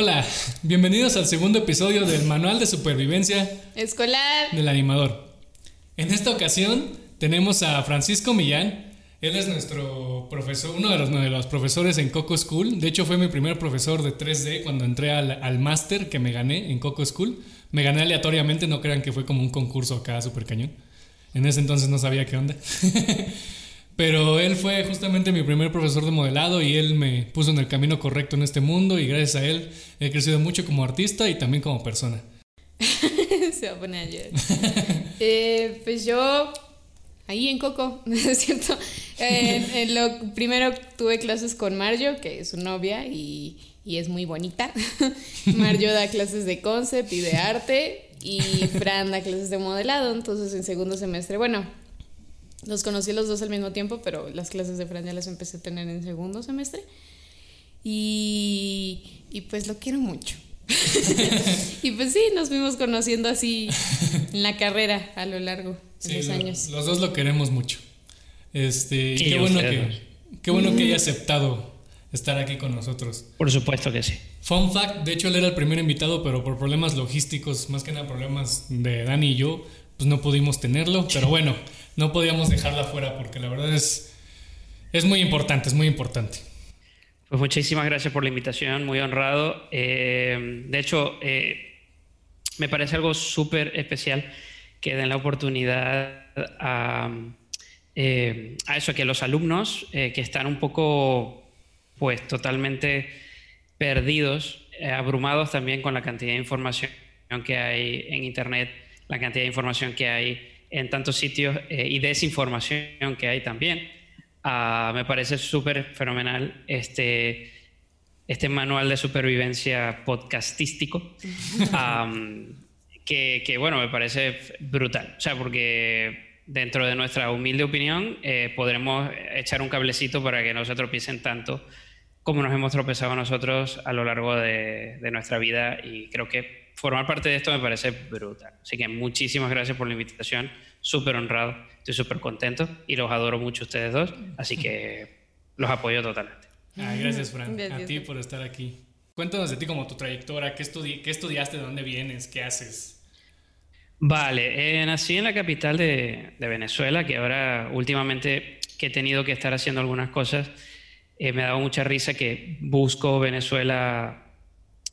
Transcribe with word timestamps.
Hola, 0.00 0.24
bienvenidos 0.62 1.16
al 1.16 1.26
segundo 1.26 1.58
episodio 1.58 2.06
del 2.06 2.22
Manual 2.22 2.60
de 2.60 2.66
Supervivencia 2.66 3.50
Escolar 3.74 4.48
del 4.52 4.68
Animador. 4.68 5.28
En 5.96 6.14
esta 6.14 6.30
ocasión 6.30 6.90
tenemos 7.18 7.64
a 7.64 7.82
Francisco 7.82 8.32
Millán. 8.32 8.92
Él 9.20 9.34
es 9.34 9.48
nuestro 9.48 10.28
profesor, 10.30 10.76
uno 10.76 10.90
de 10.90 10.98
los, 10.98 11.10
de 11.10 11.28
los 11.28 11.48
profesores 11.48 11.98
en 11.98 12.10
Coco 12.10 12.38
School. 12.38 12.78
De 12.78 12.86
hecho, 12.86 13.06
fue 13.06 13.18
mi 13.18 13.26
primer 13.26 13.58
profesor 13.58 14.04
de 14.04 14.16
3D 14.16 14.62
cuando 14.62 14.84
entré 14.84 15.10
al, 15.10 15.32
al 15.32 15.58
máster 15.58 16.08
que 16.08 16.20
me 16.20 16.30
gané 16.30 16.70
en 16.70 16.78
Coco 16.78 17.04
School. 17.04 17.42
Me 17.72 17.82
gané 17.82 18.02
aleatoriamente, 18.02 18.68
no 18.68 18.80
crean 18.80 19.02
que 19.02 19.10
fue 19.10 19.26
como 19.26 19.42
un 19.42 19.50
concurso 19.50 19.96
acá 19.96 20.22
súper 20.22 20.44
cañón. 20.44 20.70
En 21.34 21.44
ese 21.44 21.58
entonces 21.58 21.88
no 21.88 21.98
sabía 21.98 22.24
qué 22.24 22.36
onda. 22.36 22.54
Pero 23.98 24.38
él 24.38 24.54
fue 24.54 24.84
justamente 24.84 25.32
mi 25.32 25.42
primer 25.42 25.72
profesor 25.72 26.04
de 26.04 26.12
modelado 26.12 26.62
y 26.62 26.76
él 26.76 26.94
me 26.94 27.24
puso 27.34 27.50
en 27.50 27.58
el 27.58 27.66
camino 27.66 27.98
correcto 27.98 28.36
en 28.36 28.44
este 28.44 28.60
mundo 28.60 28.96
y 28.96 29.08
gracias 29.08 29.34
a 29.34 29.44
él 29.44 29.70
he 29.98 30.12
crecido 30.12 30.38
mucho 30.38 30.64
como 30.64 30.84
artista 30.84 31.28
y 31.28 31.36
también 31.36 31.64
como 31.64 31.82
persona. 31.82 32.22
Se 32.78 33.66
va 33.66 33.72
a 33.72 33.80
poner 33.80 34.06
a 34.06 34.08
llorar. 34.08 34.30
Eh, 35.18 35.80
pues 35.82 36.04
yo, 36.04 36.52
ahí 37.26 37.48
en 37.48 37.58
Coco, 37.58 38.00
¿no 38.06 38.14
es 38.14 38.38
cierto? 38.38 38.78
Eh, 39.18 39.66
en 39.74 39.94
lo, 39.96 40.32
primero 40.32 40.72
tuve 40.96 41.18
clases 41.18 41.56
con 41.56 41.76
Mario, 41.76 42.20
que 42.20 42.38
es 42.38 42.50
su 42.50 42.56
novia 42.56 43.04
y, 43.04 43.56
y 43.84 43.96
es 43.96 44.08
muy 44.08 44.26
bonita. 44.26 44.72
Mario 45.56 45.92
da 45.92 46.06
clases 46.06 46.46
de 46.46 46.60
concept 46.60 47.12
y 47.12 47.18
de 47.18 47.32
arte 47.32 48.10
y 48.22 48.38
Fran 48.78 49.10
da 49.10 49.22
clases 49.22 49.50
de 49.50 49.58
modelado. 49.58 50.14
Entonces 50.14 50.54
en 50.54 50.62
segundo 50.62 50.96
semestre, 50.96 51.36
bueno, 51.36 51.66
los 52.66 52.82
conocí 52.82 53.12
los 53.12 53.28
dos 53.28 53.40
al 53.42 53.50
mismo 53.50 53.72
tiempo, 53.72 54.00
pero 54.02 54.28
las 54.30 54.50
clases 54.50 54.78
de 54.78 54.86
Fran 54.86 55.04
ya 55.04 55.12
las 55.12 55.26
empecé 55.26 55.58
a 55.58 55.60
tener 55.60 55.88
en 55.88 56.02
segundo 56.02 56.42
semestre. 56.42 56.82
Y, 57.84 59.22
y 59.30 59.42
pues 59.42 59.66
lo 59.66 59.78
quiero 59.78 59.98
mucho. 59.98 60.36
y 61.82 61.92
pues 61.92 62.12
sí, 62.12 62.20
nos 62.34 62.48
fuimos 62.48 62.76
conociendo 62.76 63.28
así 63.28 63.68
en 64.32 64.42
la 64.42 64.56
carrera 64.56 65.12
a 65.16 65.24
lo 65.24 65.38
largo 65.40 65.76
de 66.04 66.14
los 66.14 66.26
lo- 66.26 66.34
años. 66.34 66.68
Los 66.68 66.84
dos 66.86 66.98
lo 67.00 67.12
queremos 67.12 67.50
mucho. 67.50 67.78
Este, 68.52 69.16
Sí, 69.18 69.24
qué 69.24 69.38
bueno 69.38 69.60
que 69.60 70.02
qué 70.42 70.50
bueno 70.50 70.74
que 70.76 70.82
haya 70.84 70.96
aceptado 70.96 71.72
estar 72.12 72.36
aquí 72.38 72.56
con 72.58 72.74
nosotros. 72.74 73.24
Por 73.38 73.50
supuesto 73.50 73.90
que 73.92 74.02
sí. 74.02 74.14
Fun 74.42 74.72
fact, 74.72 75.04
de 75.04 75.12
hecho 75.12 75.28
él 75.28 75.36
era 75.36 75.46
el 75.48 75.54
primer 75.54 75.78
invitado, 75.78 76.22
pero 76.22 76.42
por 76.44 76.58
problemas 76.58 76.94
logísticos, 76.96 77.70
más 77.70 77.82
que 77.84 77.92
nada 77.92 78.06
problemas 78.06 78.66
de 78.68 79.04
Dani 79.04 79.32
y 79.32 79.34
yo, 79.36 79.64
pues 79.96 80.06
no 80.08 80.20
pudimos 80.20 80.60
tenerlo, 80.60 81.06
pero 81.12 81.28
bueno, 81.28 81.54
no 81.98 82.12
podíamos 82.12 82.48
dejarla 82.48 82.84
fuera 82.84 83.18
porque 83.18 83.40
la 83.40 83.48
verdad 83.48 83.74
es 83.74 84.14
es 84.92 85.04
muy 85.04 85.20
importante, 85.20 85.68
es 85.68 85.74
muy 85.74 85.86
importante. 85.86 86.38
Pues 87.28 87.40
muchísimas 87.40 87.84
gracias 87.84 88.12
por 88.12 88.22
la 88.22 88.30
invitación, 88.30 88.86
muy 88.86 89.00
honrado. 89.00 89.68
Eh, 89.70 90.64
de 90.66 90.78
hecho, 90.78 91.18
eh, 91.20 91.74
me 92.56 92.68
parece 92.68 92.96
algo 92.96 93.12
súper 93.12 93.72
especial 93.74 94.24
que 94.80 94.94
den 94.94 95.08
la 95.08 95.16
oportunidad 95.16 96.26
a, 96.58 97.10
eh, 97.94 98.56
a 98.66 98.76
eso, 98.76 98.94
que 98.94 99.04
los 99.04 99.22
alumnos 99.22 99.88
que 99.92 100.20
están 100.20 100.46
un 100.46 100.60
poco, 100.60 101.50
pues 101.98 102.26
totalmente 102.28 103.10
perdidos, 103.76 104.66
abrumados 104.80 105.50
también 105.50 105.82
con 105.82 105.94
la 105.94 106.02
cantidad 106.02 106.32
de 106.32 106.38
información 106.38 106.92
que 107.44 107.58
hay 107.58 108.06
en 108.08 108.24
Internet, 108.24 108.70
la 109.08 109.18
cantidad 109.18 109.42
de 109.42 109.48
información 109.48 109.94
que 109.94 110.08
hay 110.08 110.57
en 110.70 110.90
tantos 110.90 111.16
sitios 111.16 111.56
eh, 111.68 111.86
y 111.88 111.98
desinformación 111.98 113.16
que 113.16 113.28
hay 113.28 113.42
también. 113.42 113.90
Ah, 114.42 114.92
me 114.94 115.04
parece 115.04 115.38
súper 115.38 115.94
fenomenal 115.94 116.64
este, 116.66 117.52
este 118.26 118.48
manual 118.48 118.88
de 118.88 118.96
supervivencia 118.96 120.04
podcastístico, 120.04 121.16
que, 123.04 123.42
que, 123.44 123.58
bueno, 123.58 123.78
me 123.78 123.88
parece 123.88 124.38
brutal. 124.60 125.14
O 125.16 125.20
sea, 125.20 125.36
porque 125.36 126.40
dentro 126.46 126.86
de 126.86 126.94
nuestra 126.94 127.30
humilde 127.30 127.64
opinión 127.64 128.18
eh, 128.22 128.52
podremos 128.56 129.10
echar 129.34 129.60
un 129.60 129.68
cablecito 129.68 130.22
para 130.22 130.42
que 130.42 130.54
no 130.54 130.64
se 130.64 130.74
tropiecen 130.74 131.20
tanto 131.20 131.66
como 132.22 132.42
nos 132.42 132.52
hemos 132.52 132.72
tropezado 132.72 133.16
nosotros 133.16 133.80
a 133.86 133.92
lo 133.94 134.04
largo 134.04 134.36
de, 134.36 134.98
de 135.00 135.10
nuestra 135.10 135.38
vida 135.38 135.78
y 135.82 136.10
creo 136.10 136.28
que 136.28 136.67
formar 136.80 137.06
parte 137.06 137.28
de 137.28 137.36
esto 137.36 137.50
me 137.52 137.58
parece 137.58 137.90
brutal. 137.90 138.52
Así 138.62 138.76
que 138.78 138.86
muchísimas 138.88 139.50
gracias 139.50 139.76
por 139.76 139.86
la 139.88 139.94
invitación, 139.94 140.50
súper 140.80 141.16
honrado, 141.16 141.56
estoy 141.78 141.94
súper 141.94 142.20
contento 142.20 142.68
y 142.86 142.94
los 142.96 143.10
adoro 143.10 143.38
mucho 143.38 143.64
a 143.64 143.66
ustedes 143.66 143.92
dos, 143.92 144.14
así 144.36 144.56
que 144.56 145.26
los 145.56 145.68
apoyo 145.70 146.02
totalmente. 146.02 146.46
Ay, 146.76 147.00
gracias, 147.00 147.32
Fran, 147.32 147.50
a 147.50 147.54
Gracias. 147.54 147.88
ti 147.88 148.00
por 148.00 148.16
estar 148.18 148.40
aquí. 148.42 148.84
Cuéntanos 149.14 149.50
de 149.50 149.56
ti 149.56 149.66
como 149.66 149.88
tu 149.88 149.96
trayectoria, 149.96 150.54
qué, 150.54 150.62
estudi- 150.62 151.02
qué 151.02 151.10
estudiaste, 151.10 151.56
de 151.56 151.64
dónde 151.64 151.82
vienes, 151.82 152.28
qué 152.28 152.44
haces. 152.44 153.02
Vale, 153.98 154.80
eh, 154.80 154.86
nací 154.86 155.16
en 155.18 155.24
la 155.24 155.34
capital 155.34 155.76
de, 155.76 156.34
de 156.38 156.46
Venezuela, 156.48 157.04
que 157.04 157.16
ahora 157.16 157.68
últimamente 157.72 158.60
que 158.78 158.86
he 158.86 158.90
tenido 158.90 159.24
que 159.24 159.32
estar 159.32 159.52
haciendo 159.52 159.80
algunas 159.80 160.10
cosas, 160.10 160.48
eh, 161.18 161.32
me 161.32 161.42
ha 161.42 161.46
dado 161.46 161.58
mucha 161.58 161.82
risa 161.82 162.14
que 162.14 162.58
busco 162.60 163.18
Venezuela 163.18 164.27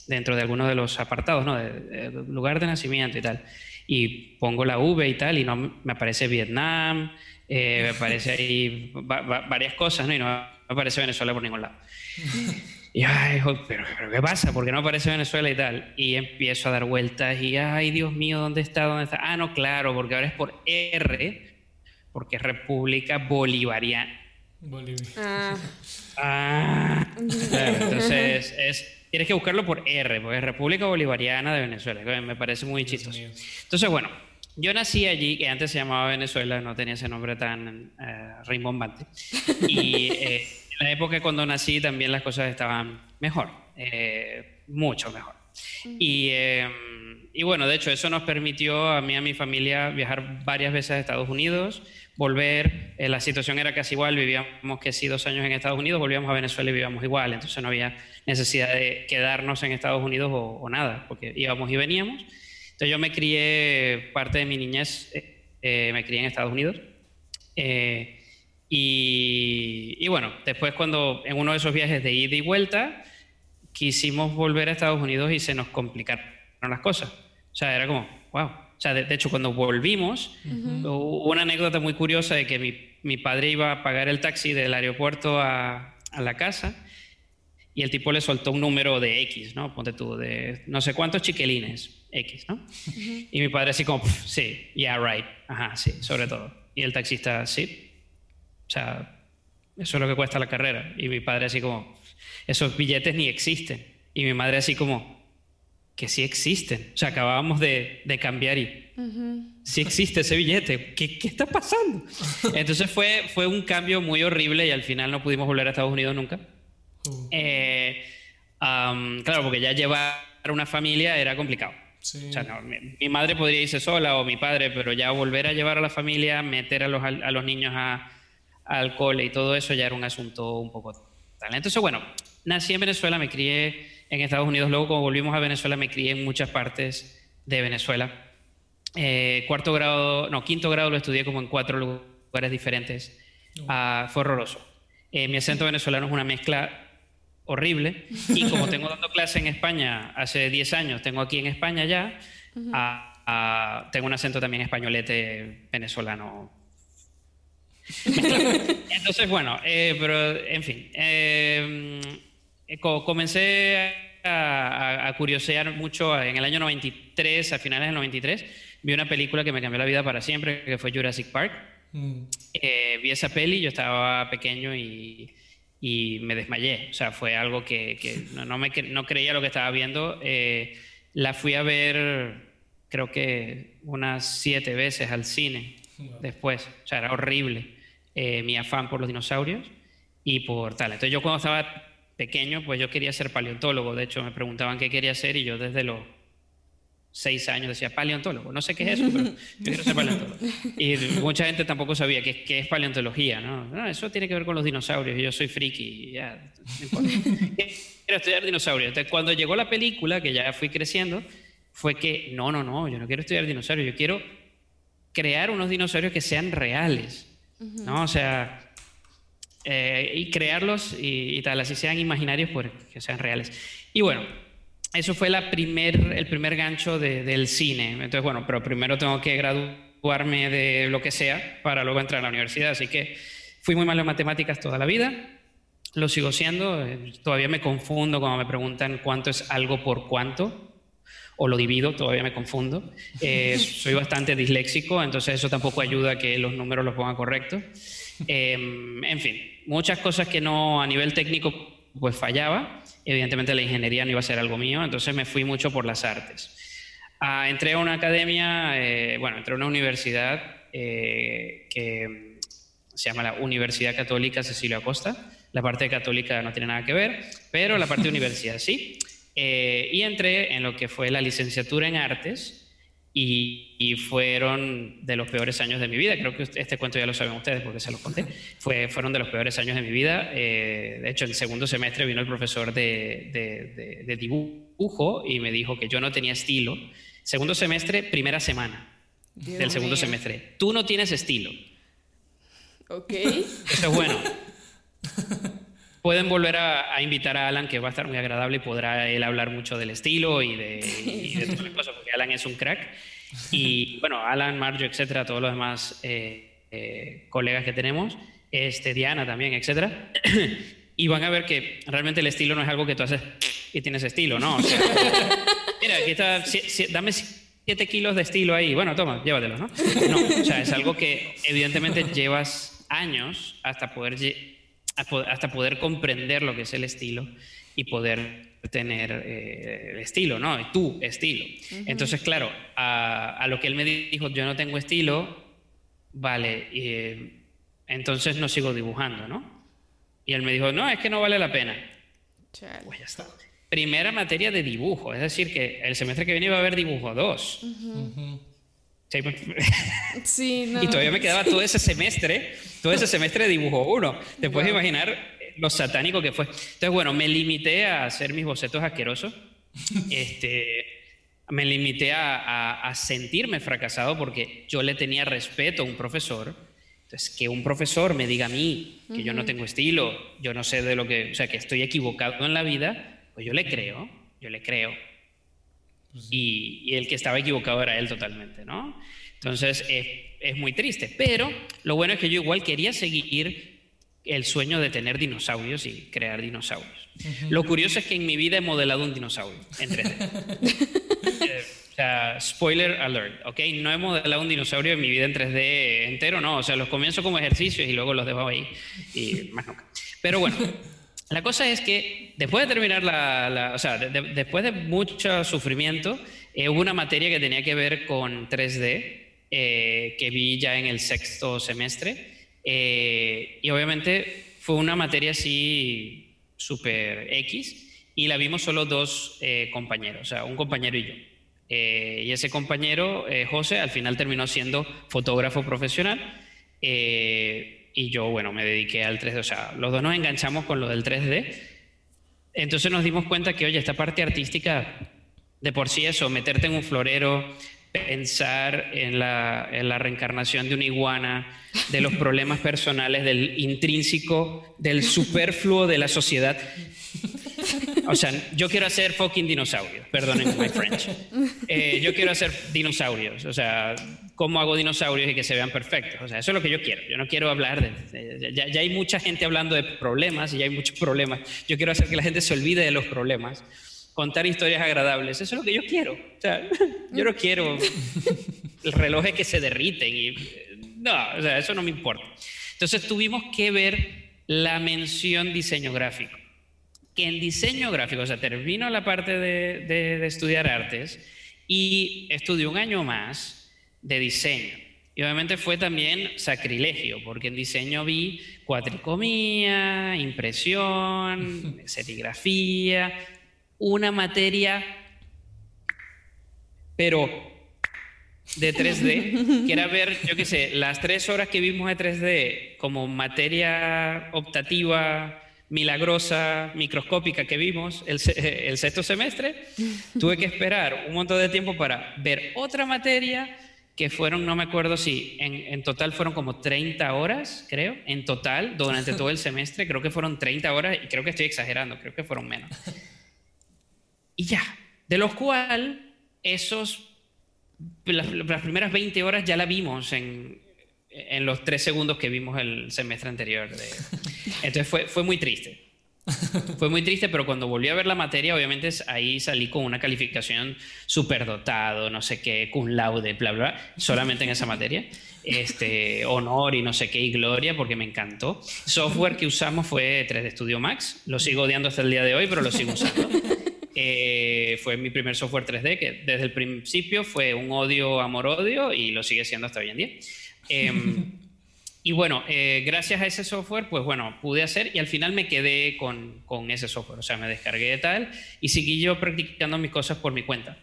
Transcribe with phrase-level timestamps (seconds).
[0.07, 1.55] dentro de algunos de los apartados, ¿no?
[1.55, 3.43] De, de lugar de nacimiento y tal.
[3.87, 7.11] Y pongo la V y tal, y no me aparece Vietnam,
[7.47, 10.13] eh, me aparece ahí va- va- varias cosas, ¿no?
[10.13, 11.75] Y no me aparece Venezuela por ningún lado.
[12.93, 14.53] Y ay, pero, pero ¿qué pasa?
[14.53, 15.93] ¿Por qué no aparece Venezuela y tal?
[15.97, 18.83] Y empiezo a dar vueltas y ay, Dios mío, ¿dónde está?
[18.85, 19.19] ¿Dónde está?
[19.21, 21.55] Ah, no, claro, porque ahora es por R,
[22.13, 24.21] porque es República Bolivariana.
[24.61, 25.03] Bolivia.
[25.17, 25.55] Ah,
[26.17, 27.05] Ah,
[27.49, 32.19] claro, entonces es, tienes que buscarlo por R, porque es República Bolivariana de Venezuela, que
[32.19, 33.17] me parece muy chistoso.
[33.63, 34.09] Entonces, bueno,
[34.57, 39.05] yo nací allí, que antes se llamaba Venezuela, no tenía ese nombre tan eh, rimbombante.
[39.69, 40.45] Y eh,
[40.79, 45.35] en la época cuando nací también las cosas estaban mejor, eh, mucho mejor.
[45.97, 46.69] Y, eh,
[47.31, 50.73] y bueno, de hecho, eso nos permitió a mí y a mi familia viajar varias
[50.73, 51.83] veces a Estados Unidos,
[52.17, 52.93] volver.
[52.97, 56.29] eh, la situación era casi igual, vivíamos que sí dos años en Estados Unidos, volvíamos
[56.29, 60.59] a Venezuela y vivíamos igual, entonces no había necesidad de quedarnos en Estados Unidos o,
[60.61, 62.21] o nada, porque íbamos y veníamos.
[62.75, 66.75] Entonces yo me crié, parte de mi niñez, eh, eh, me crié en Estados Unidos.
[67.55, 68.19] Eh,
[68.67, 73.05] y, y bueno, después cuando en uno de esos viajes de ida y vuelta,
[73.71, 76.25] quisimos volver a Estados Unidos y se nos complicaron
[76.61, 77.09] las cosas.
[77.09, 78.64] O sea, era como, wow.
[78.77, 80.35] O sea, de, de hecho, cuando volvimos,
[80.83, 84.53] hubo una anécdota muy curiosa de que mi, mi padre iba a pagar el taxi
[84.53, 86.75] del aeropuerto a, a la casa
[87.73, 89.73] y el tipo le soltó un número de X, ¿no?
[89.73, 92.65] Ponte tú, de no sé cuántos chiquelines, X, ¿no?
[93.31, 96.53] Y mi padre así como, "Pff, sí, yeah, right, ajá, sí, sobre todo.
[96.73, 97.91] Y el taxista, sí,
[98.67, 99.21] o sea,
[99.77, 100.93] eso es lo que cuesta la carrera.
[100.97, 101.97] Y mi padre así como,
[102.47, 103.85] esos billetes ni existen.
[104.13, 105.14] Y mi madre así como,
[105.95, 106.91] que sí existen.
[106.93, 108.91] O sea, acabábamos de, de cambiar y
[109.63, 110.93] sí existe ese billete.
[110.93, 112.03] ¿Qué, qué está pasando?
[112.53, 115.91] Entonces fue, fue un cambio muy horrible y al final no pudimos volver a Estados
[115.91, 116.39] Unidos nunca.
[117.07, 118.03] Uh, Eh,
[118.59, 120.15] am, claro, porque ya llevar
[120.49, 121.73] una familia era complicado.
[121.99, 122.27] sí.
[122.29, 125.47] O sea, no, mi, mi madre podría irse sola o mi padre, pero ya volver
[125.47, 128.11] a llevar a la familia, meter a los, al- a los niños a,
[128.65, 130.93] al cole y todo eso ya era un asunto un poco
[131.39, 131.53] tal.
[131.55, 132.01] Entonces, bueno,
[132.45, 134.69] nací en Venezuela, me crié en Estados Unidos.
[134.69, 138.11] Luego, como volvimos a Venezuela, me crié en muchas partes de Venezuela.
[138.95, 143.19] Eh, cuarto grado, no, quinto grado lo estudié como en cuatro lugares diferentes.
[143.67, 144.59] Ah, fue horroroso.
[145.11, 146.85] Eh, mi acento venezolano es una mezcla
[147.45, 148.07] horrible.
[148.29, 152.19] Y como tengo dando clase en España hace 10 años, tengo aquí en España ya,
[152.73, 156.51] ah, tengo un acento también españolete venezolano.
[158.89, 162.19] Entonces, bueno, eh, pero en fin, eh,
[162.79, 168.45] comencé a, curiosear mucho en el año 93, a finales del 93,
[168.81, 171.53] vi una película que me cambió la vida para siempre, que fue Jurassic Park.
[171.91, 172.23] Mm.
[172.53, 175.33] Eh, vi esa peli, yo estaba pequeño y
[175.87, 176.87] y me desmayé.
[176.89, 180.19] O sea, fue algo que, no, me, no creía lo que estaba viendo.
[180.23, 180.79] Eh,
[181.13, 182.37] la fui a ver,
[182.89, 185.75] creo que unas siete veces al cine
[186.21, 186.67] después.
[186.83, 187.75] O sea, era horrible
[188.15, 189.63] eh, mi afán por los dinosaurios
[190.23, 190.93] y por tal.
[190.93, 191.84] Entonces yo cuando estaba
[192.15, 193.95] pequeño, pues yo quería ser paleontólogo.
[193.95, 195.99] De hecho, me preguntaban qué quería ser y yo desde los
[197.11, 198.51] seis años decía paleontólogo.
[198.51, 199.23] No sé qué es eso, pero
[199.59, 200.37] yo quiero ser paleontólogo.
[200.77, 203.87] Y mucha gente tampoco sabía qué, qué es paleontología, ¿no?
[203.87, 206.11] Eso tiene que ver con los dinosaurios y yo soy friki.
[206.11, 206.51] Ya,
[208.05, 208.89] quiero estudiar dinosaurios.
[208.89, 211.23] Entonces, cuando llegó la película, que ya fui creciendo,
[211.71, 214.21] fue que no, no, no, yo no quiero estudiar dinosaurios, yo quiero
[215.13, 217.27] crear unos dinosaurios que sean reales,
[217.59, 218.03] ¿no?
[218.03, 218.64] O sea,
[219.65, 223.51] eh, y crearlos y, y, tal, así sean imaginarios, pues que sean reales.
[223.93, 224.25] Y bueno,
[224.95, 227.91] eso fue la primer, el primer gancho del cine.
[227.91, 232.23] Entonces, bueno, pero primero tengo que graduarme de lo que sea para luego entrar a
[232.23, 232.71] la universidad.
[232.71, 233.17] Así que
[233.61, 235.13] fui muy malo en matemáticas toda la vida.
[235.95, 236.85] Lo sigo siendo.
[236.85, 240.71] Eh, todavía me confundo cuando me preguntan cuánto es algo por cuánto.
[241.37, 242.93] O lo divido, todavía me confundo.
[243.19, 247.61] Eh, soy bastante disléxico, entonces eso tampoco ayuda a que los números los pongan correctos.
[248.27, 251.53] Em, en fin, muchas cosas que no a nivel técnico
[251.99, 252.83] pues fallaba.
[253.05, 256.03] Evidentemente la ingeniería no iba a ser algo mío, entonces me fui mucho por las
[256.03, 256.55] artes.
[257.19, 260.41] Ah, entré a una academia, eh, bueno, entré a una universidad
[260.73, 262.39] eh, que
[262.93, 265.31] se llama la Universidad Católica Cecilio Acosta.
[265.51, 268.99] La parte católica no tiene nada que ver, pero la parte de universidad sí.
[269.37, 272.54] Eh, y entré en lo que fue la licenciatura en artes,
[273.17, 276.17] y, fueron de los peores años de mi vida.
[276.17, 278.25] Creo que este cuento ya lo saben ustedes porque se los conté.
[278.59, 280.31] Fue, fueron de los peores años de mi vida.
[280.33, 283.31] Eh, de hecho, en el segundo semestre vino el profesor de,
[284.05, 286.77] de, dibujo y me dijo que yo no tenía estilo.
[287.23, 288.99] Segundo semestre, primera semana
[289.33, 290.55] del segundo semestre.
[290.57, 291.51] Tú no tienes estilo.
[292.89, 293.13] Ok.
[293.13, 294.19] Eso es bueno.
[296.05, 299.23] Pueden volver a, invitar a Alan, que va a estar muy agradable y podrá él
[299.23, 302.77] hablar mucho del estilo y de, todas las cosas, porque Alan es un crack.
[303.49, 308.19] Y bueno, Alan, Marjo, etcétera, todos los demás eh, eh, colegas que tenemos,
[308.51, 310.11] este, Diana también, etcétera.
[310.95, 313.21] y van a ver que realmente el estilo no es algo que tú haces
[313.73, 314.59] y tienes estilo, ¿no?
[315.81, 316.43] mira, aquí está,
[316.91, 318.75] dame 7 kilos de estilo ahí.
[318.75, 319.71] Bueno, toma, llévatelo, ¿no?
[320.07, 324.19] No, o sea, es algo que evidentemente llevas años hasta poder
[324.95, 327.27] hasta poder comprender lo que es el estilo
[327.75, 330.71] y poder tener eh, estilo, ¿no?
[330.71, 331.45] Tu estilo.
[331.85, 335.43] Entonces, claro, a, lo que él me dijo, yo no tengo estilo,
[336.13, 337.41] vale, eh,
[337.87, 339.65] entonces no sigo dibujando, ¿no?
[340.25, 341.75] Y él me dijo, no, es que no vale la pena.
[342.85, 343.27] Pues ya está.
[343.69, 347.13] Primera materia de dibujo, es decir, que el semestre que viene iba a haber dibujo
[347.13, 347.65] 2.
[350.81, 354.19] Y todavía me quedaba todo ese semestre, todo ese semestre de dibujo uno.
[354.39, 355.17] Te puedes imaginar
[355.57, 356.45] lo satánico que fue.
[356.45, 359.33] Entonces, bueno, me limité a hacer mis bocetos asquerosos.
[360.09, 360.85] Este,
[361.49, 366.55] me limité a, a, sentirme fracasado porque yo le tenía respeto a un profesor.
[367.03, 370.63] Entonces, que un profesor me diga a mí que yo no tengo estilo, yo no
[370.63, 373.67] sé de lo que, o sea, que estoy equivocado en la vida, pues yo le
[373.69, 374.09] creo,
[374.41, 374.91] yo le creo.
[376.15, 378.97] Pues y, el que estaba equivocado era él totalmente, ¿no?
[379.33, 381.51] Entonces es, muy triste, pero
[381.83, 383.81] lo bueno es que yo igual quería seguir
[384.23, 387.09] el sueño de tener dinosaurios y crear dinosaurios.
[387.49, 391.01] Lo curioso es que en mi vida he modelado un dinosaurio en 3D.
[391.25, 393.59] Eh, o sea, spoiler alert, ¿ok?
[393.75, 396.57] No he modelado un dinosaurio en mi vida en 3D entero, no.
[396.57, 398.67] O sea, los comienzo como ejercicios y luego los dejo ahí
[399.13, 399.85] y más nunca.
[400.21, 400.55] Pero bueno,
[401.29, 406.19] la cosa es que después de terminar la, o sea, después de mucho sufrimiento,
[406.53, 410.85] eh, hubo una materia que tenía que ver con 3D, eh, que vi ya en
[410.85, 412.31] el sexto semestre,
[412.63, 419.39] eh, y obviamente fue una materia así súper X, y la vimos solo dos
[419.73, 421.13] compañeros, o sea, un compañero y yo.
[421.67, 426.19] y ese compañero, José, al final terminó siendo fotógrafo profesional
[427.95, 429.39] y yo, bueno, me dediqué al 3D.
[429.39, 431.55] O sea, los dos nos enganchamos con lo del 3D.
[432.53, 434.99] entonces nos dimos cuenta que, oye, esta parte artística,
[435.61, 437.55] de por sí eso, meterte en un florero,
[437.93, 444.75] pensar en la, en la, reencarnación de una iguana, de los problemas personales, del intrínseco,
[444.77, 446.57] del superfluo de la sociedad.
[448.07, 451.07] O sea, yo quiero hacer fucking dinosaurios, perdonen my French.
[451.67, 453.95] Eh, yo quiero hacer dinosaurios, o sea,
[454.35, 456.21] ¿cómo hago dinosaurios y que se vean perfectos?
[456.21, 457.01] O sea, eso es lo que yo quiero.
[457.09, 458.51] Yo no quiero hablar de...
[458.53, 461.39] ya, ya hay mucha gente hablando de problemas y ya hay muchos problemas.
[461.67, 463.63] Yo quiero hacer que la gente se olvide de los problemas
[464.15, 465.41] contar historias agradables.
[465.41, 466.13] Eso es lo que yo quiero.
[466.13, 466.67] O sea,
[467.11, 467.77] yo no quiero
[468.83, 470.15] relojes que se derriten.
[470.15, 470.35] Y,
[470.97, 472.23] no, o sea, eso no me importa.
[472.73, 476.35] Entonces tuvimos que ver la mención diseño gráfico.
[477.13, 481.19] Que en diseño gráfico, o sea, termino la parte de, de, estudiar artes
[481.67, 483.64] y estudié un año más
[484.05, 484.77] de diseño.
[485.15, 493.13] Y obviamente fue también sacrilegio, porque en diseño vi cuatricomía, impresión, serigrafía,
[493.79, 494.85] una materia,
[496.95, 497.29] pero
[498.57, 502.77] de 3D, que era ver, yo qué sé, las tres horas que vimos de 3D
[502.77, 509.65] como materia optativa, milagrosa, microscópica que vimos el, el, sexto semestre,
[510.19, 513.57] tuve que esperar un montón de tiempo para ver otra materia
[513.95, 518.25] que fueron, no me acuerdo si en, en, total fueron como 30 horas, creo, en
[518.25, 521.99] total, durante todo el semestre, creo que fueron 30 horas y creo que estoy exagerando,
[521.99, 522.69] creo que fueron menos
[524.35, 524.61] y ya.
[525.07, 525.97] De los cuales
[526.41, 527.09] esos,
[528.05, 528.27] las,
[528.61, 530.59] primeras 20 horas ya la vimos en,
[531.09, 533.69] en, los tres segundos que vimos el semestre anterior.
[534.63, 535.84] entonces fue, fue muy triste.
[536.79, 539.99] Fue muy triste, pero cuando volví a ver la materia, obviamente ahí salí con una
[539.99, 545.05] calificación súper dotado, no sé qué, cum laude, bla, bla, solamente en esa materia.
[545.43, 548.59] Este, honor y no sé qué, y gloria, porque me encantó.
[548.63, 552.47] Software que usamos fue 3D Studio Max, lo sigo odiando hasta el día de hoy,
[552.47, 553.29] pero lo sigo usando.
[553.97, 559.11] Eh, fue mi primer software 3D, que desde el principio fue un odio, amor-odio, y
[559.11, 560.09] lo sigue siendo hasta hoy en día.
[560.67, 561.39] Em,
[562.07, 565.47] y bueno, eh, gracias a ese software, pues bueno, pude hacer y al final me
[565.47, 567.17] quedé con, con, ese software.
[567.17, 568.29] O sea, me descargué tal
[568.61, 570.77] y seguí yo practicando mis cosas por mi cuenta.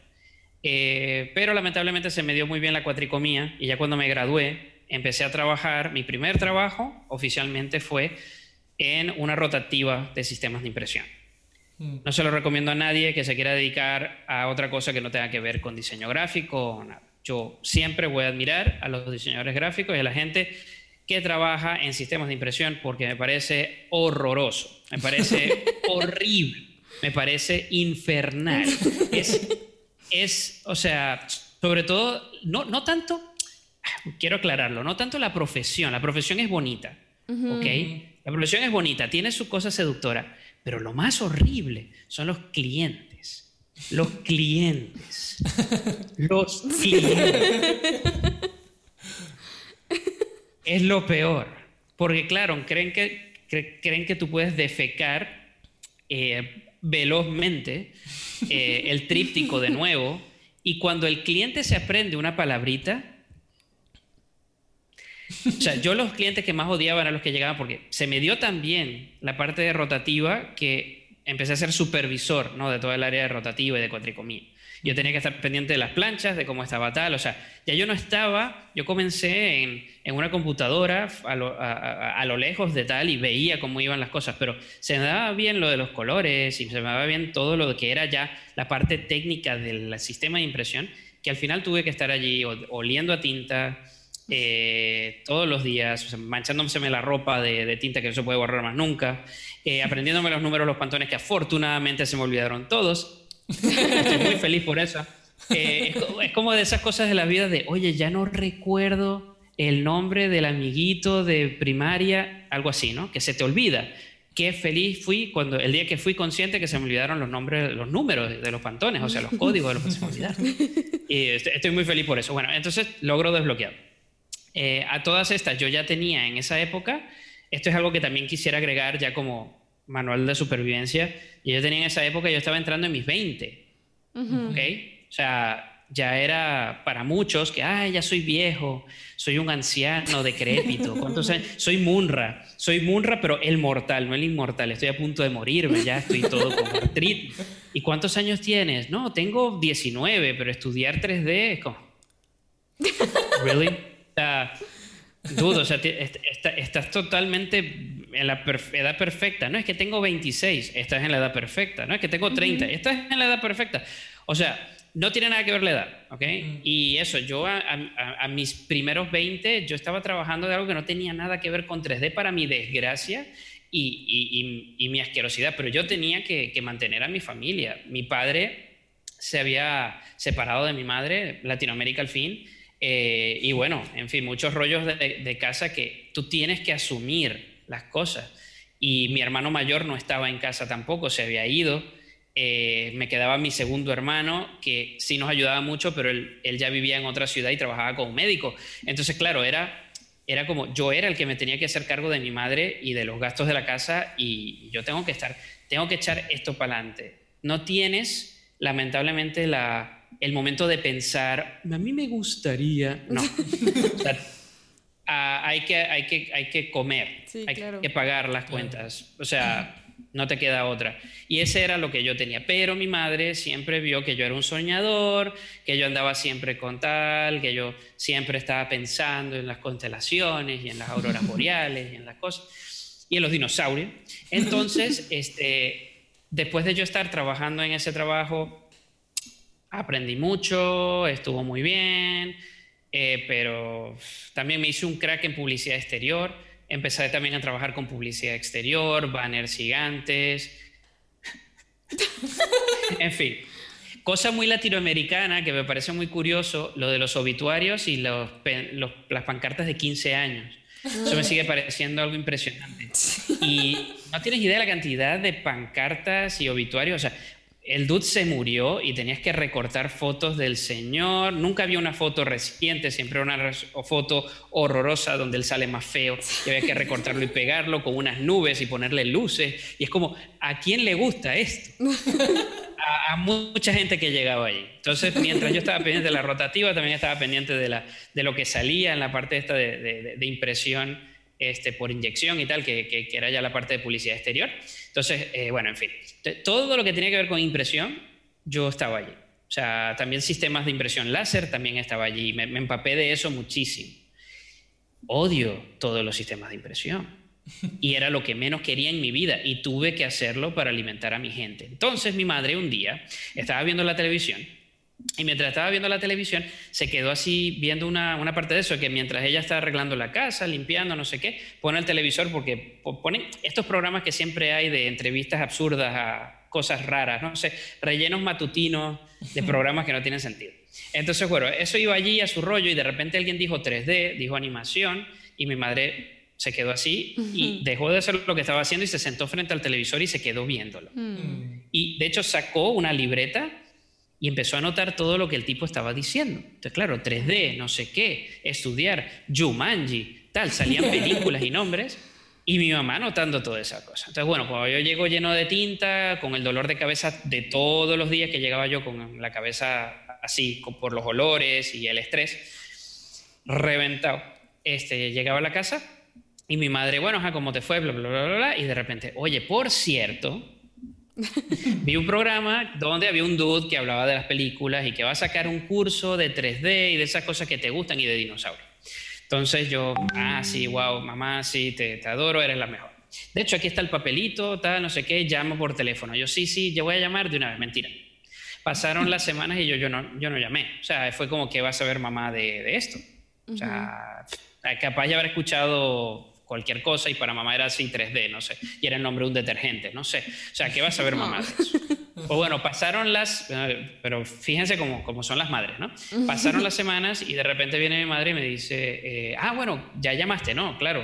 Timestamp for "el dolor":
356.37-356.69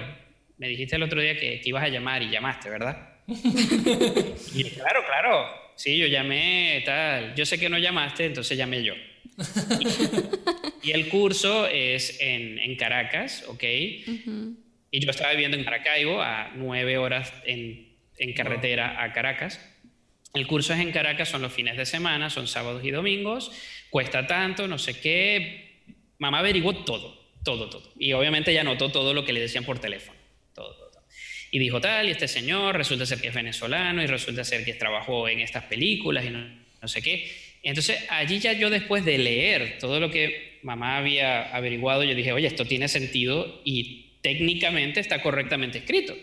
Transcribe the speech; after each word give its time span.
me 0.59 0.69
dijiste 0.69 0.97
el 0.97 1.03
otro 1.03 1.19
día 1.19 1.35
que, 1.41 1.63
ibas 1.65 1.83
a 1.83 1.89
llamar 1.89 2.23
y 2.23 2.29
llamaste, 2.29 2.69
¿verdad? 2.69 3.09
y 3.27 4.65
claro, 4.65 5.01
claro, 5.07 5.47
sí, 5.77 5.97
yo 5.97 6.09
llamé, 6.09 6.83
tal, 6.85 7.35
yo 7.35 7.47
sé 7.47 7.59
que 7.59 7.71
no 7.71 7.79
llamaste, 7.79 8.27
entonces 8.27 8.59
llamé 8.59 8.83
yo. 8.83 8.93
Y, 10.83 10.91
el 10.91 11.09
curso 11.09 11.67
es 11.67 12.21
en, 12.21 12.59
en 12.59 12.77
Caracas, 12.77 13.47
¿ok? 13.49 13.65
Y 14.91 15.01
yo 15.01 15.11
estaba 15.11 15.33
viviendo 15.33 15.57
en 15.57 15.65
Maracaibo, 15.65 16.23
a 16.23 16.53
nueve 16.55 16.97
horas 16.99 17.33
en, 17.45 17.97
en 18.17 18.33
carretera 18.33 19.03
a 19.03 19.13
Caracas. 19.13 19.61
El 20.35 20.47
curso 20.47 20.73
es 20.75 20.81
en 20.81 20.93
Caracas, 20.93 21.29
son 21.29 21.43
los 21.43 21.53
fines 21.53 21.77
de 21.77 21.87
semana, 21.87 22.31
son 22.31 22.47
sábados 22.47 22.85
y 22.85 22.91
domingos, 22.91 23.51
cuesta 23.91 24.27
tanto, 24.27 24.69
no 24.69 24.79
sé 24.79 25.01
qué. 25.01 25.83
Mamá 26.19 26.41
averiguó 26.41 26.85
todo, 26.85 27.19
todo, 27.45 27.71
todo. 27.71 27.93
Y 27.99 28.13
obviamente 28.13 28.53
ya 28.53 28.65
notó 28.65 28.91
todo 28.91 29.15
lo 29.15 29.25
que 29.25 29.33
le 29.33 29.41
decían 29.41 29.65
por 29.65 29.79
teléfono. 29.79 30.19
Todo, 30.55 30.75
todo, 30.75 31.03
Y 31.51 31.59
dijo 31.59 31.81
tal, 31.81 32.09
y 32.09 32.11
este 32.11 32.29
señor 32.29 32.77
resulta 32.77 33.07
ser 33.07 33.21
que 33.21 33.29
es 33.29 33.35
venezolano 33.35 34.03
y 34.03 34.07
resulta 34.07 34.45
ser 34.45 34.65
que 34.65 34.75
trabajó 34.75 35.29
en 35.29 35.41
estas 35.41 35.65
películas 35.65 36.25
y 36.25 36.31
no, 36.31 36.47
no 36.81 36.89
sé 36.89 37.03
qué. 37.03 37.31
Entonces 37.63 38.05
allí 38.11 38.39
ya 38.39 38.53
yo 38.53 38.71
después 38.71 39.05
de 39.05 39.19
leer 39.19 39.79
todo 39.79 40.01
lo 40.01 40.11
que 40.11 40.61
mamá 40.63 40.99
había 40.99 41.55
averiguado, 41.55 42.05
yo 42.05 42.15
dije, 42.15 42.33
oye, 42.33 42.47
esto 42.47 42.65
tiene 42.65 42.89
sentido 42.89 43.61
y 43.65 44.08
técnicamente 44.29 45.01
está 45.01 45.23
correctamente 45.23 45.79
escrito. 45.79 46.15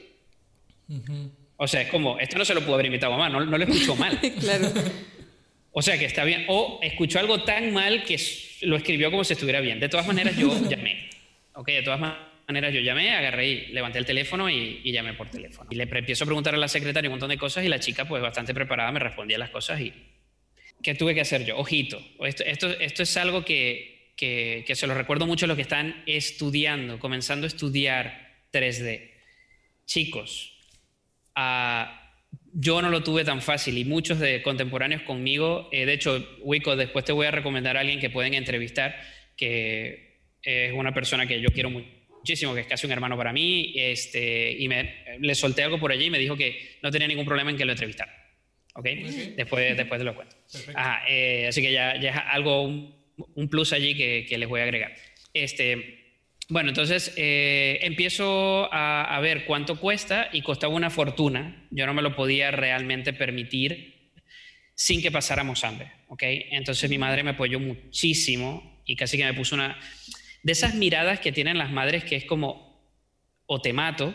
O 1.58 1.68
sea, 1.68 1.82
es 1.82 1.88
como, 1.90 2.20
esto 2.20 2.38
no 2.38 2.46
se 2.46 2.54
lo 2.54 2.62
pudo 2.62 2.76
haber 2.76 2.86
invitado 2.86 3.14
mamá, 3.14 3.30
no, 3.30 3.44
no 3.44 3.58
lo 3.58 3.64
escuchó 3.64 3.96
mal. 3.96 4.20
claro. 4.40 4.72
O 5.72 5.82
sea, 5.82 5.98
que 5.98 6.06
está 6.06 6.24
bien. 6.24 6.46
O 6.48 6.80
escuchó 6.84 7.18
algo 7.18 7.42
tan 7.44 7.74
mal 7.74 8.04
que 8.04 8.20
lo 8.62 8.76
escribió 8.76 9.10
como 9.10 9.24
si 9.24 9.34
estuviera 9.34 9.60
bien. 9.60 9.80
De 9.80 9.90
todas 9.90 10.06
maneras, 10.06 10.38
yo 10.38 10.54
llamé. 10.70 11.10
Ok, 11.54 11.70
de 11.70 11.82
todas 11.82 12.00
maneras, 12.48 12.74
yo 12.74 12.82
llamé, 12.82 13.16
agarré 13.16 13.48
y 13.48 13.66
levanté 13.68 13.98
el 13.98 14.06
teléfono 14.06 14.52
y, 14.52 14.92
llamé 14.92 15.14
por 15.14 15.32
teléfono. 15.32 15.68
Y 15.72 15.76
le 15.76 15.84
empiezo 15.84 16.26
a 16.26 16.28
preguntar 16.28 16.54
a 16.54 16.58
la 16.58 16.68
secretaria 16.68 17.10
un 17.10 17.14
montón 17.14 17.30
de 17.30 17.38
cosas 17.38 17.66
y 17.66 17.70
la 17.70 17.80
chica, 17.80 18.08
pues 18.08 18.22
bastante 18.22 18.54
preparada, 18.54 18.92
me 18.92 19.00
respondía 19.00 19.40
las 19.40 19.50
cosas 19.50 19.82
y. 19.82 19.92
¿Qué 20.84 20.94
tuve 20.94 21.16
que 21.16 21.22
hacer 21.22 21.44
yo? 21.44 21.58
Ojito. 21.58 22.00
Esto, 22.20 22.44
esto, 22.44 22.70
esto 22.70 23.02
es 23.02 23.18
algo 23.18 23.44
que, 23.44 23.95
que, 24.16 24.64
que 24.66 24.76
se 24.76 24.88
lo 24.88 24.94
recuerdo 24.94 25.28
mucho 25.28 25.46
a 25.46 25.48
los 25.48 25.56
que 25.56 25.64
están 25.64 26.04
estudiando, 26.06 27.00
comenzando 27.00 27.46
a 27.46 27.48
estudiar 27.48 28.36
3D. 28.52 29.12
Chicos, 29.86 30.58
a 31.36 32.02
yo 32.58 32.82
no 32.82 32.90
lo 32.90 33.04
tuve 33.04 33.26
tan 33.26 33.42
fácil 33.42 33.78
y 33.78 33.84
muchos 33.84 34.18
de 34.20 34.42
contemporáneos 34.42 35.02
conmigo, 35.02 35.68
eh, 35.74 35.86
de 35.86 35.94
hecho, 35.94 36.26
Wico, 36.40 36.78
después 36.78 37.04
te 37.04 37.12
voy 37.12 37.28
a 37.28 37.32
recomendar 37.32 37.76
a 37.76 37.82
alguien 37.82 38.00
que 38.00 38.10
pueden 38.10 38.34
entrevistar, 38.34 38.96
que 39.36 40.22
es 40.42 40.72
una 40.72 40.94
persona 40.94 41.28
que 41.28 41.42
yo 41.42 41.50
quiero 41.50 41.70
muchísimo, 41.70 42.54
que 42.54 42.62
es 42.62 42.68
casi 42.68 42.86
un 42.86 42.94
hermano 42.94 43.18
para 43.18 43.34
mí, 43.34 43.74
este, 43.76 44.54
y 44.54 44.70
me, 44.70 45.20
le 45.20 45.36
solté 45.36 45.64
algo 45.64 45.80
por 45.80 45.92
allí 45.92 46.06
y 46.06 46.10
me 46.10 46.20
dijo 46.20 46.38
que 46.38 46.78
no 46.82 46.92
tenía 46.92 47.10
ningún 47.10 47.26
problema 47.26 47.52
en 47.52 47.58
que 47.58 47.66
lo 47.66 47.74
entrevistara. 47.74 48.14
¿Ok? 48.76 48.86
Después, 49.36 49.76
después 49.76 50.00
te 50.00 50.06
lo 50.06 50.16
cuento. 50.16 50.36
Eh, 51.10 51.48
así 51.50 51.62
que 51.62 51.72
ya, 51.74 52.00
ya 52.00 52.10
es 52.10 52.18
algo, 52.30 52.64
un, 52.64 52.96
plus 53.50 53.74
allí 53.74 53.96
que, 53.96 54.26
que 54.28 54.38
les 54.38 54.48
voy 54.48 54.62
a 54.62 54.64
agregar. 54.64 54.94
Este, 55.34 56.06
bueno, 56.48 56.70
entonces 56.70 57.12
eh, 57.16 57.80
empiezo 57.82 58.70
a, 58.72 59.20
ver 59.20 59.46
cuánto 59.46 59.80
cuesta 59.80 60.30
y 60.32 60.42
costaba 60.44 60.74
una 60.74 60.92
fortuna. 60.92 61.68
Yo 61.72 61.88
no 61.88 61.94
me 61.94 62.04
lo 62.04 62.16
podía 62.16 62.52
realmente 62.52 63.14
permitir 63.14 64.12
sin 64.76 65.02
que 65.02 65.12
pasáramos 65.12 65.64
hambre, 65.64 65.92
¿ok? 66.08 66.22
Entonces 66.52 66.90
mi 66.90 67.00
madre 67.00 67.24
me 67.24 67.32
apoyó 67.32 67.60
muchísimo 67.60 68.82
y 68.86 68.96
casi 68.96 69.18
que 69.18 69.26
me 69.26 69.34
puso 69.34 69.56
una... 69.56 69.80
De 70.44 70.52
esas 70.52 70.76
miradas 70.76 71.20
que 71.20 71.32
tienen 71.32 71.58
las 71.58 71.72
madres 71.72 72.04
que 72.04 72.16
es 72.16 72.26
como, 72.26 72.80
o 73.48 73.60
te 73.60 73.74
mato, 73.74 74.14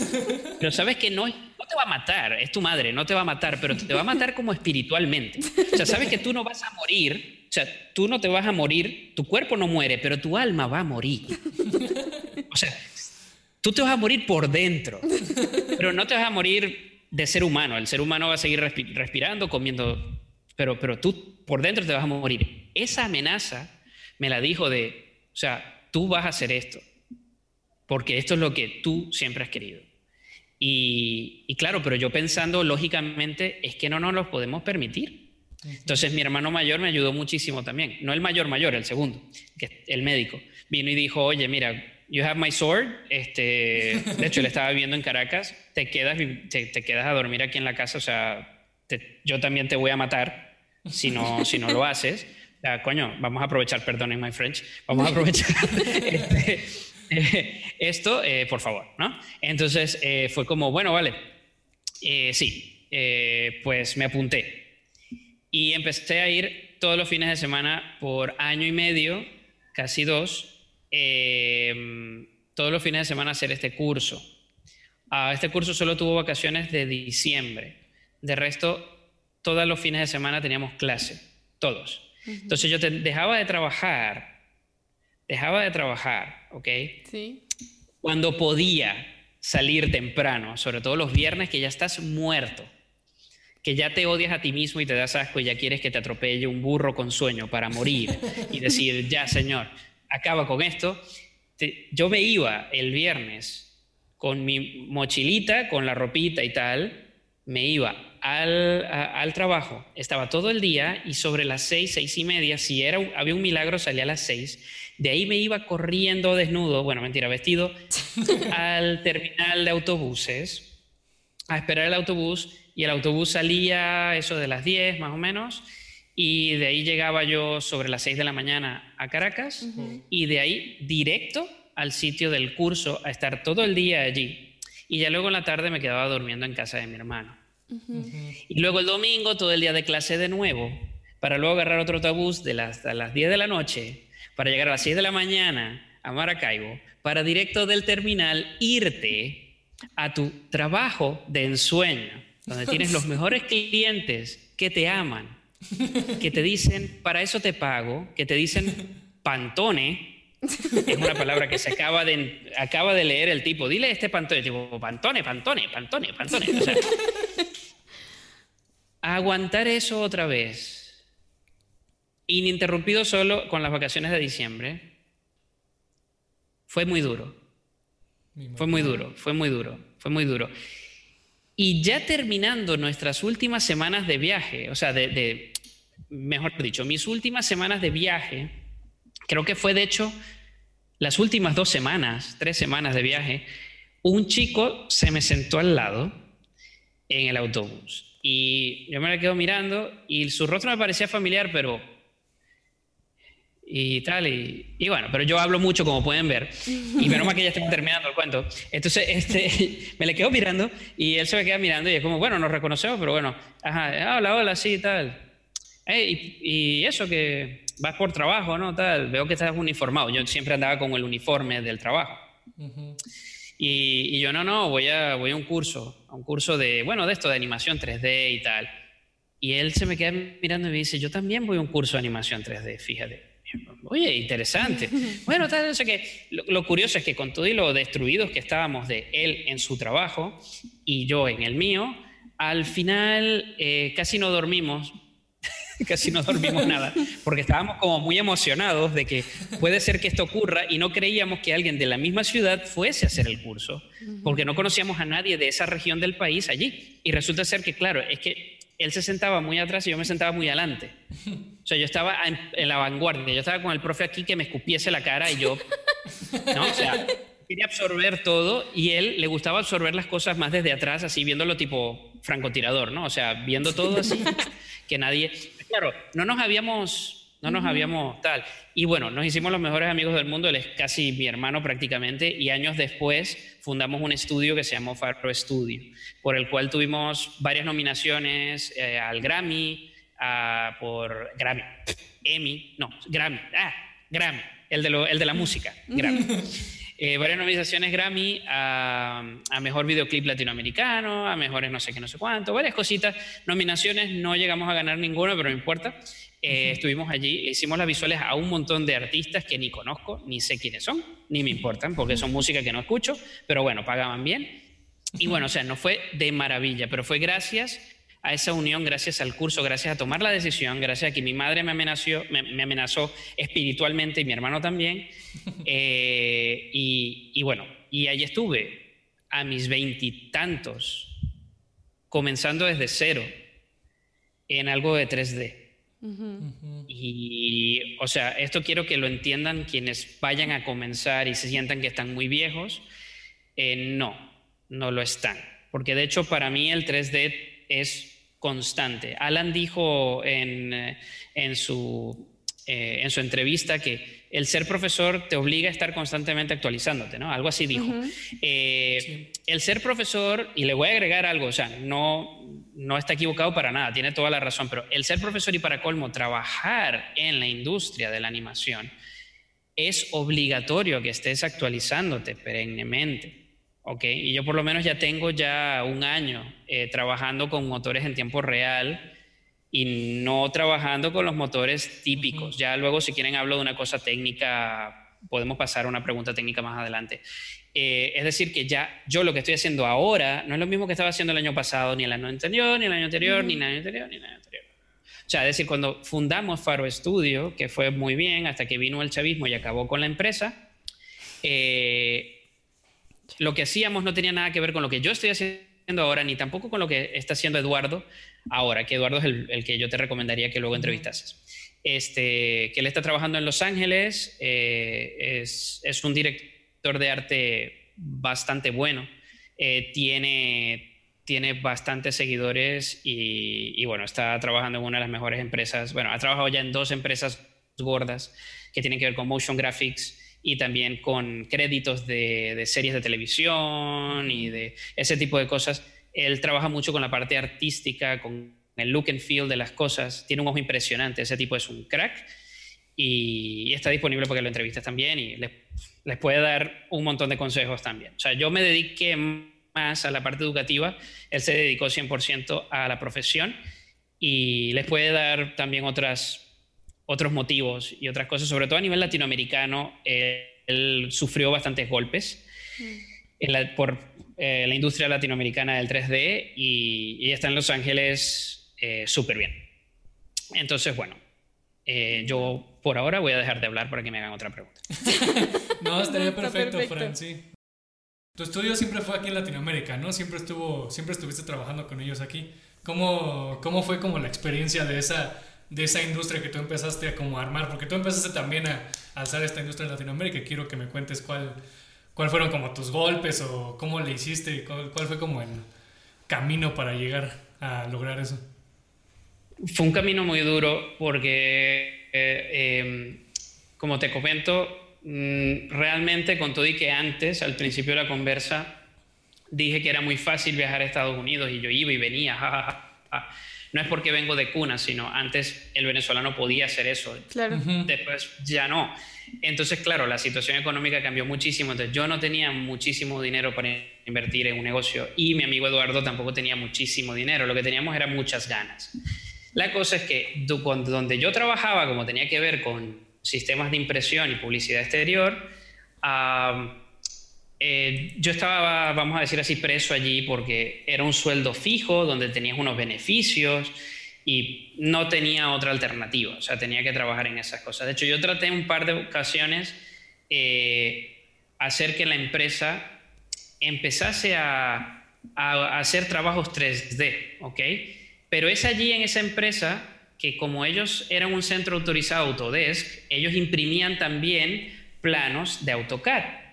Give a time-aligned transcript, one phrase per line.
[0.60, 3.22] pero sabes que no, no te va a matar, es tu madre, no te va
[3.22, 5.38] a matar, pero te va a matar como espiritualmente.
[5.72, 8.52] O sea, sabes que tú no vas a morir sea, tú no te vas a
[8.52, 11.26] morir, tu cuerpo no muere, pero tu alma va a morir.
[12.50, 12.72] O sea,
[13.60, 15.00] tú te vas a morir por dentro,
[15.76, 17.76] pero no te vas a morir de ser humano.
[17.76, 20.20] El ser humano va a seguir respirando, comiendo,
[20.56, 22.70] pero, pero tú por dentro te vas a morir.
[22.74, 23.70] Esa amenaza
[24.18, 26.80] me la dijo de, o sea, tú vas a hacer esto,
[27.86, 29.80] porque esto es lo que tú siempre has querido.
[30.58, 35.23] Y, y claro, pero yo pensando lógicamente, es que no nos lo podemos permitir.
[35.64, 37.98] Entonces mi hermano mayor me ayudó muchísimo también.
[38.02, 39.20] No el mayor mayor, el segundo,
[39.58, 40.40] que es el médico.
[40.68, 42.86] Vino y dijo, oye, mira, you have my sword.
[43.10, 45.54] Este, de hecho, él estaba viviendo en Caracas.
[45.74, 46.18] Te quedas,
[46.50, 47.98] te, quedas a dormir aquí en la casa.
[47.98, 48.68] O sea,
[49.24, 52.26] yo también te voy a matar si no, si no lo haces.
[52.82, 55.48] coño, vamos a aprovechar, perdonen my French, vamos a aprovechar
[56.06, 56.64] este,
[57.10, 59.18] eh, esto, eh, por favor, ¿no?
[59.40, 61.14] Entonces eh, fue como, bueno, vale,
[62.32, 62.88] sí,
[63.62, 64.63] pues me apunté
[65.54, 69.24] y empecé a ir todos los fines de semana por año y medio,
[69.72, 74.20] casi dos, em, todos los fines de semana a hacer este curso.
[75.12, 77.76] Ah, este curso solo tuvo vacaciones de diciembre.
[78.20, 78.84] De resto,
[79.42, 81.22] todos los fines de semana teníamos clase,
[81.60, 82.02] todos.
[82.26, 84.40] Entonces yo te dejaba de trabajar,
[85.28, 86.68] dejaba de trabajar, ¿ok?
[87.08, 87.46] Sí.
[88.00, 89.06] Cuando podía
[89.38, 92.68] salir temprano, sobre todo los viernes que ya estás muerto
[93.64, 95.90] que ya te odias a ti mismo y te das asco y ya quieres que
[95.90, 98.10] te atropelle un burro con sueño para morir
[98.52, 99.66] y decir, ya Señor,
[100.10, 101.00] acaba con esto.
[101.90, 103.82] yo me iba el viernes
[104.18, 107.10] con mi mochilita, con la ropita y tal,
[107.46, 112.24] me iba al, al, trabajo, estaba todo el día y sobre las seis, seis y
[112.24, 114.62] media, si era, había un milagro, salía a las seis,
[114.98, 117.72] de ahí me iba corriendo desnudo, bueno, mentira, vestido,
[118.52, 120.82] al terminal de autobuses,
[121.48, 125.62] a esperar el autobús y el autobús salía eso de las 10 más o menos
[126.16, 129.66] y de ahí llegaba yo sobre las 6 de la mañana a Caracas
[130.10, 134.58] y de ahí directo al sitio del curso a estar todo el día allí.
[134.88, 137.36] Y ya luego en la tarde me quedaba durmiendo en casa de mi hermano.
[138.48, 140.70] Y luego el domingo todo el día de clase de nuevo
[141.18, 144.04] para luego agarrar otro autobús de las, a las 10 de la noche
[144.36, 149.56] para llegar a las 6 de la mañana a Maracaibo para directo del terminal irte
[149.96, 155.38] a tu trabajo de ensueño donde tienes los mejores clientes que te aman,
[156.20, 161.58] que te dicen, para eso te pago, que te dicen pantone, es una palabra que
[161.58, 166.12] se acaba de, acaba de leer el tipo, dile este pantone, tipo, pantone, pantone, pantone,
[166.12, 166.46] pantone.
[169.00, 171.04] aguantar eso otra vez,
[172.26, 174.94] ininterrumpido solo con las vacaciones de diciembre,
[176.66, 177.42] fue muy duro.
[178.56, 180.50] Fue muy duro, fue muy duro, fue muy duro.
[181.56, 185.52] Y ya terminando nuestras últimas semanas de viaje, o sea, de,
[186.08, 188.50] mejor dicho, mis últimas semanas de viaje,
[189.28, 190.12] creo que fue de hecho
[190.98, 193.46] las últimas dos semanas, tres semanas de viaje,
[194.02, 196.12] un chico se me sentó al lado
[197.08, 198.18] en el autobús.
[198.22, 201.80] Y yo me la quedo mirando y su rostro me parecía familiar, pero
[203.66, 207.42] y tal, y, bueno, pero yo hablo mucho como pueden ver, y menos mal que
[207.42, 208.44] ya estoy terminando el cuento.
[208.70, 212.18] Entonces, este, me le quedo mirando y él se me queda mirando y es como,
[212.18, 215.18] bueno, nos reconocemos, pero bueno, ajá, hola, hola, sí, tal.
[215.86, 218.74] y, eso que vas por trabajo, ¿no?
[218.74, 220.10] Tal, veo que estás uniformado.
[220.10, 222.18] Yo siempre andaba con el uniforme del trabajo.
[223.56, 227.06] Y, yo, no, no, voy a, voy a un curso, a un curso de, bueno,
[227.06, 228.68] de esto, de animación 3D y tal.
[229.40, 231.92] Y él se me queda mirando y me dice, yo también voy a un curso
[231.92, 233.33] de animación 3D, fíjate.
[233.84, 234.88] Oye, interesante.
[235.24, 238.88] Bueno, tal, vez que lo, curioso es que con todo y lo destruidos que estábamos
[238.88, 240.38] de él en su trabajo
[240.84, 241.94] y yo en el mío,
[242.36, 244.92] al final eh, casi no dormimos
[245.86, 249.24] casi no dormimos nada, porque estábamos como muy emocionados de que
[249.60, 253.06] puede ser que esto ocurra y no creíamos que alguien de la misma ciudad fuese
[253.06, 253.82] a hacer el curso,
[254.22, 257.00] porque no conocíamos a nadie de esa región del país allí.
[257.02, 260.04] Y resulta ser que, claro, es que él se sentaba muy atrás y yo me
[260.04, 260.90] sentaba muy adelante.
[261.64, 264.44] O sea, yo estaba en, la vanguardia, yo estaba con el profe aquí que me
[264.44, 265.56] escupiese la cara y yo,
[266.54, 266.62] ¿no?
[266.62, 267.06] O sea,
[267.48, 271.56] quería absorber todo y él le gustaba absorber las cosas más desde atrás, así viéndolo
[271.56, 273.04] tipo francotirador, ¿no?
[273.04, 274.22] O sea, viendo todo así,
[274.88, 275.30] que nadie,
[275.68, 278.42] claro, no nos habíamos, no nos habíamos tal.
[278.74, 282.34] Y bueno, nos hicimos los mejores amigos del mundo, él es casi mi hermano prácticamente,
[282.34, 285.82] y años después fundamos un estudio que se llamó Faro Studio,
[286.22, 289.92] por el cual tuvimos varias nominaciones eh, al Grammy,
[290.80, 291.62] por Grammy,
[292.24, 293.74] Emmy, no, Grammy, ah,
[294.08, 296.24] Grammy, el de, el de la música, Grammy.
[297.06, 299.22] Eh, varias nominaciones Grammy a,
[299.60, 303.14] Mejor Videoclip Latinoamericano, a Mejores no sé qué, no sé cuánto, varias cositas.
[303.44, 306.00] Nominaciones, no llegamos a ganar ninguna, pero no importa.
[306.40, 310.40] Eh, estuvimos allí, hicimos las visuales a un montón de artistas que ni conozco, ni
[310.40, 314.24] sé quiénes son, ni me importan, porque son música que no escucho, pero bueno, pagaban
[314.24, 314.62] bien.
[315.18, 317.93] Y bueno, o sea, no fue de maravilla, pero fue gracias
[318.24, 321.34] a esa unión, gracias al curso, gracias a tomar la decisión, gracias a que mi
[321.34, 325.08] madre me amenazó, me, amenazó espiritualmente y mi hermano también.
[325.66, 328.94] Eh, y, bueno, y ahí estuve
[329.30, 331.18] a mis veintitantos,
[332.08, 333.24] comenzando desde cero,
[334.48, 335.54] en algo de 3D.
[336.86, 341.80] Y, o sea, esto quiero que lo entiendan quienes vayan a comenzar y se sientan
[341.80, 342.80] que están muy viejos.
[343.56, 344.14] Eh, no,
[344.68, 345.36] no lo están.
[345.72, 347.34] Porque de hecho para mí el 3D
[347.68, 348.13] es
[348.44, 349.16] constante.
[349.18, 350.98] Alan dijo en, eh,
[351.34, 352.28] en, su,
[352.66, 357.32] eh, en su entrevista que el ser profesor te obliga a estar constantemente actualizándote, ¿no?
[357.32, 357.90] Algo así dijo.
[358.42, 362.42] Eh, el ser profesor, y le voy a agregar algo, o sea, no,
[362.74, 365.80] no está equivocado para nada, tiene toda la razón, pero el ser profesor y para
[365.80, 368.90] colmo, trabajar en la industria de la animación,
[369.74, 373.43] es obligatorio que estés actualizándote perennemente.
[373.84, 374.04] ¿Ok?
[374.04, 378.14] Y yo por lo menos ya tengo ya un año eh, trabajando con motores en
[378.14, 379.12] tiempo real
[379.70, 382.58] y no trabajando con los motores típicos.
[382.58, 386.62] Ya luego si quieren hablo de una cosa técnica, podemos pasar a una pregunta técnica
[386.62, 387.20] más adelante.
[387.74, 390.86] Eh, es decir, que ya yo lo que estoy haciendo ahora no es lo mismo
[390.86, 393.54] que estaba haciendo el año pasado, ni el año anterior, ni el año anterior, ni
[393.54, 394.64] el año anterior, ni el año anterior.
[395.26, 399.02] O sea, es decir, cuando fundamos Faro Studio, que fue muy bien hasta que vino
[399.02, 400.70] el chavismo y acabó con la empresa,
[401.42, 402.43] eh,
[403.38, 406.24] lo que hacíamos no tenía nada que ver con lo que yo estoy haciendo ahora,
[406.24, 408.04] ni tampoco con lo que está haciendo Eduardo
[408.50, 411.40] ahora, que Eduardo es el, que yo te recomendaría que luego entrevistases.
[411.82, 418.70] Este, que él está trabajando en Los Ángeles, eh, es, un director de arte bastante
[418.70, 419.06] bueno,
[419.58, 425.40] eh, tiene, tiene bastantes seguidores y, y, bueno, está trabajando en una de las mejores
[425.40, 428.34] empresas, bueno, ha trabajado ya en dos empresas gordas
[428.72, 434.30] que tienen que ver con motion graphics y también con créditos de, series de televisión
[434.30, 435.82] y de ese tipo de cosas.
[436.12, 440.26] Él trabaja mucho con la parte artística, con el look and feel de las cosas.
[440.28, 441.22] Tiene un ojo impresionante.
[441.22, 442.26] Ese tipo es un crack
[442.94, 445.50] y, está disponible para que lo entrevistes también y les,
[446.04, 448.12] les, puede dar un montón de consejos también.
[448.14, 450.98] O sea, yo me dediqué más a la parte educativa,
[451.30, 453.56] él se dedicó 100% a la profesión
[454.18, 456.43] y les puede dar también otras
[457.06, 462.44] otros motivos y otras cosas, sobre todo a nivel latinoamericano, él sufrió bastantes golpes
[462.78, 463.74] mm.
[463.76, 463.98] por
[464.36, 469.52] eh, la industria latinoamericana del 3D y, está en Los Ángeles eh, súper bien.
[470.54, 471.16] Entonces, bueno,
[471.86, 474.80] eh, yo por ahora voy a dejar de hablar para que me hagan otra pregunta.
[475.82, 477.42] no, estaría perfecto, Fran, sí.
[478.36, 480.12] Tu estudio siempre fue aquí en Latinoamérica, ¿no?
[480.12, 482.50] Siempre, estuvo, siempre estuviste trabajando con ellos aquí.
[482.82, 485.40] ¿Cómo, cómo fue como la experiencia de esa
[485.74, 489.42] de esa industria que tú empezaste a como armar, porque tú empezaste también a, alzar
[489.42, 490.44] esta industria en Latinoamérica.
[490.44, 491.54] Quiero que me cuentes cuál,
[492.14, 495.48] cuál fueron como tus golpes o cómo le hiciste, cuál, cuál fue como el
[496.28, 498.38] camino para llegar a lograr eso.
[499.74, 503.18] Fue un camino muy duro porque, eh, em,
[503.76, 508.80] como te comento, mm, realmente con todo y que antes, al principio de la conversa,
[509.50, 512.36] dije que era muy fácil viajar a Estados Unidos y yo iba y venía,
[513.74, 517.18] No es porque vengo de cuna, sino antes el venezolano podía hacer eso.
[517.28, 517.60] Claro.
[517.84, 518.94] Después ya no.
[519.42, 521.72] Entonces, claro, la situación económica cambió muchísimo.
[521.72, 526.04] Entonces, yo no tenía muchísimo dinero para invertir en un negocio y mi amigo Eduardo
[526.04, 527.46] tampoco tenía muchísimo dinero.
[527.46, 528.96] Lo que teníamos era muchas ganas.
[529.54, 534.30] La cosa es que donde yo trabajaba, como tenía que ver con sistemas de impresión
[534.30, 535.50] y publicidad exterior,
[537.66, 542.28] eh, yo estaba, vamos a decir así, preso allí porque era un sueldo fijo, donde
[542.28, 543.72] tenías unos beneficios
[544.26, 547.86] y no tenía otra alternativa, o sea, tenía que trabajar en esas cosas.
[547.86, 549.74] De hecho, yo traté un par de ocasiones
[550.28, 551.24] eh,
[551.58, 552.84] hacer que la empresa
[553.60, 557.60] empezase a, a, hacer trabajos 3D, ¿ok?
[558.28, 563.32] Pero es allí en esa empresa que como ellos eran un centro autorizado Autodesk, ellos
[563.32, 566.43] imprimían también planos de AutoCAD.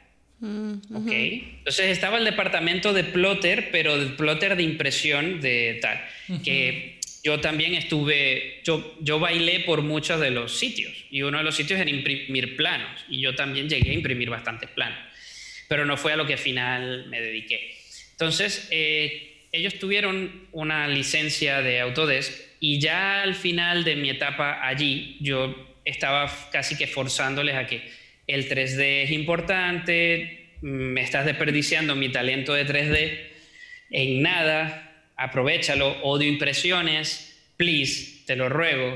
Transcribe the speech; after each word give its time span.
Mm, 0.42 0.74
¿ok? 0.96 1.12
Entonces 1.12 1.86
estaba 1.92 2.18
el 2.18 2.26
departamento 2.26 2.94
de 2.94 3.04
plotter, 3.04 3.70
pero 3.72 3.98
de 3.98 4.08
plotter 4.08 4.56
de 4.56 4.64
impresión 4.64 5.40
de 5.40 5.80
tal, 5.82 6.04
que 6.44 7.00
yo 7.24 7.40
también 7.40 7.76
estuve, 7.76 8.60
yo, 8.64 8.98
yo 9.02 9.20
bailé 9.20 9.60
por 9.60 9.84
muchos 9.84 10.20
de 10.20 10.32
los 10.32 10.58
sitios 10.58 10.92
y 11.12 11.22
uno 11.22 11.38
de 11.38 11.44
los 11.44 11.56
sitios 11.56 11.80
era 11.80 11.90
imprimir 11.90 12.58
planos 12.58 13.06
y 13.08 13.22
yo 13.22 13.36
también 13.36 13.70
llegué 13.70 13.92
a 13.92 13.94
imprimir 13.94 14.32
bastantes 14.32 14.70
planos, 14.72 14.98
pero 15.68 15.86
no 15.86 15.96
fue 15.96 16.14
a 16.14 16.16
lo 16.16 16.26
que 16.26 16.34
al 16.34 16.40
final 16.40 17.06
me 17.08 17.22
dediqué. 17.22 17.76
Entonces, 18.14 18.68
eh, 18.72 19.46
ellos 19.52 19.78
tuvieron 19.78 20.48
una 20.52 20.88
licencia 20.88 21.62
de 21.62 21.82
Autodesk 21.82 22.34
y 22.60 22.80
ya 22.80 23.22
al 23.22 23.36
final 23.36 23.84
de 23.84 23.96
mi 23.96 24.10
etapa 24.10 24.66
allí, 24.66 25.18
yo 25.20 25.78
estaba 25.86 26.32
casi 26.52 26.76
que 26.76 26.88
forzándoles 26.88 27.56
a 27.56 27.68
que 27.68 28.01
el 28.28 28.50
3D 28.50 29.04
es 29.04 29.12
importante, 29.12 30.56
me 30.62 31.02
estás 31.02 31.26
desperdiciando 31.26 31.96
mi 31.96 32.10
talento 32.10 32.54
de 32.54 32.66
3D 32.66 33.20
en 33.90 34.22
nada, 34.22 35.06
aprovechalo, 35.18 36.02
odio 36.04 36.28
impresiones, 36.28 37.40
please, 37.58 38.24
te 38.26 38.36
lo 38.36 38.50
ruego, 38.50 38.96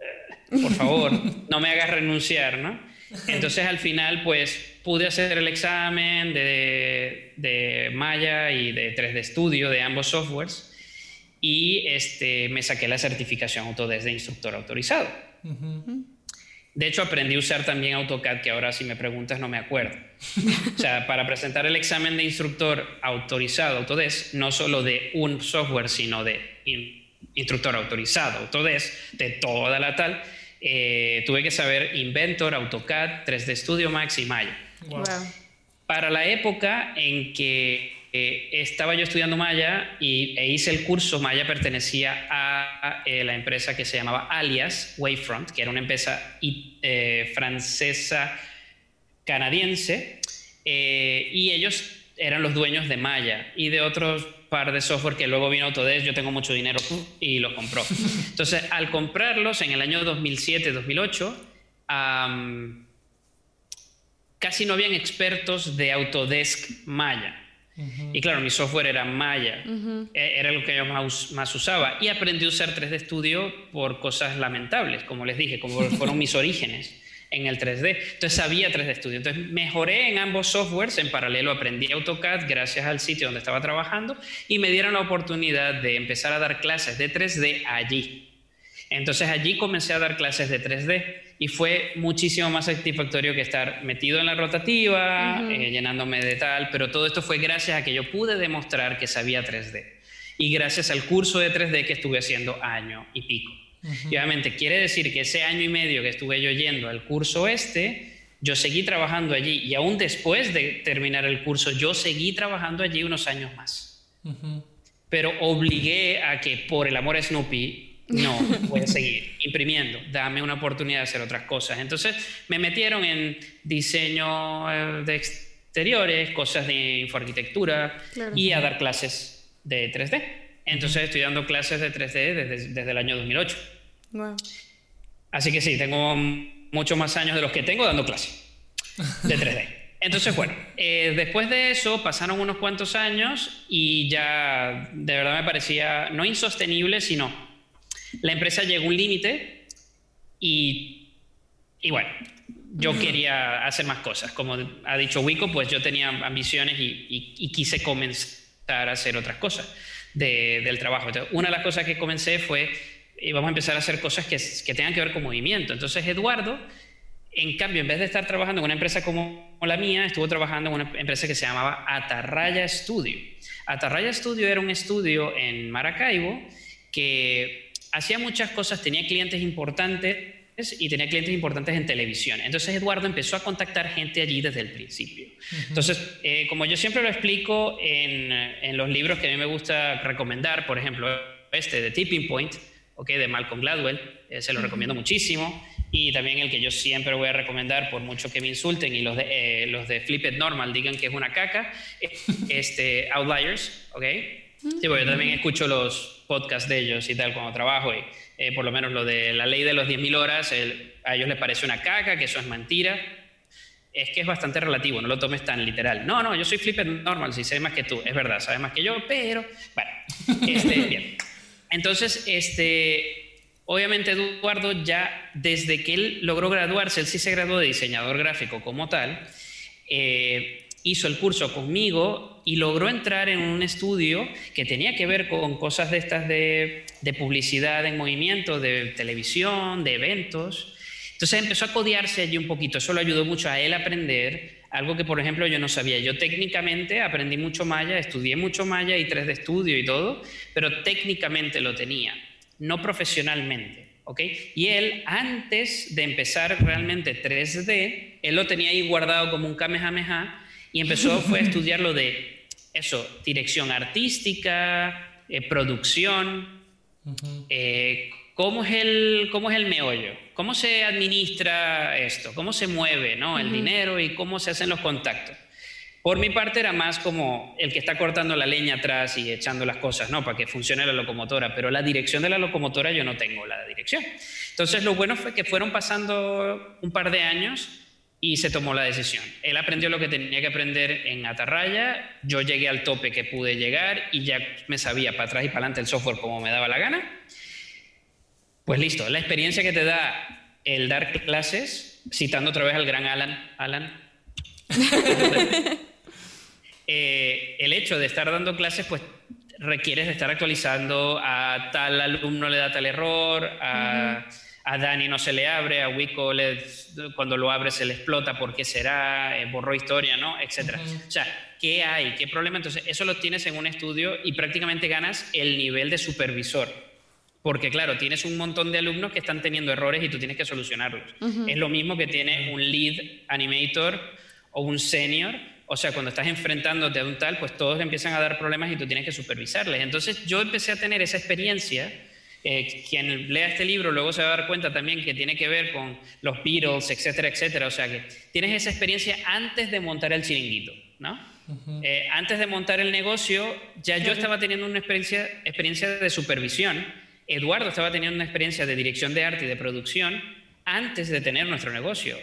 eh, 0.00 0.60
por 0.62 0.72
favor, 0.72 1.12
no 1.50 1.60
me 1.60 1.68
hagas 1.70 1.90
renunciar, 1.90 2.58
¿no? 2.58 2.88
Entonces 3.26 3.64
al 3.66 3.78
final 3.78 4.22
pues 4.22 4.80
pude 4.82 5.06
hacer 5.06 5.38
el 5.38 5.48
examen 5.48 6.34
de, 6.34 7.32
de 7.36 7.90
Maya 7.94 8.50
y 8.52 8.72
de 8.72 8.94
3D 8.94 9.22
Studio 9.24 9.70
de 9.70 9.80
ambos 9.80 10.08
softwares 10.08 10.74
y 11.40 11.86
este, 11.86 12.48
me 12.48 12.62
saqué 12.62 12.88
la 12.88 12.98
certificación 12.98 13.66
Autodesk 13.66 14.04
de 14.04 14.12
instructor 14.12 14.54
autorizado. 14.54 15.08
De 16.78 16.86
hecho, 16.86 17.02
aprendí 17.02 17.34
a 17.34 17.40
usar 17.40 17.64
también 17.64 17.94
AutoCAD, 17.94 18.40
que 18.40 18.50
ahora 18.50 18.70
si 18.70 18.84
me 18.84 18.94
preguntas 18.94 19.40
no 19.40 19.48
me 19.48 19.58
acuerdo. 19.58 19.98
o 20.76 20.78
sea, 20.78 21.06
para 21.08 21.26
presentar 21.26 21.66
el 21.66 21.74
examen 21.74 22.16
de 22.16 22.22
instructor 22.22 22.86
autorizado 23.02 23.78
Autodesk, 23.78 24.34
no 24.34 24.52
solo 24.52 24.84
de 24.84 25.10
un 25.14 25.42
software, 25.42 25.88
sino 25.88 26.22
de 26.22 26.40
instructor 27.34 27.74
autorizado 27.74 28.38
Autodesk, 28.38 28.94
de 29.14 29.30
toda 29.30 29.80
la 29.80 29.96
tal, 29.96 30.22
eh, 30.60 31.24
tuve 31.26 31.42
que 31.42 31.50
saber 31.50 31.96
Inventor, 31.96 32.54
AutoCAD, 32.54 33.24
3D 33.26 33.56
Studio 33.56 33.90
Max 33.90 34.16
y 34.20 34.26
Maya. 34.26 34.56
Para 35.86 36.10
la 36.10 36.26
época 36.26 36.92
en 36.94 37.32
que 37.32 37.97
eh, 38.12 38.48
estaba 38.52 38.94
yo 38.94 39.02
estudiando 39.02 39.36
Maya 39.36 39.96
y, 40.00 40.34
e 40.38 40.48
hice 40.48 40.70
el 40.70 40.84
curso. 40.84 41.20
Maya 41.20 41.46
pertenecía 41.46 42.26
a, 42.30 43.02
eh, 43.04 43.22
la 43.24 43.34
empresa 43.34 43.76
que 43.76 43.84
se 43.84 43.98
llamaba 43.98 44.28
Alias 44.30 44.94
Wavefront, 44.96 45.50
que 45.50 45.62
era 45.62 45.70
una 45.70 45.80
empresa 45.80 46.38
eh, 46.40 47.30
francesa 47.34 48.38
canadiense, 49.24 50.20
y 50.64 51.50
ellos 51.50 51.96
eran 52.16 52.42
los 52.42 52.52
dueños 52.52 52.88
de 52.88 52.96
Maya 52.98 53.52
y 53.56 53.68
de 53.70 53.80
otros 53.80 54.26
par 54.48 54.72
de 54.72 54.80
software 54.80 55.16
que 55.16 55.26
luego 55.26 55.50
vino 55.50 55.66
Autodesk, 55.66 56.04
yo 56.04 56.14
tengo 56.14 56.30
mucho 56.30 56.52
dinero 56.52 56.78
y 57.20 57.38
los 57.38 57.52
compró. 57.54 57.84
Entonces, 58.30 58.64
al 58.70 58.90
comprarlos 58.90 59.62
en 59.62 59.72
el 59.72 59.80
año 59.80 60.02
2007-2008, 60.02 61.34
casi 64.38 64.66
no 64.66 64.74
habían 64.74 64.94
expertos 64.94 65.76
de 65.76 65.92
Autodesk 65.92 66.86
Maya. 66.86 67.47
Y 68.12 68.20
claro, 68.20 68.40
mi 68.40 68.50
software 68.50 68.88
era 68.88 69.04
Maya, 69.04 69.62
e, 70.12 70.40
era 70.40 70.50
lo 70.50 70.64
que 70.64 70.74
yo 70.76 70.84
más, 70.84 71.30
más, 71.32 71.54
usaba. 71.54 71.98
Y 72.00 72.08
aprendí 72.08 72.44
a 72.44 72.48
usar 72.48 72.74
3D 72.74 72.98
Studio 73.00 73.52
por 73.70 74.00
cosas 74.00 74.36
lamentables, 74.36 75.04
como 75.04 75.24
les 75.24 75.38
dije, 75.38 75.60
como 75.60 75.82
fueron 75.90 76.18
mis 76.18 76.34
orígenes 76.34 76.94
en 77.30 77.46
el 77.46 77.58
3D. 77.58 77.96
Entonces 78.14 78.32
sabía 78.32 78.72
3D 78.72 78.96
Studio. 78.96 79.18
Entonces 79.18 79.46
mejoré 79.46 80.08
en 80.10 80.18
ambos 80.18 80.48
softwares, 80.48 80.98
en 80.98 81.10
paralelo 81.10 81.52
aprendí 81.52 81.92
AutoCAD 81.92 82.48
gracias 82.48 82.84
al 82.86 82.98
sitio 82.98 83.28
donde 83.28 83.38
estaba 83.38 83.60
trabajando 83.60 84.16
y 84.48 84.58
me 84.58 84.70
dieron 84.70 84.94
la 84.94 85.00
oportunidad 85.00 85.80
de 85.80 85.96
empezar 85.96 86.32
a 86.32 86.38
dar 86.38 86.60
clases 86.60 86.98
de 86.98 87.12
3D 87.12 87.64
allí. 87.66 88.28
Entonces 88.90 89.28
allí 89.28 89.58
comencé 89.58 89.92
a 89.92 89.98
dar 89.98 90.16
clases 90.16 90.48
de 90.48 90.62
3D 90.62 91.27
y 91.38 91.48
fue 91.48 91.92
muchísimo 91.96 92.50
más 92.50 92.66
satisfactorio 92.66 93.34
que 93.34 93.42
estar 93.42 93.84
metido 93.84 94.18
en 94.18 94.26
la 94.26 94.34
rotativa, 94.34 95.40
eh, 95.50 95.70
llenándome 95.70 96.20
de 96.20 96.34
tal, 96.36 96.68
pero 96.70 96.90
todo 96.90 97.06
esto 97.06 97.22
fue 97.22 97.38
gracias 97.38 97.80
a 97.80 97.84
que 97.84 97.94
yo 97.94 98.10
pude 98.10 98.36
demostrar 98.36 98.98
que 98.98 99.06
sabía 99.06 99.44
3D 99.44 99.84
y 100.38 100.50
gracias 100.50 100.90
al 100.90 101.04
curso 101.04 101.38
de 101.38 101.52
3D 101.52 101.86
que 101.86 101.92
estuve 101.92 102.18
haciendo 102.18 102.62
año 102.62 103.06
y 103.14 103.22
pico. 103.22 103.52
Y 103.82 104.08
obviamente 104.08 104.56
quiere 104.56 104.78
decir 104.78 105.12
que 105.12 105.20
ese 105.20 105.44
año 105.44 105.60
y 105.60 105.68
medio 105.68 106.02
que 106.02 106.08
estuve 106.08 106.42
yo 106.42 106.50
yendo 106.50 106.88
al 106.88 107.04
curso 107.04 107.46
este, 107.46 108.12
yo 108.40 108.56
seguí 108.56 108.82
trabajando 108.82 109.34
allí 109.34 109.60
y 109.64 109.74
aún 109.74 109.98
después 109.98 110.52
de 110.52 110.82
terminar 110.84 111.24
el 111.24 111.44
curso, 111.44 111.70
yo 111.70 111.94
seguí 111.94 112.32
trabajando 112.32 112.82
allí 112.82 113.04
unos 113.04 113.28
años 113.28 113.54
más. 113.54 114.04
Pero 115.08 115.32
obligué 115.40 116.22
a 116.22 116.40
que 116.40 116.66
por 116.68 116.88
el 116.88 116.96
amor 116.96 117.16
a 117.16 117.22
Snoopy 117.22 117.87
no, 118.08 118.38
voy 118.62 118.80
a 118.80 118.86
seguir 118.86 119.36
imprimiendo, 119.40 119.98
dame 120.10 120.42
una 120.42 120.54
oportunidad 120.54 121.00
de 121.00 121.04
hacer 121.04 121.20
otras 121.20 121.44
cosas. 121.44 121.78
Entonces 121.78 122.16
me 122.48 122.58
metieron 122.58 123.04
en 123.04 123.38
diseño 123.64 124.72
eh, 124.72 125.04
de 125.04 125.16
exteriores, 125.16 126.30
cosas 126.30 126.66
de 126.66 127.00
infoarquitectura 127.00 128.02
y 128.34 128.52
a 128.52 128.60
dar 128.60 128.78
clases 128.78 129.50
de 129.64 129.92
3D. 129.92 130.22
Entonces 130.64 131.04
estoy 131.04 131.22
dando 131.22 131.46
clases 131.46 131.80
de 131.80 131.92
3D 131.92 132.48
desde, 132.74 132.90
el 132.90 132.98
año 132.98 133.16
2008. 133.16 133.56
Así 135.30 135.52
que 135.52 135.60
sí, 135.60 135.78
tengo 135.78 136.16
muchos 136.16 136.98
más 136.98 137.16
años 137.16 137.36
de 137.36 137.42
los 137.42 137.52
que 137.52 137.62
tengo 137.62 137.84
dando 137.84 138.04
clases 138.04 138.44
de 139.22 139.36
3D. 139.36 139.74
Entonces, 140.00 140.34
bueno, 140.36 140.54
eh, 140.76 141.12
después 141.16 141.50
de 141.50 141.72
eso 141.72 142.02
pasaron 142.04 142.38
unos 142.38 142.58
cuantos 142.58 142.94
años 142.94 143.64
y 143.68 144.08
ya 144.08 144.90
de 144.92 145.16
verdad 145.16 145.40
me 145.40 145.44
parecía 145.44 146.10
no 146.10 146.24
insostenible, 146.24 147.00
sino 147.00 147.47
la 148.22 148.32
empresa 148.32 148.62
llegó 148.62 148.84
a 148.84 148.88
un 148.88 148.96
límite 148.96 149.66
y, 150.40 151.12
y, 151.80 151.90
bueno, 151.90 152.08
yo 152.74 152.98
quería 152.98 153.66
hacer 153.66 153.86
más 153.86 153.98
cosas. 153.98 154.32
Como 154.32 154.56
ha 154.84 154.96
dicho 154.96 155.20
Wico, 155.20 155.50
pues 155.50 155.68
yo 155.68 155.82
tenía 155.82 156.08
ambiciones 156.08 156.78
y, 156.78 157.34
y, 157.38 157.52
quise 157.52 157.82
comenzar 157.82 158.88
a 158.88 158.92
hacer 158.92 159.16
otras 159.16 159.36
cosas 159.36 159.72
del 160.14 160.78
trabajo. 160.78 161.08
una 161.32 161.48
de 161.48 161.56
las 161.56 161.64
cosas 161.64 161.84
que 161.84 161.98
comencé 161.98 162.38
fue, 162.38 162.70
vamos 163.32 163.48
a 163.48 163.50
empezar 163.50 163.76
a 163.76 163.78
hacer 163.78 164.00
cosas 164.00 164.26
que, 164.26 164.36
que 164.36 164.74
tengan 164.74 164.94
que 164.94 165.00
ver 165.00 165.12
con 165.12 165.22
movimiento. 165.22 165.72
Entonces 165.72 166.06
Eduardo, 166.06 166.58
en 167.32 167.56
cambio, 167.56 167.82
en 167.82 167.88
vez 167.88 167.98
de 167.98 168.06
estar 168.06 168.26
trabajando 168.26 168.60
en 168.60 168.64
una 168.64 168.74
empresa 168.74 169.04
como 169.04 169.58
la 169.62 169.76
mía, 169.76 170.04
estuvo 170.04 170.26
trabajando 170.28 170.70
en 170.70 170.74
una 170.74 170.92
empresa 170.98 171.26
que 171.26 171.34
se 171.34 171.46
llamaba 171.46 171.84
Atarraya 171.86 172.66
Studio. 172.66 173.16
Atarraya 173.66 174.12
Studio 174.12 174.48
era 174.48 174.60
un 174.60 174.70
estudio 174.70 175.36
en 175.36 175.70
Maracaibo 175.70 176.42
que 176.90 177.67
hacía 177.92 178.18
muchas 178.18 178.50
cosas, 178.50 178.82
tenía 178.82 179.06
clientes 179.06 179.40
importantes 179.40 180.34
y 180.78 180.88
tenía 180.88 181.08
clientes 181.08 181.32
importantes 181.32 181.76
en 181.76 181.86
televisión. 181.86 182.40
Entonces 182.40 182.74
Eduardo 182.74 183.06
empezó 183.06 183.36
a 183.36 183.44
contactar 183.44 183.90
gente 183.90 184.20
allí 184.20 184.40
desde 184.40 184.60
el 184.60 184.72
principio. 184.72 185.26
Entonces, 185.68 186.18
eh, 186.22 186.46
como 186.48 186.64
yo 186.64 186.76
siempre 186.76 187.02
lo 187.02 187.08
explico 187.08 187.78
en, 187.80 188.32
en, 188.32 188.76
los 188.76 188.88
libros 188.88 189.18
que 189.18 189.28
a 189.28 189.30
mí 189.30 189.36
me 189.36 189.44
gusta 189.44 190.00
recomendar, 190.02 190.66
por 190.66 190.78
ejemplo, 190.78 191.08
este 191.52 191.80
de 191.80 191.90
Tipping 191.92 192.26
Point, 192.26 192.54
okay, 192.96 193.16
de 193.16 193.28
Malcolm 193.28 193.60
Gladwell, 193.60 194.00
eh, 194.28 194.42
se 194.42 194.52
lo 194.52 194.60
recomiendo 194.60 194.94
muchísimo. 194.94 195.64
Y 195.90 196.12
también 196.12 196.40
el 196.40 196.50
que 196.50 196.60
yo 196.60 196.70
siempre 196.70 197.14
voy 197.14 197.28
a 197.28 197.32
recomendar, 197.32 197.88
por 197.88 198.02
mucho 198.02 198.30
que 198.30 198.42
me 198.42 198.48
insulten 198.48 198.94
y 198.94 199.00
los 199.00 199.16
de, 199.16 199.62
eh, 199.62 199.66
los 199.68 199.88
de 199.88 200.00
Flip 200.00 200.26
It 200.26 200.34
Normal 200.34 200.72
digan 200.72 200.96
que 200.96 201.06
es 201.06 201.14
una 201.14 201.32
caca, 201.32 201.72
este, 202.48 203.08
Outliers, 203.12 203.86
¿ok? 203.92 204.04
Sí, 204.60 204.88
porque 204.88 205.04
yo 205.04 205.10
también 205.10 205.30
escucho 205.30 205.68
los 205.68 206.24
podcasts 206.26 206.68
de 206.68 206.78
ellos 206.78 207.08
y 207.08 207.14
tal 207.14 207.32
cuando 207.32 207.52
trabajo 207.52 207.94
y 207.94 208.04
eh, 208.38 208.52
por 208.52 208.64
lo 208.64 208.72
menos 208.72 208.92
lo 208.92 209.04
de 209.04 209.32
la 209.32 209.46
ley 209.46 209.62
de 209.62 209.72
los 209.72 209.88
10.000 209.88 210.16
horas, 210.16 210.52
a 211.04 211.14
ellos 211.14 211.28
les 211.28 211.38
parece 211.38 211.66
una 211.66 211.82
caca, 211.82 212.16
que 212.16 212.24
eso 212.24 212.38
es 212.38 212.46
mentira. 212.46 212.98
Es 213.92 214.10
que 214.10 214.20
es 214.20 214.26
bastante 214.26 214.60
relativo, 214.60 215.00
no 215.00 215.08
lo 215.08 215.18
tomes 215.18 215.44
tan 215.44 215.64
literal. 215.64 216.06
No, 216.06 216.22
no, 216.22 216.36
yo 216.36 216.44
soy 216.44 216.58
flipper 216.58 216.86
normal, 216.86 217.32
si 217.32 217.42
sé 217.42 217.58
más 217.58 217.72
que 217.72 217.82
tú, 217.82 218.00
es 218.04 218.14
verdad, 218.14 218.38
sabes 218.38 218.60
más 218.60 218.72
que 218.72 218.82
yo, 218.84 218.96
pero 219.08 219.44
bueno, 219.74 219.90
este, 220.46 220.74
bien. 220.82 221.16
Entonces, 221.70 222.24
este, 222.28 223.40
obviamente 223.64 224.12
Eduardo 224.12 224.84
ya 224.84 225.30
desde 225.34 225.82
que 225.82 225.94
él 225.94 226.18
logró 226.22 226.48
graduarse, 226.48 227.00
él 227.00 227.06
sí 227.06 227.18
se 227.18 227.32
graduó 227.32 227.58
de 227.58 227.66
diseñador 227.66 228.18
gráfico 228.18 228.60
como 228.60 228.88
tal, 228.88 229.26
eh, 229.88 230.67
hizo 230.82 231.06
el 231.06 231.18
curso 231.18 231.52
conmigo 231.52 232.42
y 232.44 232.56
logró 232.56 232.88
entrar 232.88 233.28
en 233.28 233.40
un 233.40 233.62
estudio 233.62 234.26
que 234.54 234.64
tenía 234.64 234.96
que 234.96 235.06
ver 235.06 235.28
con 235.28 235.58
cosas 235.58 235.90
de 235.90 235.98
estas 235.98 236.28
de, 236.28 236.84
publicidad 237.18 237.84
en 237.84 237.96
movimiento, 237.96 238.60
de 238.60 238.86
televisión, 238.96 239.84
de 239.84 239.94
eventos. 239.94 240.74
Entonces 241.12 241.42
empezó 241.42 241.66
a 241.66 241.72
codiarse 241.72 242.22
allí 242.22 242.38
un 242.38 242.46
poquito. 242.46 242.78
Eso 242.78 242.92
lo 242.92 243.00
ayudó 243.00 243.24
mucho 243.24 243.50
a 243.50 243.60
él 243.60 243.74
a 243.74 243.78
aprender 243.78 244.62
algo 244.70 244.96
que, 244.96 245.04
por 245.04 245.18
ejemplo, 245.18 245.46
yo 245.46 245.58
no 245.58 245.68
sabía. 245.68 245.98
Yo 245.98 246.16
técnicamente 246.16 247.00
aprendí 247.00 247.36
mucho 247.36 247.64
Maya, 247.64 247.98
estudié 247.98 248.36
mucho 248.36 248.64
Maya 248.64 248.96
y 248.96 249.04
3D 249.04 249.30
estudio 249.30 249.78
y 249.78 249.84
todo, 249.84 250.22
pero 250.54 250.82
técnicamente 250.82 251.60
lo 251.60 251.74
tenía, 251.74 252.14
no 252.58 252.80
profesionalmente. 252.80 253.88
¿ok? 254.04 254.20
Y 254.54 254.68
él, 254.68 255.02
antes 255.04 255.94
de 255.94 256.02
empezar 256.02 256.64
realmente 256.64 257.22
3D, 257.22 258.20
él 258.22 258.34
lo 258.34 258.46
tenía 258.46 258.70
ahí 258.70 258.88
guardado 258.88 259.30
como 259.30 259.46
un 259.46 259.54
Kamehameha 259.54 260.47
y 260.72 260.80
empezó 260.80 261.20
fue 261.20 261.40
a 261.40 261.42
estudiar 261.42 261.80
lo 261.80 261.92
de 261.92 262.46
eso, 262.72 263.06
dirección 263.24 263.70
artística, 263.70 265.22
eh, 265.28 265.42
producción, 265.48 266.46
eh, 267.48 268.10
¿cómo, 268.34 268.64
es 268.64 268.72
el, 268.72 269.28
cómo 269.32 269.50
es 269.50 269.56
el 269.56 269.66
meollo, 269.66 270.12
cómo 270.34 270.54
se 270.54 270.84
administra 270.84 271.98
esto, 271.98 272.32
cómo 272.34 272.52
se 272.52 272.66
mueve 272.66 273.16
¿no? 273.16 273.38
el 273.38 273.52
dinero 273.52 273.98
y 273.98 274.14
cómo 274.14 274.38
se 274.38 274.50
hacen 274.50 274.68
los 274.68 274.80
contactos. 274.80 275.36
Por 276.02 276.18
mi 276.18 276.30
parte 276.30 276.60
era 276.60 276.72
más 276.72 276.98
como 277.00 277.56
el 277.58 277.72
que 277.72 277.80
está 277.80 277.98
cortando 277.98 278.36
la 278.36 278.46
leña 278.46 278.76
atrás 278.76 279.18
y 279.18 279.32
echando 279.32 279.66
las 279.66 279.78
cosas, 279.78 280.10
¿no? 280.10 280.24
Para 280.24 280.36
que 280.36 280.46
funcione 280.46 280.86
la 280.86 280.92
locomotora, 280.92 281.54
pero 281.54 281.70
la 281.70 281.82
dirección 281.82 282.22
de 282.22 282.30
la 282.30 282.38
locomotora 282.38 282.92
yo 282.92 283.04
no 283.04 283.16
tengo 283.16 283.44
la 283.44 283.66
dirección. 283.66 284.02
Entonces 284.50 284.84
lo 284.84 284.94
bueno 284.94 285.16
fue 285.16 285.34
que 285.34 285.44
fueron 285.44 285.70
pasando 285.70 286.78
un 286.80 286.90
par 286.92 287.10
de 287.10 287.22
años 287.22 287.68
y 288.20 288.36
se 288.36 288.50
tomó 288.50 288.74
la 288.74 288.82
decisión. 288.82 289.24
Él 289.42 289.56
aprendió 289.56 289.88
lo 289.88 289.98
que 289.98 290.08
tenía 290.08 290.40
que 290.40 290.48
aprender 290.48 291.06
en 291.06 291.24
Atarraya, 291.24 292.18
yo 292.22 292.40
llegué 292.40 292.68
al 292.68 292.82
tope 292.82 293.12
que 293.12 293.24
pude 293.24 293.56
llegar 293.56 294.08
y 294.12 294.24
ya 294.24 294.38
me 294.66 294.78
sabía 294.78 295.12
para 295.12 295.24
atrás 295.24 295.44
y 295.44 295.48
para 295.48 295.58
adelante 295.58 295.80
el 295.80 295.86
software 295.86 296.18
como 296.18 296.40
me 296.40 296.50
daba 296.50 296.68
la 296.68 296.78
gana. 296.78 297.20
Pues 298.64 298.80
listo, 298.80 299.08
la 299.08 299.18
experiencia 299.18 299.62
que 299.62 299.72
te 299.72 299.84
da 299.84 300.56
el 300.64 300.88
dar 300.88 301.12
clases, 301.24 302.02
citando 302.12 302.50
otra 302.50 302.64
vez 302.64 302.74
al 302.74 302.84
gran 302.84 303.06
Alan, 303.06 303.50
Alan, 303.56 304.08
eh, 306.86 307.56
el 307.58 307.72
hecho 307.72 307.98
de 307.98 308.06
estar 308.06 308.30
dando 308.30 308.56
clases, 308.56 308.84
pues 308.86 309.00
requieres 309.58 310.06
de 310.06 310.12
estar 310.12 310.30
actualizando, 310.30 311.20
a 311.22 311.70
tal 311.72 312.00
alumno 312.00 312.48
le 312.48 312.58
da 312.58 312.70
tal 312.70 312.84
error, 312.86 313.44
a 313.60 314.26
a 314.70 314.76
Dani 314.76 315.08
no 315.08 315.18
se 315.18 315.32
le 315.32 315.46
abre, 315.46 315.80
a 315.80 315.88
Wico 315.88 316.30
cuando 317.16 317.38
lo 317.38 317.50
abre 317.50 317.70
se 317.70 317.86
le 317.86 317.94
explota, 317.94 318.38
¿por 318.38 318.54
qué 318.54 318.66
será? 318.66 319.40
Eh, 319.40 319.46
borró 319.46 319.74
historia, 319.74 320.18
¿no? 320.18 320.38
Etcétera. 320.38 320.78
O 321.06 321.10
sea, 321.10 321.56
¿qué 321.58 321.82
hay? 321.84 322.14
¿Qué 322.16 322.28
problema? 322.28 322.58
Entonces, 322.58 322.82
eso 322.86 323.06
lo 323.06 323.16
tienes 323.16 323.46
en 323.46 323.56
un 323.56 323.66
estudio 323.66 324.18
y 324.22 324.34
prácticamente 324.34 324.86
ganas 324.86 325.30
el 325.32 325.56
nivel 325.56 325.88
de 325.88 325.96
supervisor. 325.96 326.68
Porque, 327.40 327.70
claro, 327.70 327.96
tienes 327.96 328.26
un 328.26 328.36
montón 328.36 328.70
de 328.70 328.76
alumnos 328.76 329.10
que 329.10 329.20
están 329.20 329.40
teniendo 329.40 329.72
errores 329.72 330.04
y 330.04 330.10
tú 330.10 330.18
tienes 330.18 330.36
que 330.36 330.44
solucionarlos. 330.44 331.02
Es 331.46 331.56
lo 331.56 331.70
mismo 331.70 331.96
que 331.96 332.06
tiene 332.06 332.52
un 332.52 332.70
lead 332.70 333.22
animator 333.28 333.98
o 334.50 334.60
un 334.60 334.78
senior. 334.78 335.34
O 335.64 335.78
sea, 335.78 335.92
cuando 335.92 336.10
estás 336.10 336.26
enfrentándote 336.26 337.00
a 337.00 337.06
un 337.06 337.16
tal, 337.16 337.38
pues 337.38 337.56
todos 337.56 337.80
empiezan 337.80 338.12
a 338.12 338.20
dar 338.20 338.38
problemas 338.38 338.70
y 338.70 338.76
tú 338.76 338.86
tienes 338.86 339.06
que 339.06 339.12
supervisarles. 339.12 339.80
Entonces, 339.80 340.26
yo 340.26 340.42
empecé 340.42 340.72
a 340.72 340.76
tener 340.76 341.00
esa 341.00 341.16
experiencia 341.16 341.90
eh, 342.50 342.82
quien 342.88 343.30
lea 343.30 343.48
este 343.48 343.66
libro 343.66 343.92
luego 343.92 344.10
se 344.10 344.22
va 344.22 344.28
a 344.28 344.36
dar 344.38 344.46
cuenta 344.46 344.72
también 344.72 345.04
que 345.04 345.12
tiene 345.12 345.36
que 345.36 345.48
ver 345.48 345.70
con 345.70 345.98
los 346.22 346.42
Beatles, 346.42 346.90
etcétera, 346.90 347.28
etcétera. 347.28 347.66
O 347.66 347.70
sea 347.70 347.88
que 347.88 348.04
tienes 348.32 348.52
esa 348.52 348.70
experiencia 348.70 349.18
antes 349.26 349.70
de 349.70 349.80
montar 349.80 350.14
el 350.14 350.22
chiringuito, 350.22 350.72
¿no? 350.98 351.20
Eh, 351.82 352.08
antes 352.10 352.38
de 352.38 352.46
montar 352.46 352.80
el 352.80 352.90
negocio, 352.90 353.54
ya 353.82 353.98
yo 353.98 354.12
estaba 354.12 354.38
teniendo 354.38 354.64
una 354.64 354.78
experiencia, 354.78 355.28
experiencia 355.44 355.90
de 355.90 356.08
supervisión. 356.08 356.86
Eduardo 357.26 357.68
estaba 357.68 357.92
teniendo 357.92 358.14
una 358.14 358.24
experiencia 358.24 358.64
de 358.64 358.76
dirección 358.76 359.12
de 359.12 359.24
arte 359.24 359.44
y 359.44 359.48
de 359.48 359.56
producción 359.56 360.18
antes 360.64 361.10
de 361.10 361.20
tener 361.20 361.46
nuestro 361.48 361.70
negocio. 361.70 362.16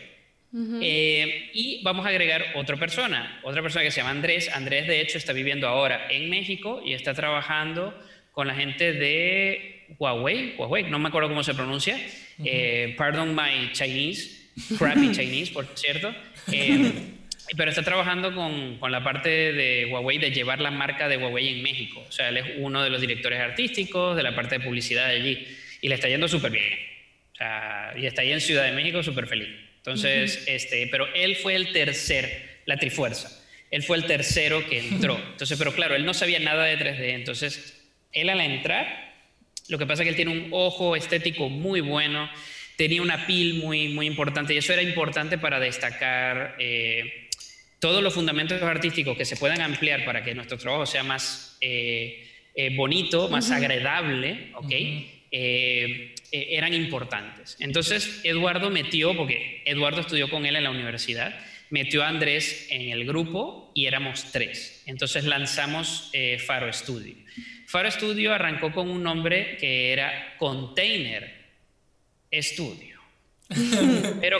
Eh, 0.82 1.52
y 1.54 1.84
vamos 1.84 2.04
a 2.04 2.10
agregar 2.10 2.46
otra 2.56 2.78
persona, 2.78 3.42
otra 3.44 3.62
persona 3.62 3.84
que 3.84 3.92
se 3.92 3.98
llama 3.98 4.10
Andrés. 4.10 4.50
Andrés, 4.50 4.88
de 4.88 5.02
hecho, 5.02 5.20
está 5.20 5.34
viviendo 5.34 5.68
ahora 5.68 6.08
en 6.10 6.32
México 6.32 6.82
y 6.84 6.94
está 6.94 7.14
trabajando 7.14 7.94
con 8.32 8.48
la 8.48 8.56
gente 8.56 8.94
de 8.94 9.75
Huawei, 9.98 10.56
Huawei, 10.58 10.84
no 10.90 11.00
me 11.00 11.10
acuerdo 11.10 11.30
cómo 11.30 11.44
se 11.44 11.54
pronuncia, 11.54 12.00
eh, 12.44 12.96
pardon 12.98 13.36
my 13.36 13.72
Chinese, 13.72 14.50
crappy 14.78 15.12
Chinese, 15.12 15.52
por 15.52 15.66
cierto, 15.76 16.14
eh, 16.52 16.92
pero 17.56 17.70
está 17.70 17.84
trabajando 17.84 18.34
con, 18.34 18.78
con, 18.80 18.92
la 18.92 19.04
parte 19.04 19.30
de 19.30 19.86
Huawei 19.86 20.18
de 20.18 20.32
llevar 20.32 20.60
la 20.60 20.72
marca 20.72 21.08
de 21.08 21.18
Huawei 21.18 21.50
en 21.50 21.64
México. 21.64 22.04
O 22.08 22.12
sea, 22.12 22.30
él 22.30 22.38
es 22.38 22.46
uno 22.58 22.84
de 22.84 22.90
los 22.90 23.02
directores 23.02 23.40
artísticos 23.40 24.16
de 24.16 24.24
la 24.24 24.36
parte 24.36 24.58
de 24.58 24.66
publicidad 24.66 25.08
de 25.08 25.16
allí 25.16 25.48
y 25.82 25.88
le 25.88 25.96
está 25.96 26.08
yendo 26.08 26.28
súper 26.28 26.52
bien. 26.52 26.66
O 27.34 27.36
sea, 27.36 27.94
y 27.98 28.06
está 28.06 28.22
ahí 28.22 28.32
en 28.32 28.42
Ciudad 28.42 28.64
de 28.64 28.72
México 28.72 29.04
súper 29.04 29.28
feliz. 29.28 29.50
Entonces, 29.78 30.44
este, 30.48 30.88
pero 30.88 31.06
él 31.14 31.36
fue 31.36 31.56
el 31.56 31.72
tercer, 31.72 32.62
la 32.66 32.78
trifuerza. 32.78 33.30
Él 33.70 33.84
fue 33.84 33.98
el 33.98 34.06
tercero 34.06 34.68
que 34.68 34.80
entró. 34.80 35.16
Entonces, 35.32 35.58
pero 35.58 35.74
claro, 35.74 35.96
él 35.96 36.06
no 36.06 36.14
sabía 36.14 36.40
nada 36.40 36.66
de 36.66 36.78
3D. 36.78 37.14
Entonces, 37.14 37.88
él 38.12 38.30
al 38.30 38.42
entrar 38.42 39.14
lo 39.68 39.78
que 39.78 39.86
pasa 39.86 40.03
es 40.03 40.05
que 40.05 40.09
él 40.09 40.16
tiene 40.16 40.32
un 40.32 40.47
ojo 40.51 40.95
estético 40.95 41.49
muy 41.49 41.82
bueno, 41.82 42.30
tenía 42.76 43.01
una 43.01 43.26
piel 43.26 43.55
muy, 43.55 43.89
muy 43.89 44.05
importante 44.05 44.53
y 44.53 44.57
eso 44.57 44.74
era 44.74 44.82
importante 44.82 45.38
para 45.38 45.59
destacar 45.59 46.55
eh, 46.59 47.30
todos 47.80 48.03
los 48.03 48.13
fundamentos 48.13 48.61
artísticos 48.61 49.18
que 49.18 49.26
se 49.26 49.38
puedan 49.38 49.61
ampliar 49.61 50.05
para 50.05 50.24
que 50.24 50.36
nuestro 50.36 50.57
trabajo 50.57 50.86
sea 50.86 51.03
más 51.03 51.57
eh, 51.61 52.28
eh, 52.53 52.76
bonito, 52.76 53.30
más 53.30 53.51
agradable, 53.51 54.51
¿ok? 54.55 54.74
eran 56.32 56.74
importantes. 56.74 57.57
Entonces 57.59 58.22
Eduardo 58.24 58.70
metió, 58.70 59.18
porque 59.18 59.61
Eduardo 59.66 59.99
estudió 59.99 60.30
con 60.30 60.45
él 60.45 60.55
en 60.55 60.63
la 60.63 60.72
universidad, 60.72 61.38
metió 61.70 62.03
a 62.03 62.07
Andrés 62.07 62.68
en 62.70 62.89
el 62.89 63.05
grupo 63.05 63.72
y 63.76 63.86
éramos 63.86 64.32
tres. 64.32 64.84
Entonces 64.86 65.26
lanzamos 65.26 66.11
Faro 66.45 66.72
Studio. 66.72 67.16
Faro 67.66 67.89
Studio 67.89 68.34
arrancó 68.34 68.72
con 68.72 68.89
un 68.89 69.01
nombre 69.03 69.57
que 69.57 69.91
era 69.91 70.36
Container 70.38 71.34
Studio. 72.34 72.99
Pero 74.22 74.39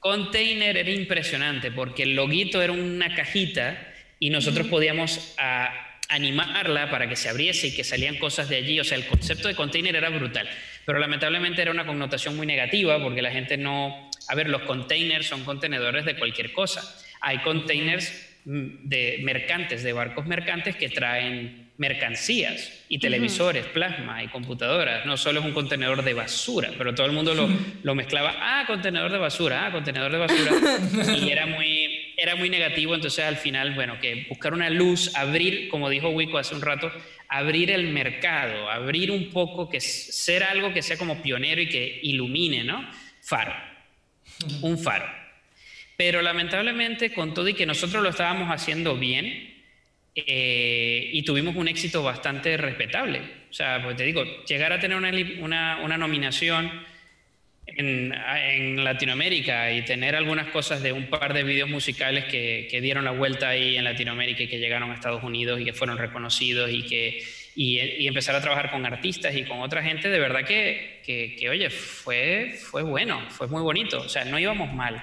Container 0.00 0.76
era 0.76 0.90
impresionante 0.90 1.70
porque 1.70 2.02
el 2.02 2.14
loguito 2.14 2.62
era 2.62 2.72
una 2.72 3.14
cajita 3.14 3.92
y 4.18 4.30
nosotros 4.30 4.66
podíamos 4.66 5.34
animarla 6.08 6.90
para 6.90 7.08
que 7.08 7.16
se 7.16 7.28
abriese 7.28 7.68
y 7.68 7.74
que 7.74 7.84
salían 7.84 8.16
cosas 8.16 8.48
de 8.48 8.56
allí. 8.56 8.78
O 8.80 8.84
sea, 8.84 8.98
el 8.98 9.06
concepto 9.06 9.48
de 9.48 9.54
container 9.54 9.96
era 9.96 10.10
brutal. 10.10 10.48
Pero 10.84 10.98
lamentablemente 10.98 11.62
era 11.62 11.70
una 11.70 11.86
connotación 11.86 12.36
muy 12.36 12.46
negativa 12.46 13.02
porque 13.02 13.22
la 13.22 13.30
gente 13.30 13.56
no... 13.56 14.10
A 14.28 14.34
ver, 14.34 14.48
los 14.48 14.62
containers 14.62 15.26
son 15.26 15.44
contenedores 15.44 16.04
de 16.04 16.16
cualquier 16.16 16.52
cosa. 16.52 16.82
Hay 17.20 17.38
containers 17.38 18.12
mm, 18.44 18.88
de 18.88 19.20
mercantes, 19.22 19.82
de 19.82 19.92
barcos 19.92 20.26
mercantes 20.26 20.76
que 20.76 20.88
traen 20.88 21.63
mercancías 21.76 22.84
y 22.88 22.98
televisores, 22.98 23.66
plasma 23.66 24.22
y 24.22 24.28
computadoras. 24.28 25.06
No 25.06 25.16
solo 25.16 25.40
es 25.40 25.46
un 25.46 25.52
contenedor 25.52 26.04
de 26.04 26.14
basura, 26.14 26.70
pero 26.78 26.94
todo 26.94 27.06
el 27.06 27.12
mundo 27.12 27.34
lo, 27.34 27.48
lo, 27.82 27.94
mezclaba, 27.94 28.34
ah, 28.38 28.64
contenedor 28.66 29.10
de 29.10 29.18
basura, 29.18 29.66
ah, 29.66 29.72
contenedor 29.72 30.12
de 30.12 30.18
basura. 30.18 30.52
y 31.18 31.30
era 31.30 31.46
muy, 31.46 32.14
era 32.16 32.36
muy 32.36 32.48
negativo, 32.48 32.94
entonces 32.94 33.24
al 33.24 33.36
final, 33.36 33.74
bueno, 33.74 33.98
que 34.00 34.26
buscar 34.28 34.54
una 34.54 34.70
luz, 34.70 35.14
abrir, 35.16 35.68
como 35.68 35.90
dijo 35.90 36.10
Wico 36.10 36.38
hace 36.38 36.54
un 36.54 36.62
rato, 36.62 36.92
abrir 37.28 37.70
el 37.70 37.88
mercado, 37.90 38.70
abrir 38.70 39.10
un 39.10 39.30
poco, 39.30 39.68
que 39.68 39.80
ser 39.80 40.44
algo 40.44 40.72
que 40.72 40.82
sea 40.82 40.96
como 40.96 41.22
pionero 41.22 41.60
y 41.60 41.68
que 41.68 42.00
ilumine, 42.02 42.62
¿no? 42.62 42.88
Faro, 43.20 43.54
un 44.62 44.78
faro. 44.78 45.06
Pero 45.96 46.22
lamentablemente, 46.22 47.12
con 47.12 47.34
todo 47.34 47.48
y 47.48 47.54
que 47.54 47.66
nosotros 47.66 48.02
lo 48.02 48.10
estábamos 48.10 48.50
haciendo 48.50 48.96
bien, 48.96 49.53
eh, 50.14 51.10
y 51.12 51.22
tuvimos 51.22 51.56
un 51.56 51.66
éxito 51.66 52.02
bastante 52.02 52.56
respetable. 52.56 53.20
O 53.50 53.52
sea, 53.52 53.82
pues 53.82 53.96
te 53.96 54.04
digo, 54.04 54.24
llegar 54.46 54.72
a 54.72 54.78
tener 54.78 54.96
una, 54.96 55.78
una, 55.82 55.98
nominación 55.98 56.70
en, 57.66 58.84
Latinoamérica 58.84 59.72
y 59.72 59.84
tener 59.84 60.14
algunas 60.14 60.48
cosas 60.48 60.82
de 60.82 60.92
un 60.92 61.08
par 61.08 61.34
de 61.34 61.42
videos 61.42 61.68
musicales 61.68 62.26
que, 62.26 62.68
que, 62.70 62.80
dieron 62.80 63.04
la 63.04 63.10
vuelta 63.10 63.48
ahí 63.48 63.76
en 63.76 63.84
Latinoamérica 63.84 64.44
y 64.44 64.48
que 64.48 64.58
llegaron 64.58 64.90
a 64.90 64.94
Estados 64.94 65.24
Unidos 65.24 65.60
y 65.60 65.64
que 65.64 65.72
fueron 65.72 65.98
reconocidos 65.98 66.70
y 66.70 66.84
que 66.84 67.22
y, 67.56 68.06
empezar 68.06 68.34
a 68.36 68.40
trabajar 68.40 68.70
con 68.70 68.84
artistas 68.86 69.34
y 69.34 69.44
con 69.44 69.60
otra 69.60 69.82
gente, 69.82 70.08
de 70.08 70.18
verdad 70.18 70.44
que, 70.44 71.00
que, 71.04 71.36
que, 71.38 71.48
oye, 71.48 71.70
fue, 71.70 72.56
fue 72.60 72.82
bueno, 72.82 73.20
fue 73.30 73.48
muy 73.48 73.62
bonito, 73.62 74.02
o 74.02 74.08
sea, 74.08 74.24
no 74.24 74.38
íbamos 74.38 74.72
mal. 74.72 75.02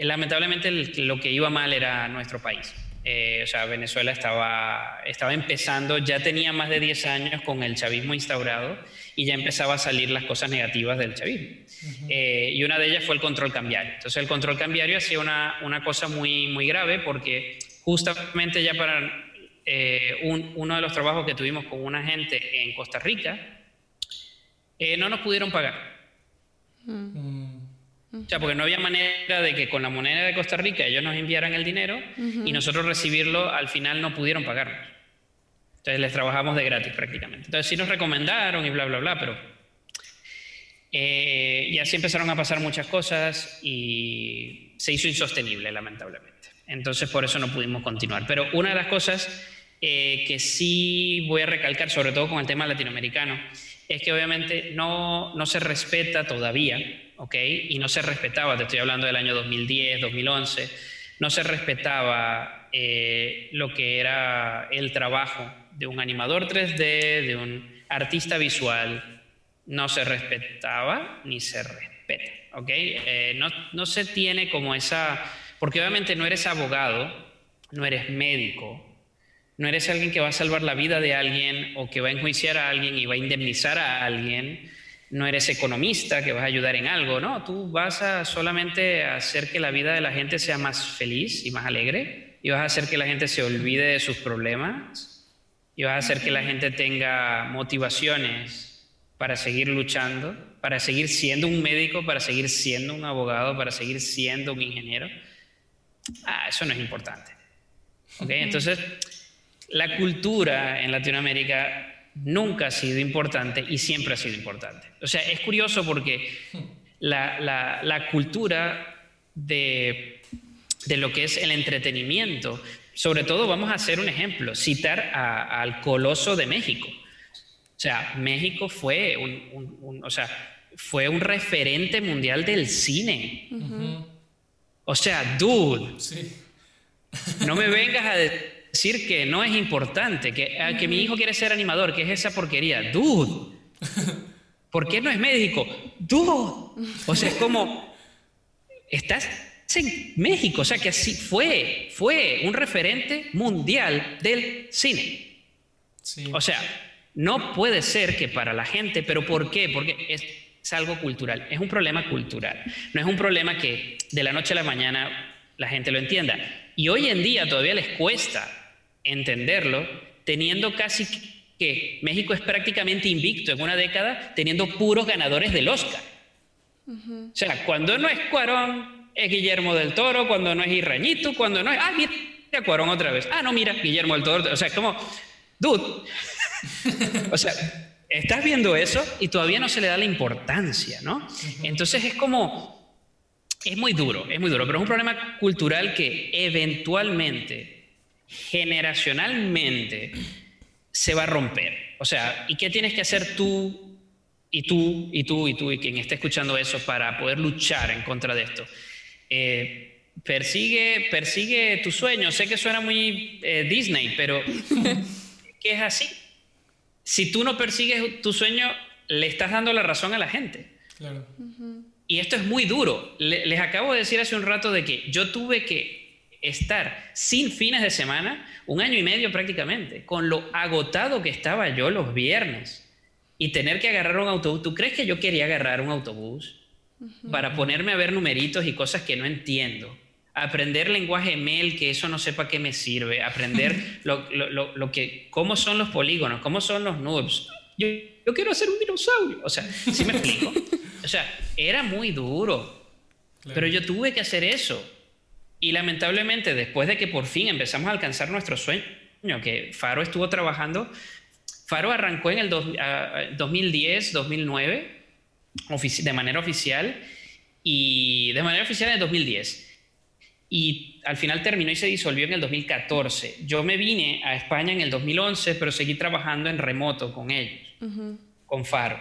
Lamentablemente 0.00 0.70
lo 0.70 1.18
que 1.18 1.30
iba 1.30 1.50
mal 1.50 1.72
era 1.72 2.06
nuestro 2.08 2.40
país. 2.40 2.72
Eh, 3.10 3.40
o 3.42 3.46
sea, 3.46 3.64
Venezuela 3.64 4.12
estaba, 4.12 5.00
estaba 5.06 5.32
empezando, 5.32 5.96
ya 5.96 6.20
tenía 6.22 6.52
más 6.52 6.68
de 6.68 6.78
10 6.78 7.06
años 7.06 7.40
con 7.40 7.62
el 7.62 7.74
chavismo 7.74 8.12
instaurado 8.12 8.78
y 9.16 9.24
ya 9.24 9.32
empezaba 9.32 9.72
a 9.72 9.78
salir 9.78 10.10
las 10.10 10.24
cosas 10.24 10.50
negativas 10.50 10.98
del 10.98 11.14
chavismo. 11.14 11.56
Eh, 12.10 12.50
y 12.52 12.62
una 12.64 12.78
de 12.78 12.86
ellas 12.86 13.04
fue 13.04 13.14
el 13.14 13.22
control 13.22 13.50
cambiario. 13.50 13.94
Entonces 13.94 14.22
el 14.22 14.28
control 14.28 14.58
cambiario 14.58 14.98
hacía 14.98 15.20
una, 15.20 15.54
una 15.62 15.82
cosa 15.82 16.08
muy, 16.08 16.48
muy 16.48 16.66
grave 16.66 16.98
porque 16.98 17.58
justamente 17.80 18.62
ya 18.62 18.74
para 18.74 19.10
eh, 19.64 20.18
uno 20.54 20.74
de 20.74 20.82
los 20.82 20.92
trabajos 20.92 21.24
que 21.24 21.34
tuvimos 21.34 21.64
con 21.64 21.82
una 21.82 22.04
gente 22.04 22.62
en 22.62 22.74
Costa 22.74 22.98
Rica, 22.98 23.38
no 24.98 25.08
nos 25.08 25.20
pudieron 25.20 25.50
pagar. 25.50 25.96
O 28.12 28.26
sea, 28.26 28.38
porque 28.38 28.54
no 28.54 28.62
había 28.62 28.78
manera 28.78 29.42
de 29.42 29.54
que 29.54 29.68
con 29.68 29.82
la 29.82 29.90
moneda 29.90 30.24
de 30.24 30.34
Costa 30.34 30.56
Rica 30.56 30.86
ellos 30.86 31.02
nos 31.02 31.14
enviaran 31.14 31.52
el 31.52 31.62
dinero 31.62 32.00
y 32.16 32.52
nosotros 32.52 32.86
recibirlo, 32.86 33.50
al 33.52 33.68
final 33.68 34.00
no 34.00 34.14
pudieron 34.14 34.44
pagarnos. 34.44 34.80
Entonces 35.78 36.00
les 36.00 36.12
trabajamos 36.12 36.56
de 36.56 36.64
gratis 36.64 36.92
prácticamente. 36.94 37.46
Entonces 37.46 37.66
sí 37.66 37.76
nos 37.76 37.88
recomendaron 37.88 38.64
y 38.64 38.70
bla, 38.70 38.86
bla, 38.86 38.98
bla, 38.98 39.18
pero... 39.18 39.58
Eh, 40.90 41.68
y 41.70 41.78
así 41.80 41.96
empezaron 41.96 42.30
a 42.30 42.36
pasar 42.36 42.60
muchas 42.60 42.86
cosas 42.86 43.60
y 43.62 44.72
se 44.78 44.92
hizo 44.92 45.06
insostenible, 45.06 45.70
lamentablemente. 45.70 46.48
Entonces 46.66 47.10
por 47.10 47.26
eso 47.26 47.38
no 47.38 47.48
pudimos 47.48 47.82
continuar. 47.82 48.26
Pero 48.26 48.48
una 48.54 48.70
de 48.70 48.74
las 48.74 48.86
cosas 48.86 49.46
eh, 49.82 50.24
que 50.26 50.38
sí 50.38 51.26
voy 51.28 51.42
a 51.42 51.46
recalcar, 51.46 51.90
sobre 51.90 52.12
todo 52.12 52.30
con 52.30 52.40
el 52.40 52.46
tema 52.46 52.66
latinoamericano, 52.66 53.38
es 53.86 54.00
que 54.00 54.14
obviamente 54.14 54.72
no, 54.74 55.34
no 55.34 55.44
se 55.44 55.60
respeta 55.60 56.26
todavía 56.26 57.04
¿ok? 57.18 57.34
Y 57.68 57.78
no 57.78 57.88
se 57.88 58.00
respetaba, 58.00 58.56
te 58.56 58.62
estoy 58.62 58.78
hablando 58.78 59.06
del 59.06 59.16
año 59.16 59.34
2010, 59.34 60.00
2011, 60.00 60.70
no 61.18 61.30
se 61.30 61.42
respetaba 61.42 62.68
eh, 62.72 63.50
lo 63.52 63.74
que 63.74 63.98
era 63.98 64.68
el 64.70 64.92
trabajo 64.92 65.52
de 65.72 65.86
un 65.86 66.00
animador 66.00 66.48
3D, 66.48 67.26
de 67.26 67.36
un 67.36 67.82
artista 67.88 68.38
visual, 68.38 69.22
no 69.66 69.88
se 69.88 70.04
respetaba 70.04 71.20
ni 71.24 71.40
se 71.40 71.62
respeta, 71.62 72.58
¿ok? 72.58 72.68
Eh, 72.70 73.34
no, 73.36 73.48
no 73.72 73.84
se 73.84 74.04
tiene 74.04 74.48
como 74.48 74.74
esa, 74.74 75.22
porque 75.58 75.80
obviamente 75.80 76.16
no 76.16 76.24
eres 76.24 76.46
abogado, 76.46 77.12
no 77.72 77.84
eres 77.84 78.10
médico, 78.10 78.84
no 79.56 79.66
eres 79.66 79.88
alguien 79.88 80.12
que 80.12 80.20
va 80.20 80.28
a 80.28 80.32
salvar 80.32 80.62
la 80.62 80.74
vida 80.74 81.00
de 81.00 81.14
alguien 81.14 81.72
o 81.76 81.90
que 81.90 82.00
va 82.00 82.08
a 82.08 82.12
enjuiciar 82.12 82.56
a 82.56 82.68
alguien 82.70 82.96
y 82.96 83.06
va 83.06 83.14
a 83.14 83.18
indemnizar 83.18 83.76
a 83.76 84.04
alguien 84.04 84.70
no 85.10 85.26
eres 85.26 85.48
economista 85.48 86.22
que 86.22 86.32
vas 86.32 86.42
a 86.42 86.46
ayudar 86.46 86.76
en 86.76 86.86
algo, 86.86 87.20
no, 87.20 87.44
tú 87.44 87.70
vas 87.70 88.02
a 88.02 88.24
solamente 88.24 89.04
hacer 89.04 89.50
que 89.50 89.60
la 89.60 89.70
vida 89.70 89.94
de 89.94 90.00
la 90.00 90.12
gente 90.12 90.38
sea 90.38 90.58
más 90.58 90.84
feliz 90.84 91.46
y 91.46 91.50
más 91.50 91.66
alegre 91.66 92.38
y 92.42 92.50
vas 92.50 92.60
a 92.60 92.64
hacer 92.64 92.88
que 92.88 92.98
la 92.98 93.06
gente 93.06 93.28
se 93.28 93.42
olvide 93.42 93.86
de 93.86 94.00
sus 94.00 94.18
problemas 94.18 95.34
y 95.74 95.84
vas 95.84 95.94
a 95.94 95.98
hacer 95.98 96.20
que 96.20 96.30
la 96.30 96.42
gente 96.42 96.70
tenga 96.70 97.44
motivaciones 97.44 98.68
para 99.16 99.36
seguir 99.36 99.68
luchando, 99.68 100.36
para 100.60 100.78
seguir 100.78 101.08
siendo 101.08 101.46
un 101.48 101.62
médico, 101.62 102.04
para 102.04 102.20
seguir 102.20 102.48
siendo 102.48 102.94
un 102.94 103.04
abogado, 103.04 103.56
para 103.56 103.70
seguir 103.70 104.00
siendo 104.00 104.52
un 104.52 104.62
ingeniero. 104.62 105.08
Ah, 106.24 106.46
eso 106.48 106.64
no 106.64 106.72
es 106.72 106.78
importante. 106.78 107.32
¿Okay? 108.20 108.42
Entonces, 108.42 108.78
la 109.68 109.96
cultura 109.96 110.82
en 110.82 110.92
Latinoamérica 110.92 111.97
nunca 112.14 112.68
ha 112.68 112.70
sido 112.70 112.98
importante 112.98 113.64
y 113.68 113.78
siempre 113.78 114.14
ha 114.14 114.16
sido 114.16 114.34
importante. 114.34 114.88
O 115.00 115.06
sea, 115.06 115.22
es 115.22 115.40
curioso 115.40 115.84
porque 115.84 116.30
la, 117.00 118.08
cultura 118.10 119.10
de, 119.34 120.22
lo 120.88 121.12
que 121.12 121.24
es 121.24 121.36
el 121.36 121.50
entretenimiento, 121.50 122.62
sobre 122.94 123.24
todo 123.24 123.46
vamos 123.46 123.70
a 123.70 123.74
hacer 123.74 124.00
un 124.00 124.08
ejemplo, 124.08 124.54
citar 124.54 125.00
al 125.14 125.80
Coloso 125.80 126.36
de 126.36 126.46
México. 126.46 126.88
O 126.88 127.80
sea, 127.80 128.14
México 128.16 128.68
fue 128.68 129.16
un, 129.16 130.00
o 130.02 130.10
sea, 130.10 130.28
fue 130.74 131.08
un 131.08 131.20
referente 131.20 132.00
mundial 132.00 132.44
del 132.44 132.68
cine. 132.68 133.48
O 134.84 134.94
sea, 134.94 135.36
dude, 135.38 135.94
no 137.46 137.54
me 137.54 137.68
vengas 137.68 138.04
a 138.04 138.16
decir 138.72 139.06
que 139.06 139.26
no 139.26 139.42
es 139.42 139.54
importante, 139.54 140.32
que, 140.32 140.58
ah, 140.60 140.76
que 140.76 140.88
mi 140.88 141.00
hijo 141.02 141.16
quiere 141.16 141.34
ser 141.34 141.52
animador, 141.52 141.94
que 141.94 142.02
es 142.02 142.10
esa 142.10 142.34
porquería. 142.34 142.90
Dude, 142.92 143.56
¿por 144.70 144.88
qué 144.88 145.00
no 145.00 145.10
es 145.10 145.18
médico? 145.18 145.66
Dude, 145.98 146.86
o 147.06 147.14
sea, 147.14 147.28
es 147.28 147.34
como, 147.36 147.94
estás 148.90 149.28
en 149.74 150.14
México, 150.16 150.62
o 150.62 150.64
sea, 150.64 150.78
que 150.78 150.88
así 150.88 151.14
fue, 151.14 151.88
fue 151.92 152.40
un 152.44 152.54
referente 152.54 153.26
mundial 153.32 154.18
del 154.22 154.68
cine. 154.70 155.26
O 156.32 156.40
sea, 156.40 156.60
no 157.14 157.52
puede 157.52 157.82
ser 157.82 158.16
que 158.16 158.28
para 158.28 158.52
la 158.52 158.64
gente, 158.64 159.02
pero 159.02 159.26
¿por 159.26 159.50
qué? 159.50 159.68
Porque 159.68 160.06
es, 160.08 160.22
es 160.62 160.72
algo 160.72 160.98
cultural, 161.00 161.46
es 161.50 161.60
un 161.60 161.68
problema 161.68 162.08
cultural, 162.08 162.64
no 162.94 163.00
es 163.00 163.06
un 163.06 163.16
problema 163.16 163.58
que 163.58 163.98
de 164.10 164.22
la 164.22 164.32
noche 164.32 164.54
a 164.54 164.56
la 164.56 164.62
mañana 164.62 165.34
la 165.56 165.68
gente 165.68 165.90
lo 165.90 165.98
entienda. 165.98 166.38
Y 166.76 166.88
hoy 166.88 167.08
en 167.08 167.22
día 167.22 167.48
todavía 167.48 167.74
les 167.74 167.88
cuesta 167.98 168.57
entenderlo, 169.04 169.86
teniendo 170.24 170.74
casi 170.74 171.06
que 171.58 171.98
México 172.02 172.34
es 172.34 172.40
prácticamente 172.40 173.08
invicto 173.08 173.52
en 173.52 173.60
una 173.60 173.76
década, 173.76 174.32
teniendo 174.34 174.68
puros 174.68 175.06
ganadores 175.06 175.52
del 175.52 175.68
Oscar. 175.68 176.00
O 176.86 177.36
sea, 177.36 177.64
cuando 177.64 177.98
no 177.98 178.08
es 178.08 178.18
Cuarón, 178.30 179.10
es 179.14 179.30
Guillermo 179.30 179.74
del 179.74 179.94
Toro, 179.94 180.28
cuando 180.28 180.54
no 180.54 180.62
es 180.62 180.70
Irrañito, 180.70 181.34
cuando 181.34 181.62
no 181.62 181.72
es... 181.72 181.78
Ah, 181.80 181.92
mira, 181.96 182.12
Cuarón 182.64 182.88
otra 182.88 183.10
vez. 183.10 183.28
Ah, 183.30 183.42
no, 183.42 183.52
mira, 183.52 183.74
Guillermo 183.74 184.14
del 184.14 184.22
Toro. 184.22 184.52
O 184.52 184.56
sea, 184.56 184.70
como, 184.70 184.96
dude. 185.58 186.04
o 187.30 187.36
sea, 187.36 187.52
estás 188.08 188.44
viendo 188.44 188.76
eso 188.76 189.04
y 189.20 189.28
todavía 189.28 189.60
no 189.60 189.68
se 189.68 189.80
le 189.80 189.88
da 189.88 189.98
la 189.98 190.04
importancia, 190.04 191.00
¿no? 191.02 191.26
Entonces 191.62 192.04
es 192.04 192.14
como... 192.14 192.78
Es 193.64 193.76
muy 193.76 193.92
duro, 193.92 194.24
es 194.30 194.38
muy 194.38 194.50
duro, 194.50 194.64
pero 194.66 194.78
es 194.78 194.82
un 194.82 194.86
problema 194.86 195.36
cultural 195.40 195.92
que 195.92 196.30
eventualmente 196.32 197.77
generacionalmente 198.28 200.12
se 200.92 201.14
va 201.14 201.24
a 201.24 201.26
romper. 201.26 201.76
O 201.98 202.04
sea, 202.04 202.46
¿y 202.48 202.56
qué 202.56 202.70
tienes 202.70 202.94
que 202.94 203.00
hacer 203.00 203.34
tú 203.34 203.98
y 204.50 204.62
tú 204.62 205.10
y 205.12 205.24
tú 205.24 205.48
y 205.48 205.54
tú 205.54 205.72
y 205.72 205.78
quien 205.78 205.98
esté 205.98 206.14
escuchando 206.14 206.56
eso 206.56 206.78
para 206.80 207.18
poder 207.18 207.38
luchar 207.38 207.90
en 207.90 208.02
contra 208.02 208.34
de 208.34 208.42
esto? 208.42 208.66
Eh, 209.30 210.02
persigue, 210.22 211.08
persigue 211.10 211.80
tu 211.82 211.90
sueño. 211.90 212.30
Sé 212.30 212.46
que 212.46 212.56
suena 212.56 212.80
muy 212.80 213.40
eh, 213.42 213.66
Disney, 213.68 214.14
pero 214.16 214.42
¿qué 215.60 215.72
es 215.72 215.80
así? 215.80 216.08
Si 217.02 217.32
tú 217.32 217.42
no 217.42 217.56
persigues 217.56 218.20
tu 218.20 218.32
sueño, 218.32 218.70
le 219.08 219.26
estás 219.26 219.50
dando 219.50 219.72
la 219.72 219.82
razón 219.82 220.12
a 220.12 220.18
la 220.18 220.28
gente. 220.28 220.68
Y 222.06 222.18
esto 222.18 222.36
es 222.36 222.44
muy 222.44 222.66
duro. 222.66 223.16
les 223.18 223.60
acabo 223.60 223.92
de 223.92 224.00
decir 224.00 224.20
hace 224.20 224.36
un 224.36 224.42
rato 224.42 224.70
de 224.72 224.84
que 224.84 225.10
yo 225.10 225.30
tuve 225.30 225.64
que 225.64 226.07
estar 226.42 227.10
sin 227.14 227.50
fines 227.50 227.82
de 227.82 227.90
semana, 227.90 228.46
un 228.66 228.80
año 228.80 228.98
y 228.98 229.02
medio 229.02 229.32
prácticamente, 229.32 230.04
con 230.04 230.28
lo 230.28 230.48
agotado 230.52 231.22
que 231.22 231.30
estaba 231.30 231.68
yo 231.70 231.90
los 231.90 232.14
viernes 232.14 232.88
y 233.38 233.48
tener 233.48 233.80
que 233.80 233.88
agarrar 233.88 234.18
un 234.18 234.28
autobús. 234.28 234.62
¿Tú 234.62 234.74
crees 234.74 234.94
que 234.94 235.06
yo 235.06 235.20
quería 235.20 235.46
agarrar 235.46 235.80
un 235.80 235.90
autobús 235.90 236.56
para 237.30 237.54
ponerme 237.54 237.92
a 237.92 237.96
ver 237.96 238.12
numeritos 238.12 238.66
y 238.66 238.74
cosas 238.74 239.02
que 239.02 239.16
no 239.16 239.24
entiendo? 239.24 239.96
Aprender 240.34 240.88
lenguaje 240.88 241.36
mail, 241.36 241.78
que 241.78 241.90
eso 241.90 242.08
no 242.08 242.18
sepa 242.18 242.48
qué 242.48 242.58
me 242.58 242.72
sirve. 242.72 243.22
Aprender 243.22 244.00
lo, 244.04 244.92
que, 244.92 245.28
cómo 245.30 245.56
son 245.56 245.78
los 245.78 245.88
polígonos, 245.90 246.40
cómo 246.40 246.60
son 246.60 246.84
los 246.84 246.98
noobs. 246.98 247.48
Yo, 247.76 247.88
yo 248.26 248.34
quiero 248.34 248.50
hacer 248.50 248.68
un 248.68 248.78
dinosaurio. 248.78 249.40
O 249.44 249.48
sea, 249.48 249.64
¿sí 249.64 250.04
me 250.04 250.12
explico? 250.12 250.52
O 251.00 251.06
sea, 251.06 251.24
era 251.56 251.84
muy 251.84 252.10
duro. 252.10 252.84
Pero 253.54 253.66
yo 253.68 253.86
tuve 253.86 254.12
que 254.12 254.20
hacer 254.20 254.42
eso 254.44 254.84
y 255.60 255.72
lamentablemente, 255.72 256.54
después 256.54 256.88
de 256.88 256.96
que 256.96 257.08
por 257.08 257.26
fin 257.26 257.48
empezamos 257.48 257.88
a 257.88 257.92
alcanzar 257.92 258.30
nuestro 258.30 258.56
sueño, 258.56 258.84
que 259.42 259.72
Faro 259.72 260.02
estuvo 260.02 260.28
trabajando, 260.28 260.90
Faro 261.66 261.90
arrancó 261.90 262.30
en 262.30 262.38
el 262.38 262.50
2010, 263.36 264.12
2009, 264.12 265.02
de 266.02 266.12
manera 266.12 266.38
oficial, 266.38 266.96
y 267.62 268.32
de 268.32 268.42
manera 268.42 268.62
oficial 268.62 268.88
en 268.90 268.94
el 268.94 269.00
2010. 269.00 269.66
Y 270.50 271.02
al 271.04 271.16
final 271.16 271.42
terminó 271.42 271.70
y 271.70 271.76
se 271.76 271.86
disolvió 271.86 272.24
en 272.24 272.32
el 272.32 272.40
2014. 272.40 273.40
Yo 273.44 273.62
me 273.62 273.76
vine 273.76 274.22
a 274.24 274.34
España 274.34 274.72
en 274.72 274.80
el 274.80 274.90
2011, 274.90 275.56
pero 275.56 275.70
seguí 275.70 275.94
trabajando 275.94 276.48
en 276.48 276.56
remoto 276.56 277.12
con 277.12 277.30
ellos, 277.30 277.60
con 278.46 278.64
Faro. 278.64 278.98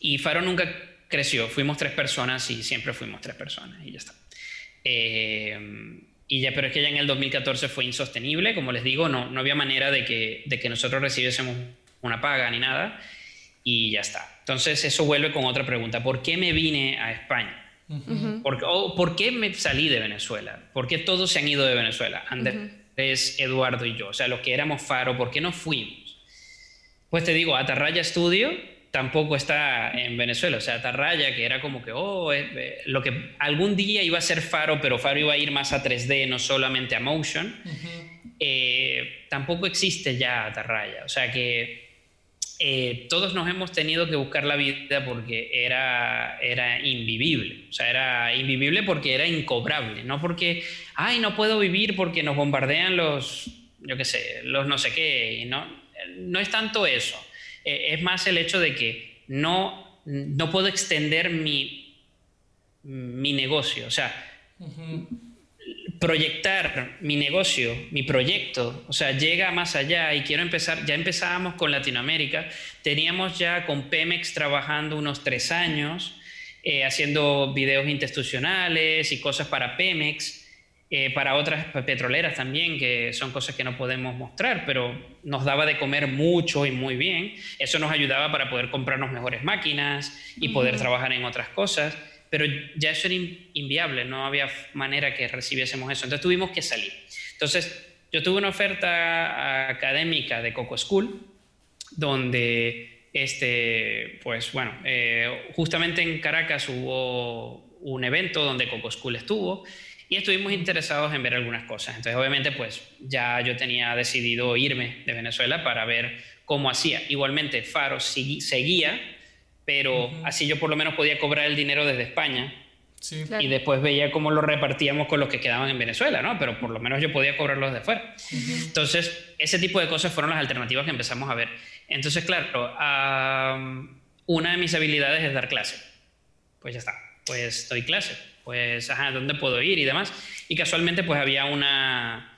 Y 0.00 0.18
Faro 0.18 0.42
nunca 0.42 0.70
creció, 1.08 1.48
fuimos 1.48 1.78
tres 1.78 1.92
personas 1.92 2.50
y 2.50 2.62
siempre 2.62 2.92
fuimos 2.92 3.20
tres 3.22 3.36
personas 3.36 3.82
y 3.86 3.92
ya 3.92 3.98
está. 3.98 4.12
Eh, 4.84 5.58
y 6.28 6.40
ya, 6.40 6.52
pero 6.54 6.68
es 6.68 6.72
que 6.72 6.82
ya 6.82 6.88
en 6.88 6.96
el 6.96 7.06
2014 7.06 7.68
fue 7.68 7.84
insostenible, 7.84 8.54
como 8.54 8.72
les 8.72 8.82
digo, 8.82 9.08
no, 9.08 9.30
no 9.30 9.40
había 9.40 9.54
manera 9.54 9.90
de 9.90 10.04
que, 10.04 10.42
de 10.46 10.58
que 10.58 10.68
nosotros 10.68 11.02
recibiésemos 11.02 11.56
una 12.00 12.20
paga 12.20 12.50
ni 12.50 12.58
nada 12.58 13.00
y 13.62 13.90
ya 13.90 14.00
está. 14.00 14.38
Entonces 14.40 14.84
eso 14.84 15.04
vuelve 15.04 15.32
con 15.32 15.44
otra 15.44 15.64
pregunta, 15.64 16.02
¿por 16.02 16.22
qué 16.22 16.36
me 16.36 16.52
vine 16.52 16.98
a 16.98 17.12
España? 17.12 17.60
¿Por, 18.42 18.64
o, 18.64 18.94
¿Por 18.94 19.14
qué 19.14 19.30
me 19.30 19.52
salí 19.52 19.88
de 19.88 20.00
Venezuela? 20.00 20.70
¿Por 20.72 20.86
qué 20.86 20.98
todos 20.98 21.30
se 21.30 21.38
han 21.38 21.48
ido 21.48 21.66
de 21.66 21.74
Venezuela? 21.74 22.24
Andrés, 22.28 23.38
Eduardo 23.38 23.84
y 23.84 23.96
yo, 23.96 24.08
o 24.08 24.12
sea, 24.14 24.28
los 24.28 24.40
que 24.40 24.54
éramos 24.54 24.80
Faro, 24.80 25.16
¿por 25.16 25.30
qué 25.30 25.40
no 25.40 25.52
fuimos? 25.52 26.16
Pues 27.10 27.24
te 27.24 27.32
digo, 27.32 27.56
Atarraya 27.56 28.02
Studio 28.02 28.52
tampoco 28.94 29.34
está 29.34 29.90
en 29.90 30.16
Venezuela. 30.16 30.58
O 30.58 30.60
sea, 30.60 30.76
Atarraya, 30.76 31.34
que 31.34 31.44
era 31.44 31.60
como 31.60 31.82
que, 31.82 31.90
oh, 31.90 32.32
eh, 32.32 32.48
eh, 32.54 32.82
lo 32.86 33.02
que 33.02 33.32
algún 33.40 33.74
día 33.74 34.04
iba 34.04 34.18
a 34.18 34.20
ser 34.20 34.40
Faro, 34.40 34.80
pero 34.80 35.00
Faro 35.00 35.18
iba 35.18 35.32
a 35.32 35.36
ir 35.36 35.50
más 35.50 35.72
a 35.72 35.82
3D, 35.82 36.28
no 36.28 36.38
solamente 36.38 36.94
a 36.94 37.00
Motion, 37.00 37.56
eh, 38.38 39.26
tampoco 39.28 39.66
existe 39.66 40.16
ya 40.16 40.46
Atarraya. 40.46 41.04
O 41.04 41.08
sea 41.08 41.32
que 41.32 41.82
todos 43.10 43.34
nos 43.34 43.48
hemos 43.50 43.72
tenido 43.72 44.08
que 44.08 44.14
buscar 44.14 44.44
la 44.44 44.54
vida 44.54 45.04
porque 45.04 45.50
era, 45.52 46.38
era 46.40 46.78
invivible. 46.78 47.64
O 47.70 47.72
sea, 47.72 47.90
era 47.90 48.32
invivible 48.36 48.84
porque 48.84 49.16
era 49.16 49.26
incobrable, 49.26 50.04
no 50.04 50.20
porque, 50.20 50.62
ay, 50.94 51.18
no 51.18 51.34
puedo 51.34 51.58
vivir 51.58 51.96
porque 51.96 52.22
nos 52.22 52.36
bombardean 52.36 52.96
los, 52.96 53.50
yo 53.80 53.96
qué 53.96 54.04
sé, 54.04 54.42
los 54.44 54.68
no 54.68 54.78
sé 54.78 54.94
qué. 54.94 55.40
Y 55.40 55.46
no, 55.46 55.66
no 56.16 56.38
es 56.38 56.48
tanto 56.48 56.86
eso 56.86 57.18
eh, 57.64 57.94
es 57.94 58.02
más 58.02 58.26
el 58.26 58.38
hecho 58.38 58.60
de 58.60 58.74
que 58.74 59.22
no, 59.28 60.02
no 60.04 60.50
puedo 60.50 60.68
extender 60.68 61.30
mi, 61.30 61.96
mi 62.82 63.32
negocio. 63.32 63.86
O 63.86 63.90
sea, 63.90 64.14
proyectar 65.98 66.98
mi 67.00 67.16
negocio, 67.16 67.74
mi 67.90 68.02
proyecto, 68.02 68.84
o 68.88 68.92
sea, 68.92 69.12
llega 69.12 69.50
más 69.52 69.74
allá 69.74 70.12
y 70.14 70.20
quiero 70.22 70.42
empezar, 70.42 70.84
ya 70.84 70.94
empezábamos 70.94 71.54
con 71.54 71.70
Latinoamérica, 71.70 72.48
teníamos 72.82 73.38
ya 73.38 73.64
con 73.64 73.88
Pemex 73.88 74.34
trabajando 74.34 74.96
unos 74.96 75.24
tres 75.24 75.50
años, 75.50 76.16
eh, 76.62 76.84
haciendo 76.84 77.52
videos 77.54 77.88
institucionales 77.88 79.12
y 79.12 79.20
cosas 79.20 79.48
para 79.48 79.76
Pemex. 79.76 80.43
Eh, 80.96 81.10
para 81.10 81.34
otras 81.34 81.66
petroleras 81.84 82.36
también, 82.36 82.78
que 82.78 83.12
son 83.12 83.32
cosas 83.32 83.56
que 83.56 83.64
no 83.64 83.76
podemos 83.76 84.14
mostrar, 84.14 84.62
pero 84.64 84.96
nos 85.24 85.44
daba 85.44 85.66
de 85.66 85.76
comer 85.76 86.06
mucho 86.06 86.66
y 86.66 86.70
muy 86.70 86.94
bien. 86.94 87.34
Eso 87.58 87.80
nos 87.80 87.90
ayudaba 87.90 88.30
para 88.30 88.48
poder 88.48 88.70
comprarnos 88.70 89.10
mejores 89.10 89.42
máquinas 89.42 90.16
y 90.36 90.50
poder 90.50 90.76
trabajar 90.76 91.12
en 91.12 91.24
otras 91.24 91.48
cosas, 91.48 91.98
pero 92.30 92.44
ya 92.76 92.92
eso 92.92 93.08
era 93.08 93.16
inviable, 93.54 94.04
no 94.04 94.24
había 94.24 94.48
manera 94.74 95.16
que 95.16 95.26
recibiésemos 95.26 95.90
eso. 95.90 96.04
Entonces 96.04 96.22
tuvimos 96.22 96.50
que 96.52 96.62
salir. 96.62 96.92
Entonces 97.32 97.92
yo 98.12 98.22
tuve 98.22 98.38
una 98.38 98.50
oferta 98.50 99.68
académica 99.68 100.42
de 100.42 100.52
Coco 100.52 100.78
School, 100.78 101.26
donde, 101.90 103.08
este, 103.12 104.20
pues 104.22 104.52
bueno, 104.52 104.72
eh, 104.84 105.48
justamente 105.56 106.02
en 106.02 106.20
Caracas 106.20 106.68
hubo 106.68 107.64
un 107.80 108.04
evento 108.04 108.44
donde 108.44 108.68
Coco 108.68 108.92
School 108.92 109.16
estuvo 109.16 109.64
y 110.08 110.16
estuvimos 110.16 110.52
interesados 110.52 111.14
en 111.14 111.22
ver 111.22 111.34
algunas 111.34 111.64
cosas. 111.64 111.96
Entonces, 111.96 112.16
obviamente, 112.16 112.52
pues 112.52 112.82
ya 113.00 113.40
yo 113.40 113.56
tenía 113.56 113.94
decidido 113.96 114.56
irme 114.56 115.02
de 115.06 115.12
Venezuela 115.12 115.64
para 115.64 115.84
ver 115.84 116.22
cómo 116.44 116.70
hacía. 116.70 117.02
Igualmente, 117.08 117.62
Faro 117.62 118.00
seguía, 118.00 119.00
pero 119.64 120.10
así 120.24 120.46
yo 120.46 120.58
por 120.58 120.70
lo 120.70 120.76
menos 120.76 120.94
podía 120.94 121.18
cobrar 121.18 121.46
el 121.46 121.56
dinero 121.56 121.86
desde 121.86 122.02
España. 122.02 122.54
Y 123.38 123.48
después 123.48 123.82
veía 123.82 124.10
cómo 124.10 124.30
lo 124.30 124.40
repartíamos 124.40 125.08
con 125.08 125.20
los 125.20 125.28
que 125.28 125.38
quedaban 125.38 125.68
en 125.68 125.78
Venezuela, 125.78 126.22
¿no? 126.22 126.38
Pero 126.38 126.58
por 126.58 126.70
lo 126.70 126.80
menos 126.80 127.02
yo 127.02 127.12
podía 127.12 127.36
cobrarlos 127.36 127.74
de 127.74 127.80
fuera. 127.82 128.14
Entonces, 128.30 129.34
ese 129.38 129.58
tipo 129.58 129.78
de 129.78 129.88
cosas 129.88 130.12
fueron 130.12 130.30
las 130.30 130.38
alternativas 130.40 130.84
que 130.84 130.90
empezamos 130.90 131.28
a 131.28 131.34
ver. 131.34 131.48
Entonces, 131.88 132.24
claro, 132.24 132.72
una 134.26 134.52
de 134.52 134.56
mis 134.56 134.74
habilidades 134.74 135.22
es 135.22 135.34
dar 135.34 135.48
clase. 135.48 135.76
Pues 136.60 136.72
ya 136.72 136.78
está, 136.78 136.94
pues 137.26 137.68
doy 137.68 137.82
clase 137.82 138.33
pues, 138.44 138.90
ajá, 138.90 139.10
¿dónde 139.10 139.34
puedo 139.34 139.60
ir 139.62 139.78
y 139.78 139.84
demás? 139.84 140.12
Y 140.48 140.56
casualmente, 140.56 141.02
pues 141.02 141.20
había 141.20 141.46
una 141.46 142.30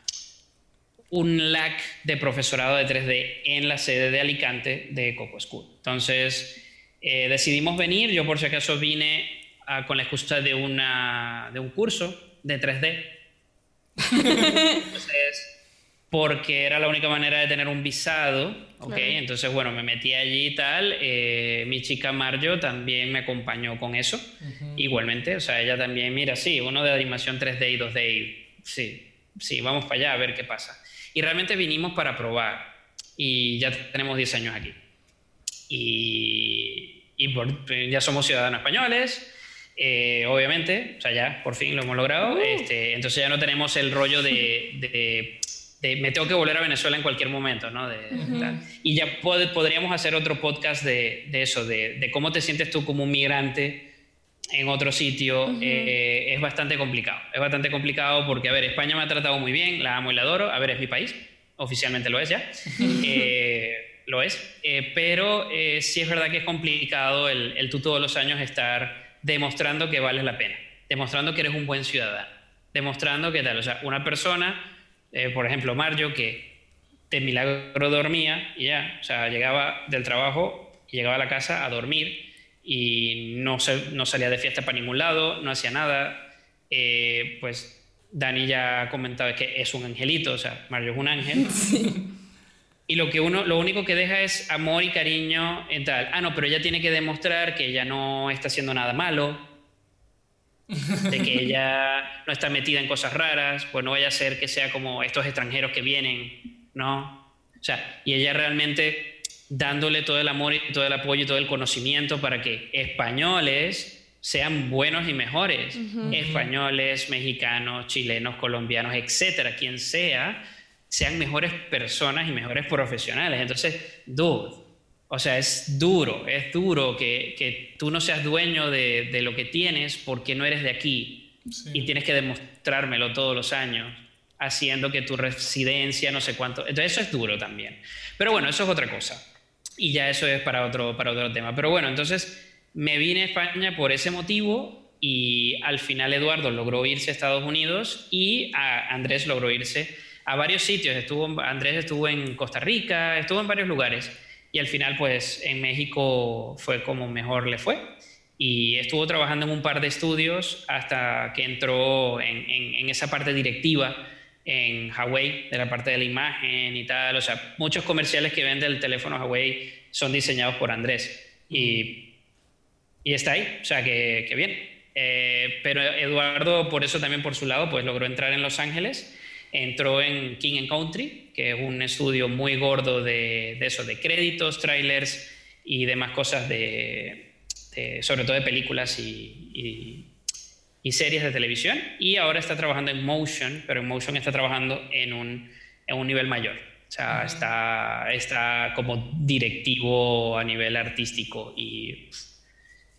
un 1.11 1.52
lack 1.52 1.80
de 2.04 2.16
profesorado 2.16 2.76
de 2.76 2.86
3D 2.86 3.40
en 3.44 3.68
la 3.68 3.78
sede 3.78 4.11
de 4.11 4.20
Alicante 4.20 4.88
de 4.90 5.14
Coco 5.14 5.38
School. 5.38 5.66
Entonces, 5.76 6.64
eh, 7.00 7.28
decidimos 7.28 7.76
venir, 7.76 8.11
yo 8.11 8.26
por 8.26 8.38
si 8.38 8.46
acaso 8.46 8.78
vine 8.78 9.30
ah, 9.66 9.86
con 9.86 9.96
la 9.96 10.02
excusa 10.02 10.40
de, 10.40 10.54
una, 10.54 11.50
de 11.52 11.61
un 11.61 11.70
curso 11.70 12.38
de 12.42 12.61
3D. 12.61 13.04
Entonces, 14.84 15.59
porque 16.11 16.64
era 16.64 16.78
la 16.78 16.88
única 16.88 17.09
manera 17.09 17.40
de 17.40 17.46
tener 17.46 17.68
un 17.68 17.82
visado, 17.82 18.66
¿ok? 18.79 18.95
Entonces, 18.97 19.53
bueno, 19.53 19.72
me 19.72 19.83
metí 19.83 20.14
allí 20.14 20.47
y 20.47 20.55
tal. 20.55 20.97
Eh, 21.01 21.64
mi 21.66 21.83
chica 21.83 22.12
Marjo 22.12 22.59
también 22.59 23.12
me 23.12 23.20
acompañó 23.20 23.79
con 23.79 23.95
eso, 23.95 24.20
igualmente. 24.77 25.37
O 25.37 25.41
sea, 25.41 25.61
ella 25.61 25.77
también, 25.77 26.14
mira, 26.14 26.37
sí, 26.37 26.61
uno 26.61 26.83
de 26.83 26.93
animación 26.93 27.39
3D 27.39 27.72
y 27.72 27.79
2D, 27.79 28.11
y, 28.11 28.47
sí, 28.62 29.12
sí, 29.39 29.61
vamos 29.61 29.85
para 29.85 29.97
allá 29.97 30.12
a 30.12 30.16
ver 30.16 30.35
qué 30.35 30.45
pasa. 30.45 30.81
Y 31.14 31.22
realmente 31.22 31.57
vinimos 31.57 31.93
para 31.95 32.16
probar 32.16 32.74
y 33.16 33.59
ya 33.59 33.70
tenemos 33.93 34.16
10 34.16 34.35
años 34.35 34.55
aquí. 34.55 34.74
Y, 35.68 37.05
y 37.16 37.91
ya 37.91 38.01
somos 38.01 38.27
ciudadanos 38.27 38.61
españoles. 38.61 39.33
Eh, 39.79 40.24
obviamente, 40.27 40.97
o 40.99 41.01
sea, 41.01 41.12
ya 41.12 41.43
por 41.43 41.55
fin 41.55 41.77
lo 41.77 41.83
hemos 41.83 41.97
logrado. 41.97 42.35
Uh. 42.35 42.39
Este, 42.39 42.95
entonces 42.95 43.22
ya 43.22 43.29
no 43.29 43.39
tenemos 43.39 43.77
el 43.77 43.93
rollo 43.93 44.22
de 44.22 45.41
me 45.83 46.11
tengo 46.11 46.27
que 46.27 46.35
volver 46.35 46.57
a 46.57 46.61
Venezuela 46.61 46.97
en 46.97 47.03
cualquier 47.03 47.29
momento, 47.29 47.70
¿no? 47.70 47.89
Y 48.83 48.95
ya 48.95 49.20
podríamos 49.20 49.93
hacer 49.93 50.14
otro 50.14 50.41
podcast 50.41 50.85
de, 50.85 51.29
eso, 51.33 51.64
de, 51.64 52.11
cómo 52.12 52.33
te 52.33 52.41
sientes 52.41 52.70
tú 52.70 52.85
como 52.85 53.05
un 53.05 53.11
migrante 53.11 53.93
en 54.53 54.68
otro 54.68 54.91
sitio. 54.91 55.55
Eh, 55.61 56.35
es 56.35 56.41
bastante 56.41 56.79
complicado. 56.79 57.20
Es 57.33 57.41
bastante 57.41 57.70
complicado 57.70 58.27
porque, 58.27 58.49
a 58.49 58.53
ver, 58.53 58.64
España 58.64 58.97
me 58.97 59.03
ha 59.03 59.09
tratado 59.09 59.39
muy 59.39 59.53
bien, 59.53 59.83
la 59.83 59.97
amo 59.97 60.11
y 60.11 60.14
la 60.14 60.22
adoro. 60.22 60.51
A 60.51 60.59
ver, 60.59 60.70
es 60.70 60.81
mi 60.81 60.87
país, 60.87 61.14
oficialmente 61.57 62.11
lo 62.11 62.18
es 62.18 62.29
ya. 62.29 62.51
Eh, 63.09 64.03
lo 64.07 64.22
es. 64.22 64.59
Eh, 64.62 64.93
pero 64.95 65.49
sí 65.81 66.01
es 66.01 66.09
verdad 66.09 66.31
que 66.31 66.39
es 66.39 66.45
complicado 66.45 67.29
el, 67.29 67.57
el 67.57 67.70
tú 67.70 67.81
todos 67.81 68.01
los 68.01 68.16
años 68.16 68.41
estar 68.41 69.18
demostrando 69.22 69.91
que 69.91 70.01
vales 70.01 70.24
la 70.24 70.39
pena, 70.39 70.55
demostrando 70.89 71.35
que 71.35 71.41
eres 71.41 71.55
un 71.55 71.66
buen 71.66 71.85
ciudadano, 71.85 72.29
demostrando 72.72 73.33
que 73.33 73.43
tal. 73.43 73.59
O 73.59 73.62
sea, 73.62 73.81
una 73.83 74.05
persona 74.05 74.76
eh, 75.17 75.31
por 75.31 75.47
ejemplo, 75.47 75.75
Mario, 75.75 76.12
que 76.12 76.45
de 77.09 77.23
milagro 77.23 77.89
dormía 77.89 78.53
y 78.55 78.67
ya, 78.67 78.99
o 79.01 79.03
sea, 79.03 79.31
llegaba 79.31 79.87
del 79.89 80.03
trabajo 80.03 80.71
y 80.91 80.99
llegaba 80.99 81.14
a 81.14 81.19
la 81.19 81.29
casa 81.29 81.64
a 81.64 81.71
dormir 81.71 82.35
y 82.62 83.37
no, 83.39 83.57
no 83.93 84.05
salía 84.05 84.29
de 84.29 84.37
fiesta 84.37 84.61
para 84.61 84.79
ningún 84.79 84.99
lado, 84.99 85.41
no 85.41 85.51
hacía 85.51 85.71
nada. 85.71 86.35
Eh, 86.69 87.39
pues 87.41 87.83
Dani 88.12 88.47
ya 88.47 88.83
ha 88.83 88.91
comentado 88.91 89.35
que 89.35 89.59
es 89.59 89.73
un 89.73 89.87
angelito, 89.87 90.35
o 90.35 90.39
sea, 90.39 90.67
Mario 90.69 90.93
es 90.93 90.99
un 90.99 91.09
ángel. 91.09 91.47
Y 92.89 92.95
lo, 92.95 93.11
que 93.11 93.19
uno, 93.19 93.45
lo 93.45 93.59
único 93.59 93.85
que 93.85 93.97
deja 93.97 94.21
es 94.21 94.49
amor 94.49 94.85
y 94.85 94.91
cariño 94.91 95.67
en 95.71 95.83
tal. 95.83 96.09
Ah, 96.12 96.21
no, 96.21 96.37
pero 96.37 96.47
ella 96.47 96.62
tiene 96.62 96.81
que 96.81 96.93
demostrar 96.93 97.57
que 97.57 97.67
ella 97.67 97.85
no 97.85 98.31
está 98.31 98.47
haciendo 98.47 98.73
nada 98.75 98.93
malo, 98.93 99.37
de 100.69 101.23
que 101.23 101.45
ella 101.45 102.23
no 102.27 102.33
está 102.33 102.51
metida 102.51 102.81
en 102.81 102.89
cosas 102.89 103.12
raras, 103.12 103.67
pues 103.71 103.85
no 103.85 103.93
vaya 103.93 104.09
a 104.09 104.11
ser 104.11 104.41
que 104.41 104.49
sea 104.49 104.73
como 104.73 105.03
estos 105.03 105.25
extranjeros 105.25 105.73
que 105.73 105.83
vienen, 105.83 106.69
¿no? 106.75 107.27
O 107.59 107.62
sea, 107.62 108.03
y 108.05 108.14
ella 108.14 108.33
realmente 108.33 109.23
dándole 109.49 110.03
todo 110.03 110.21
el 110.21 110.29
amor 110.29 110.55
y 110.55 110.73
todo 110.73 110.87
el 110.87 110.93
apoyo 110.93 111.23
y 111.23 111.27
todo 111.27 111.39
el 111.39 111.47
conocimiento 111.47 112.21
para 112.21 112.43
que 112.43 112.69
españoles 112.73 114.05
sean 114.21 114.71
buenos 114.71 115.09
y 115.09 115.12
mejores, 115.12 115.79
españoles, 116.12 117.11
mexicanos, 117.11 117.87
chilenos, 117.87 118.35
colombianos, 118.37 118.95
etcétera, 118.95 119.55
quien 119.55 119.79
sea, 119.79 120.45
sean 120.89 121.17
mejores 121.17 121.53
personas 121.53 122.29
y 122.29 122.33
mejores 122.33 122.67
profesionales. 122.67 123.41
Entonces, 123.41 124.03
dude, 124.05 124.66
o 125.09 125.18
sea, 125.18 125.38
es 125.38 125.78
duro, 125.78 126.26
es 126.26 126.52
duro 126.52 126.96
que, 126.96 127.34
que 127.38 127.74
tú 127.78 127.90
no 127.90 128.00
seas 128.00 128.24
dueño 128.24 128.70
de, 128.70 129.09
de, 129.12 129.22
lo 129.22 129.36
que 129.36 129.44
tienes 129.44 129.96
porque 129.96 130.34
no 130.34 130.44
eres 130.44 130.62
de 130.62 130.70
aquí 130.70 131.30
y 131.72 131.84
tienes 131.84 132.02
que 132.02 132.12
demostrármelo 132.12 133.12
todos 133.12 133.36
los 133.36 133.52
años, 133.52 133.92
haciendo 134.38 134.90
que 134.90 135.02
tu 135.02 135.16
residencia, 135.16 136.11
no 136.11 136.20
sé 136.20 136.34
cuánto. 136.34 136.66
Entonces, 136.66 136.92
eso 136.92 137.00
es 137.02 137.12
duro 137.12 137.38
también. 137.38 137.80
Pero 138.18 138.32
bueno, 138.32 138.48
eso 138.48 138.64
es 138.64 138.68
otra 138.68 138.90
cosa. 138.90 139.24
Y 139.76 139.92
ya 139.92 140.11
eso 140.11 140.26
es 140.26 140.40
para 140.42 140.66
otro, 140.66 140.96
para 140.96 141.12
otro 141.12 141.32
tema. 141.32 141.54
Pero 141.54 141.70
bueno, 141.70 141.88
entonces 141.88 142.44
me 142.74 142.98
vine 142.98 143.22
a 143.22 143.26
España 143.26 143.76
por 143.76 143.92
ese 143.92 144.11
motivo 144.11 144.92
y 145.00 145.62
al 145.62 145.78
final 145.78 146.12
Eduardo 146.14 146.50
logró 146.50 146.84
irse 146.84 147.11
a 147.11 147.12
Estados 147.12 147.44
Unidos 147.44 148.09
y 148.11 148.50
a 148.54 148.92
Andrés 148.92 149.28
logró 149.28 149.50
irse 149.50 149.96
a 150.24 150.34
varios 150.34 150.62
sitios. 150.62 150.96
Estuvo, 150.96 151.40
Andrés 151.40 151.76
estuvo 151.76 152.09
en 152.09 152.34
Costa 152.34 152.59
Rica, 152.59 153.18
estuvo 153.18 153.40
en 153.40 153.46
varios 153.46 153.68
lugares 153.68 154.11
y 154.57 154.59
al 154.59 154.68
final 154.68 154.96
pues 154.96 155.42
en 155.44 155.61
México 155.61 156.57
fue 156.59 156.82
como 156.82 157.09
mejor 157.09 157.46
le 157.46 157.59
fue. 157.59 157.76
y 158.38 158.76
estuvo 158.76 159.07
trabajando 159.07 159.44
en 159.44 159.52
un 159.52 159.61
par 159.61 159.82
de 159.82 159.86
estudios 159.86 160.64
hasta 160.66 161.34
que 161.36 161.44
entró 161.44 162.22
en, 162.22 162.48
en, 162.48 162.88
esa 162.88 163.11
parte 163.11 163.34
directiva 163.34 163.94
en 164.46 164.90
Huawei, 164.90 165.50
de 165.50 165.59
la 165.59 165.68
parte 165.68 165.90
de 165.90 165.98
la 165.98 166.04
imagen 166.04 166.74
y 166.74 166.86
tal. 166.86 167.16
O 167.16 167.20
sea, 167.20 167.54
muchos 167.59 167.84
comerciales 167.84 168.32
que 168.32 168.44
vende 168.44 168.64
el 168.64 168.80
teléfono 168.80 169.18
Huawei 169.18 169.74
son 169.90 170.11
diseñados 170.12 170.54
por 170.54 170.70
Andrés. 170.70 171.02
Y, 171.50 172.14
y 173.04 173.12
está 173.12 173.32
ahí, 173.32 173.59
o 173.61 173.64
sea, 173.64 173.84
que, 173.84 174.24
que 174.26 174.34
bien. 174.36 174.70
Eh, 174.94 175.61
pero 175.62 175.82
Eduardo, 175.82 176.70
por 176.70 176.82
eso 176.82 176.98
también 176.98 177.22
por 177.22 177.34
su 177.34 177.44
lado, 177.44 177.68
pues 177.68 177.84
logró 177.84 178.07
entrar 178.07 178.32
en 178.32 178.40
Los 178.40 178.59
Ángeles. 178.59 179.18
Entró 179.52 180.00
en 180.00 180.38
King 180.38 180.61
and 180.61 180.68
Country, 180.68 181.26
que 181.37 181.51
es 181.53 181.61
un 181.61 181.82
estudio 181.82 182.30
muy 182.30 182.57
gordo 182.57 183.05
de, 183.05 183.59
de 183.61 183.66
eso, 183.66 183.84
de 183.84 184.01
créditos, 184.01 184.59
trailers 184.59 185.30
y 185.64 185.84
demás 185.84 186.12
cosas 186.12 186.49
de, 186.49 187.26
este, 187.76 188.03
sobre 188.03 188.24
todo 188.24 188.34
de 188.34 188.41
películas 188.41 188.99
y, 188.99 190.07
y, 190.82 190.93
series 190.93 191.24
de 191.24 191.32
televisión, 191.32 191.78
y 191.99 192.16
ahora 192.16 192.39
está 192.39 192.57
trabajando 192.57 192.93
en 192.93 193.05
Motion, 193.05 193.64
pero 193.66 193.80
en 193.80 193.89
Motion 193.89 194.16
está 194.16 194.30
trabajando 194.30 194.89
en 194.93 195.12
un, 195.12 195.51
en 195.87 195.97
un 195.97 196.07
nivel 196.07 196.28
mayor. 196.28 196.55
O 196.55 196.91
sea, 196.91 197.24
está, 197.24 198.14
está 198.14 198.72
como 198.76 199.12
directivo 199.18 200.39
a 200.39 200.45
nivel 200.45 200.76
artístico 200.76 201.53
y 201.57 202.09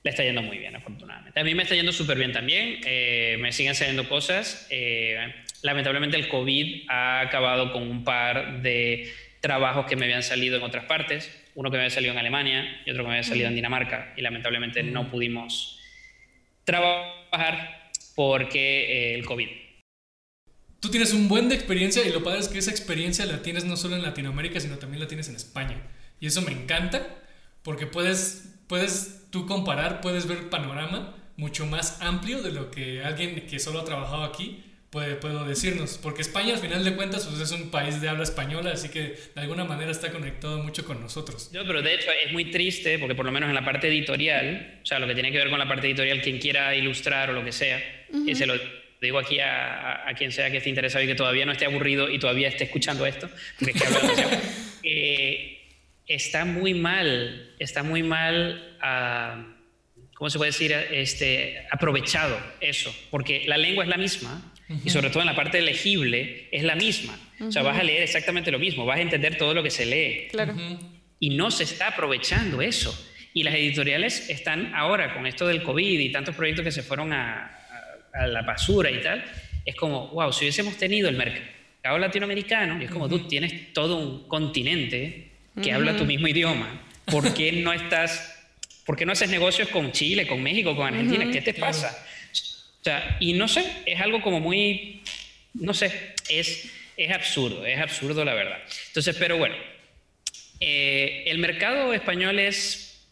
le 0.04 0.12
está 0.12 0.24
yendo 0.24 0.42
muy 0.42 0.58
bien, 0.58 0.76
afortunadamente. 0.76 1.40
A 1.40 1.44
mí 1.46 1.56
me 1.56 1.64
está 1.64 1.76
yendo 1.76 1.94
súper 1.94 2.18
bien 2.18 2.34
también, 2.34 2.82
eh, 2.86 3.38
me 3.40 3.54
siguen 3.54 3.74
saliendo 3.74 4.08
cosas. 4.08 4.68
Eh, 4.70 5.34
lamentablemente 5.62 6.18
el 6.18 6.28
COVID 6.28 6.90
ha 6.90 7.22
acabado 7.22 7.72
con 7.72 7.84
un 7.84 8.04
par 8.04 8.62
de 8.62 9.12
trabajos 9.42 9.86
que 9.86 9.96
me 9.96 10.06
habían 10.06 10.24
salido 10.24 10.58
en 10.58 10.64
otras 10.64 10.86
partes 10.86 11.32
uno 11.58 11.72
que 11.72 11.78
me 11.78 11.84
había 11.84 11.94
salido 11.94 12.14
en 12.14 12.20
Alemania 12.20 12.82
y 12.86 12.92
otro 12.92 13.04
que 13.04 13.08
me 13.08 13.16
había 13.16 13.28
salido 13.28 13.48
en 13.48 13.56
Dinamarca 13.56 14.14
y 14.16 14.22
lamentablemente 14.22 14.84
no 14.84 15.10
pudimos 15.10 15.80
trabajar 16.64 17.90
porque 18.16 19.14
eh, 19.14 19.16
el 19.16 19.26
COVID. 19.26 19.50
Tú 20.80 20.92
tienes 20.92 21.14
un 21.14 21.28
buen 21.28 21.50
de 21.50 21.56
experiencia 21.56 22.06
y 22.06 22.14
lo 22.14 22.24
padre 22.24 22.42
es 22.42 22.48
que 22.48 22.60
esa 22.60 22.70
experiencia 22.70 23.26
la 23.26 23.42
tienes 23.42 23.66
no 23.66 23.76
solo 23.76 23.96
en 23.96 24.04
Latinoamérica, 24.04 24.60
sino 24.60 24.78
también 24.78 25.02
la 25.02 25.08
tienes 25.08 25.30
en 25.30 25.36
España. 25.36 25.82
Y 26.20 26.28
eso 26.28 26.44
me 26.44 26.52
encanta 26.52 27.08
porque 27.64 27.88
puedes, 27.88 28.60
puedes 28.68 29.26
tú 29.32 29.48
comparar, 29.48 30.00
puedes 30.02 30.28
ver 30.28 30.52
panorama 30.52 31.16
mucho 31.38 31.66
más 31.66 32.04
amplio 32.04 32.44
de 32.44 32.52
lo 32.52 32.70
que 32.70 33.04
alguien 33.04 33.48
que 33.48 33.58
solo 33.58 33.80
ha 33.80 33.86
trabajado 33.86 34.24
aquí 34.24 34.64
puede, 34.90 35.16
puedo 35.16 35.46
decirnos, 35.46 36.00
porque 36.02 36.22
España 36.22 36.54
al 36.54 36.60
final 36.60 36.84
de 36.84 36.96
cuentas 36.96 37.26
pues, 37.28 37.42
es 37.42 37.52
un 37.52 37.70
país 37.70 38.02
de 38.02 38.10
habla 38.10 38.24
española, 38.24 38.72
así 38.72 38.90
que 38.90 39.16
de 39.36 39.42
alguna 39.42 39.66
manera 39.66 39.92
está 39.92 40.12
conectado 40.12 40.60
mucho 40.64 40.86
con 40.86 41.02
nosotros. 41.02 41.52
Yo, 41.52 41.66
pero 41.66 41.82
de 41.82 41.96
hecho 41.96 42.10
es 42.26 42.32
muy 42.32 42.52
triste, 42.52 42.98
porque 43.00 43.16
por 43.16 43.26
lo 43.26 43.32
menos 43.32 43.50
en 43.50 43.56
la 43.56 43.66
parte 43.66 43.88
editorial, 43.88 44.80
o 44.82 44.86
sea, 44.86 45.00
lo 45.00 45.08
que 45.08 45.14
tiene 45.14 45.32
que 45.32 45.38
ver 45.38 45.50
con 45.50 45.60
la 45.60 45.68
parte 45.68 45.88
editorial, 45.88 46.22
quien 46.22 46.40
quiera 46.40 46.76
ilustrar 46.76 47.30
o 47.30 47.34
lo 47.34 47.44
que 47.44 47.52
sea, 47.52 47.82
y 48.26 48.36
se 48.36 48.46
lo 48.46 48.56
digo 49.02 49.20
aquí 49.20 49.40
a, 49.40 50.08
a, 50.10 50.14
quien 50.16 50.32
sea 50.32 50.50
que 50.50 50.58
esté 50.58 50.70
interesado 50.70 51.04
y 51.04 51.08
que 51.08 51.16
todavía 51.16 51.46
no 51.46 51.52
esté 51.52 51.66
aburrido 51.66 52.10
y 52.10 52.18
todavía 52.18 52.48
esté 52.48 52.64
escuchando 52.64 53.06
esto, 53.06 53.30
porque 53.60 53.74
eh, 54.84 55.60
está 56.08 56.46
muy 56.46 56.74
mal, 56.74 57.54
está 57.60 57.84
muy 57.84 58.04
mal... 58.04 58.76
Uh, 58.82 59.58
¿cómo 60.18 60.32
se 60.32 60.40
puede 60.40 60.50
decir? 60.50 60.72
Este, 60.72 61.68
aprovechado 61.70 62.40
eso, 62.60 62.94
porque 63.12 63.44
la 63.48 63.56
lengua 63.56 63.84
es 63.84 63.90
la 63.90 63.98
misma, 63.98 64.52
y 64.84 64.90
sobre 64.90 65.10
todo 65.10 65.22
en 65.22 65.28
la 65.28 65.36
parte 65.36 65.62
legible 65.62 66.48
es 66.52 66.64
la 66.64 66.76
misma. 66.76 67.18
O 67.40 67.52
sea, 67.52 67.64
vas 67.64 67.80
a 67.80 67.84
leer 67.84 68.04
exactamente 68.04 68.52
lo 68.52 68.60
mismo, 68.60 68.86
vas 68.86 68.98
a 68.98 69.02
entender 69.02 69.38
todo 69.38 69.54
lo 69.54 69.64
que 69.64 69.70
se 69.70 69.86
lee. 69.86 70.28
Claro. 70.32 70.56
Y 71.20 71.32
no 71.32 71.52
se 71.52 71.64
está 71.64 71.90
aprovechando 71.90 72.62
eso. 72.62 72.94
Y 73.34 73.44
las 73.44 73.54
editoriales 73.54 74.30
están 74.30 74.74
ahora 74.74 75.14
con 75.14 75.28
esto 75.28 75.48
del 75.48 75.64
COVID 75.64 76.00
y 76.00 76.12
tantos 76.12 76.36
proyectos 76.36 76.66
que 76.66 76.72
se 76.72 76.84
fueron 76.84 77.14
a, 77.14 77.54
la 78.28 78.42
basura 78.42 78.90
y 78.90 79.00
tal. 79.02 79.24
Es 79.64 79.76
como, 79.76 80.08
wow, 80.08 80.34
si 80.34 80.46
hubiésemos 80.46 80.76
tenido 80.78 81.08
el 81.08 81.16
mercado 81.16 81.98
latinoamericano, 81.98 82.82
y 82.82 82.86
es 82.86 82.92
como 82.92 83.08
tú 83.08 83.28
tienes 83.28 83.74
todo 83.74 83.98
un 83.98 84.28
continente 84.28 85.32
que 85.62 85.72
habla 85.72 85.96
tu 85.96 86.06
mismo 86.06 86.28
idioma, 86.28 86.82
¿por 87.06 87.34
qué 87.34 87.52
no 87.52 87.74
estás, 87.74 88.44
por 88.86 88.98
qué 88.98 89.06
no 89.06 89.12
haces 89.12 89.30
negocios 89.30 89.70
con 89.70 89.92
Chile, 89.92 90.28
con 90.28 90.42
México, 90.42 90.76
con 90.76 90.88
Argentina? 90.88 91.32
¿Qué 91.32 91.42
te 91.42 91.54
pasa? 91.54 92.07
Y 93.20 93.34
no 93.34 93.48
sé, 93.48 93.66
es 93.86 94.00
algo 94.00 94.22
como 94.22 94.40
muy, 94.40 95.02
no 95.54 95.74
sé, 95.74 96.14
es, 96.30 96.72
es 96.96 97.12
absurdo, 97.12 97.66
es 97.66 97.80
absurdo 97.80 98.24
la 98.26 98.34
verdad. 98.34 98.60
Entonces, 98.88 99.16
pero 99.18 99.38
bueno, 99.38 99.56
eh, 100.60 101.24
el 101.28 101.38
mercado 101.38 101.94
español 101.94 102.40
es 102.40 103.08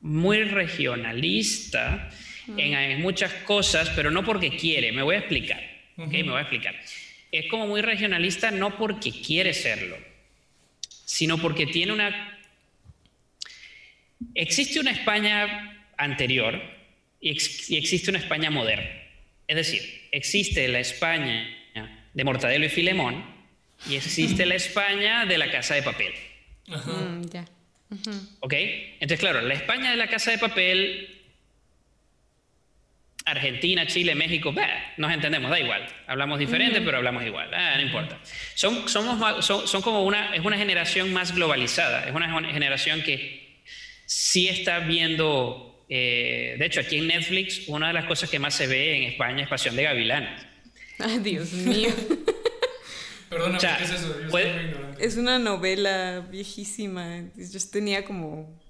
muy 0.00 0.44
regionalista 0.44 2.10
en, 2.56 3.00
muchas 3.00 3.32
cosas, 3.44 3.90
pero 3.90 4.10
no 4.10 4.24
porque 4.24 4.56
quiere, 4.56 4.92
me 4.92 5.02
voy 5.02 5.16
a 5.16 5.20
explicar, 5.20 5.62
me 5.96 6.22
voy 6.22 6.38
a 6.38 6.40
explicar. 6.40 6.74
Es 7.32 7.46
como 7.46 7.66
muy 7.66 7.80
regionalista 7.80 8.50
no 8.50 8.76
porque 8.76 9.10
quiere 9.10 9.54
serlo, 9.54 9.96
sino 11.04 11.38
porque 11.38 11.66
tiene 11.66 11.92
una... 11.92 12.38
Existe 14.34 14.80
una 14.80 14.90
España 14.90 15.86
anterior, 15.96 16.60
y, 17.24 17.30
existe 17.76 18.10
una 18.10 18.18
España 18.18 18.50
moderna. 18.50 18.88
Es 19.48 19.56
decir, 19.56 20.08
existe 20.12 20.68
la 20.68 20.80
España 20.80 21.50
de 22.12 22.24
Mortadelo 22.24 22.66
y 22.66 22.68
Filemón 22.68 23.24
y 23.88 23.96
existe 23.96 24.46
la 24.46 24.54
España 24.54 25.24
de 25.24 25.38
la 25.38 25.50
Casa 25.50 25.74
de 25.74 25.82
Papel. 25.82 26.12
Mm, 26.66 27.24
¿Ok? 28.40 28.52
Entonces, 28.54 29.20
claro, 29.20 29.40
la 29.40 29.54
España 29.54 29.90
de 29.90 29.96
la 29.96 30.08
Casa 30.08 30.32
de 30.32 30.38
Papel, 30.38 31.22
Argentina, 33.24 33.86
Chile, 33.86 34.14
México, 34.14 34.54
nos 34.98 35.12
entendemos, 35.12 35.50
da 35.50 35.58
igual. 35.58 35.86
Hablamos 36.06 36.38
diferente, 36.38 36.82
pero 36.82 36.98
hablamos 36.98 37.24
igual, 37.24 37.50
no 37.50 37.80
importa. 37.80 38.20
Son, 38.54 38.86
somos, 38.86 39.44
son, 39.44 39.66
son, 39.66 39.82
como 39.82 40.04
una, 40.04 40.34
es 40.34 40.44
una 40.44 40.58
generación 40.58 41.12
más 41.12 41.34
globalizada, 41.34 42.04
es 42.04 42.14
una 42.14 42.52
generación 42.52 43.02
que 43.02 43.62
sí 44.04 44.48
está 44.48 44.80
viendo 44.80 45.73
eh, 45.96 46.56
de 46.58 46.66
hecho, 46.66 46.80
aquí 46.80 46.98
en 46.98 47.06
Netflix, 47.06 47.68
una 47.68 47.86
de 47.86 47.92
las 47.92 48.06
cosas 48.06 48.28
que 48.28 48.40
más 48.40 48.52
se 48.52 48.66
ve 48.66 48.96
en 48.96 49.02
España 49.04 49.44
es 49.44 49.48
Pasión 49.48 49.76
de 49.76 49.84
Gavilanes. 49.84 50.44
Ay, 50.98 51.20
Dios 51.20 51.52
mío. 51.52 51.90
Perdona, 53.30 53.58
¿qué 53.58 53.84
es 53.84 53.90
eso? 53.90 54.16
es 54.98 55.16
una 55.16 55.38
novela 55.38 56.26
viejísima. 56.28 57.22
Yo 57.36 57.60
tenía 57.70 58.04
como. 58.04 58.60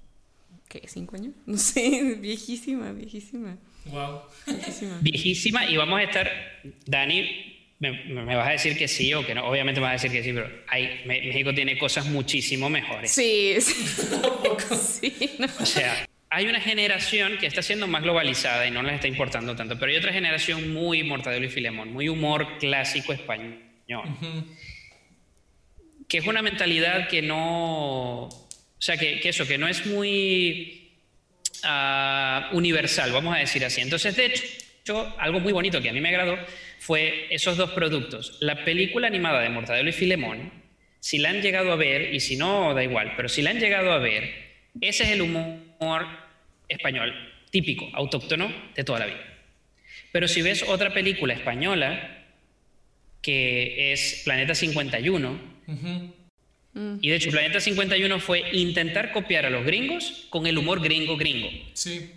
¿Qué? 0.68 0.82
¿Cinco 0.86 1.16
años? 1.16 1.32
No 1.46 1.56
sé, 1.56 2.18
viejísima, 2.20 2.92
viejísima. 2.92 3.56
Wow. 3.86 4.20
Viejísima. 4.46 4.98
Viejísima, 5.00 5.70
y 5.70 5.78
vamos 5.78 6.00
a 6.00 6.02
estar. 6.02 6.30
Dani, 6.84 7.56
me, 7.78 8.36
vas 8.36 8.48
a 8.48 8.50
decir 8.50 8.76
que 8.76 8.86
sí 8.86 9.14
o 9.14 9.24
que 9.24 9.34
no. 9.34 9.46
Obviamente 9.46 9.80
me 9.80 9.86
vas 9.86 9.92
a 9.92 10.04
decir 10.04 10.12
que 10.12 10.22
sí, 10.22 10.34
pero 10.34 10.50
hay, 10.68 11.00
México 11.06 11.54
tiene 11.54 11.78
cosas 11.78 12.04
muchísimo 12.04 12.68
mejores. 12.68 13.10
Sí, 13.12 13.56
sí. 13.60 13.72
sí 15.10 15.30
O 15.58 15.64
sea, 15.64 16.06
hay 16.34 16.48
una 16.48 16.60
generación 16.60 17.38
que 17.38 17.46
está 17.46 17.62
siendo 17.62 17.86
más 17.86 18.02
globalizada 18.02 18.66
y 18.66 18.70
no 18.72 18.82
les 18.82 18.96
está 18.96 19.06
importando 19.06 19.54
tanto, 19.54 19.78
pero 19.78 19.92
hay 19.92 19.98
otra 19.98 20.12
generación 20.12 20.72
muy 20.72 21.04
Mortadelo 21.04 21.46
y 21.46 21.48
Filemón, 21.48 21.92
muy 21.92 22.08
humor 22.08 22.58
clásico 22.58 23.12
español, 23.12 23.56
que 26.08 26.18
es 26.18 26.26
una 26.26 26.42
mentalidad 26.42 27.06
que 27.06 27.22
no, 27.22 28.24
o 28.24 28.48
sea, 28.78 28.96
que, 28.96 29.20
eso, 29.22 29.46
que 29.46 29.58
no 29.58 29.68
es 29.68 29.86
muy 29.86 30.90
ah, 31.62 32.50
universal, 32.52 33.12
vamos 33.12 33.36
a 33.36 33.38
decir 33.38 33.64
así. 33.64 33.80
Entonces, 33.80 34.16
de 34.16 34.26
hecho, 34.26 35.14
algo 35.20 35.38
muy 35.38 35.52
bonito 35.52 35.80
que 35.80 35.90
a 35.90 35.92
mí 35.92 36.00
me 36.00 36.08
agradó 36.08 36.36
fue 36.80 37.28
esos 37.30 37.56
dos 37.56 37.70
productos. 37.70 38.38
La 38.40 38.64
película 38.64 39.06
animada 39.06 39.40
de 39.40 39.50
Mortadelo 39.50 39.88
y 39.88 39.92
Filemón, 39.92 40.52
si 40.98 41.18
la 41.18 41.30
han 41.30 41.42
llegado 41.42 41.70
a 41.70 41.76
ver, 41.76 42.12
y 42.12 42.18
si 42.18 42.34
no, 42.34 42.74
da 42.74 42.82
igual, 42.82 43.12
pero 43.14 43.28
si 43.28 43.40
la 43.40 43.50
han 43.50 43.60
llegado 43.60 43.92
a 43.92 43.98
ver, 43.98 44.64
ese 44.80 45.04
es 45.04 45.10
el 45.10 45.22
humor 45.22 46.23
español 46.68 47.14
típico, 47.50 47.88
autóctono 47.92 48.52
de 48.74 48.84
toda 48.84 49.00
la 49.00 49.06
vida. 49.06 49.34
Pero 50.10 50.28
si 50.28 50.42
ves 50.42 50.64
otra 50.66 50.92
película 50.92 51.34
española, 51.34 52.24
que 53.22 53.92
es 53.92 54.22
Planeta 54.24 54.54
51, 54.54 55.54
y 57.00 57.08
de 57.08 57.16
hecho 57.16 57.30
Planeta 57.30 57.60
51 57.60 58.20
fue 58.20 58.44
intentar 58.52 59.12
copiar 59.12 59.46
a 59.46 59.50
los 59.50 59.64
gringos 59.64 60.26
con 60.30 60.46
el 60.46 60.58
humor 60.58 60.82
gringo 60.82 61.16
gringo. 61.16 61.48
Sí. 61.74 62.10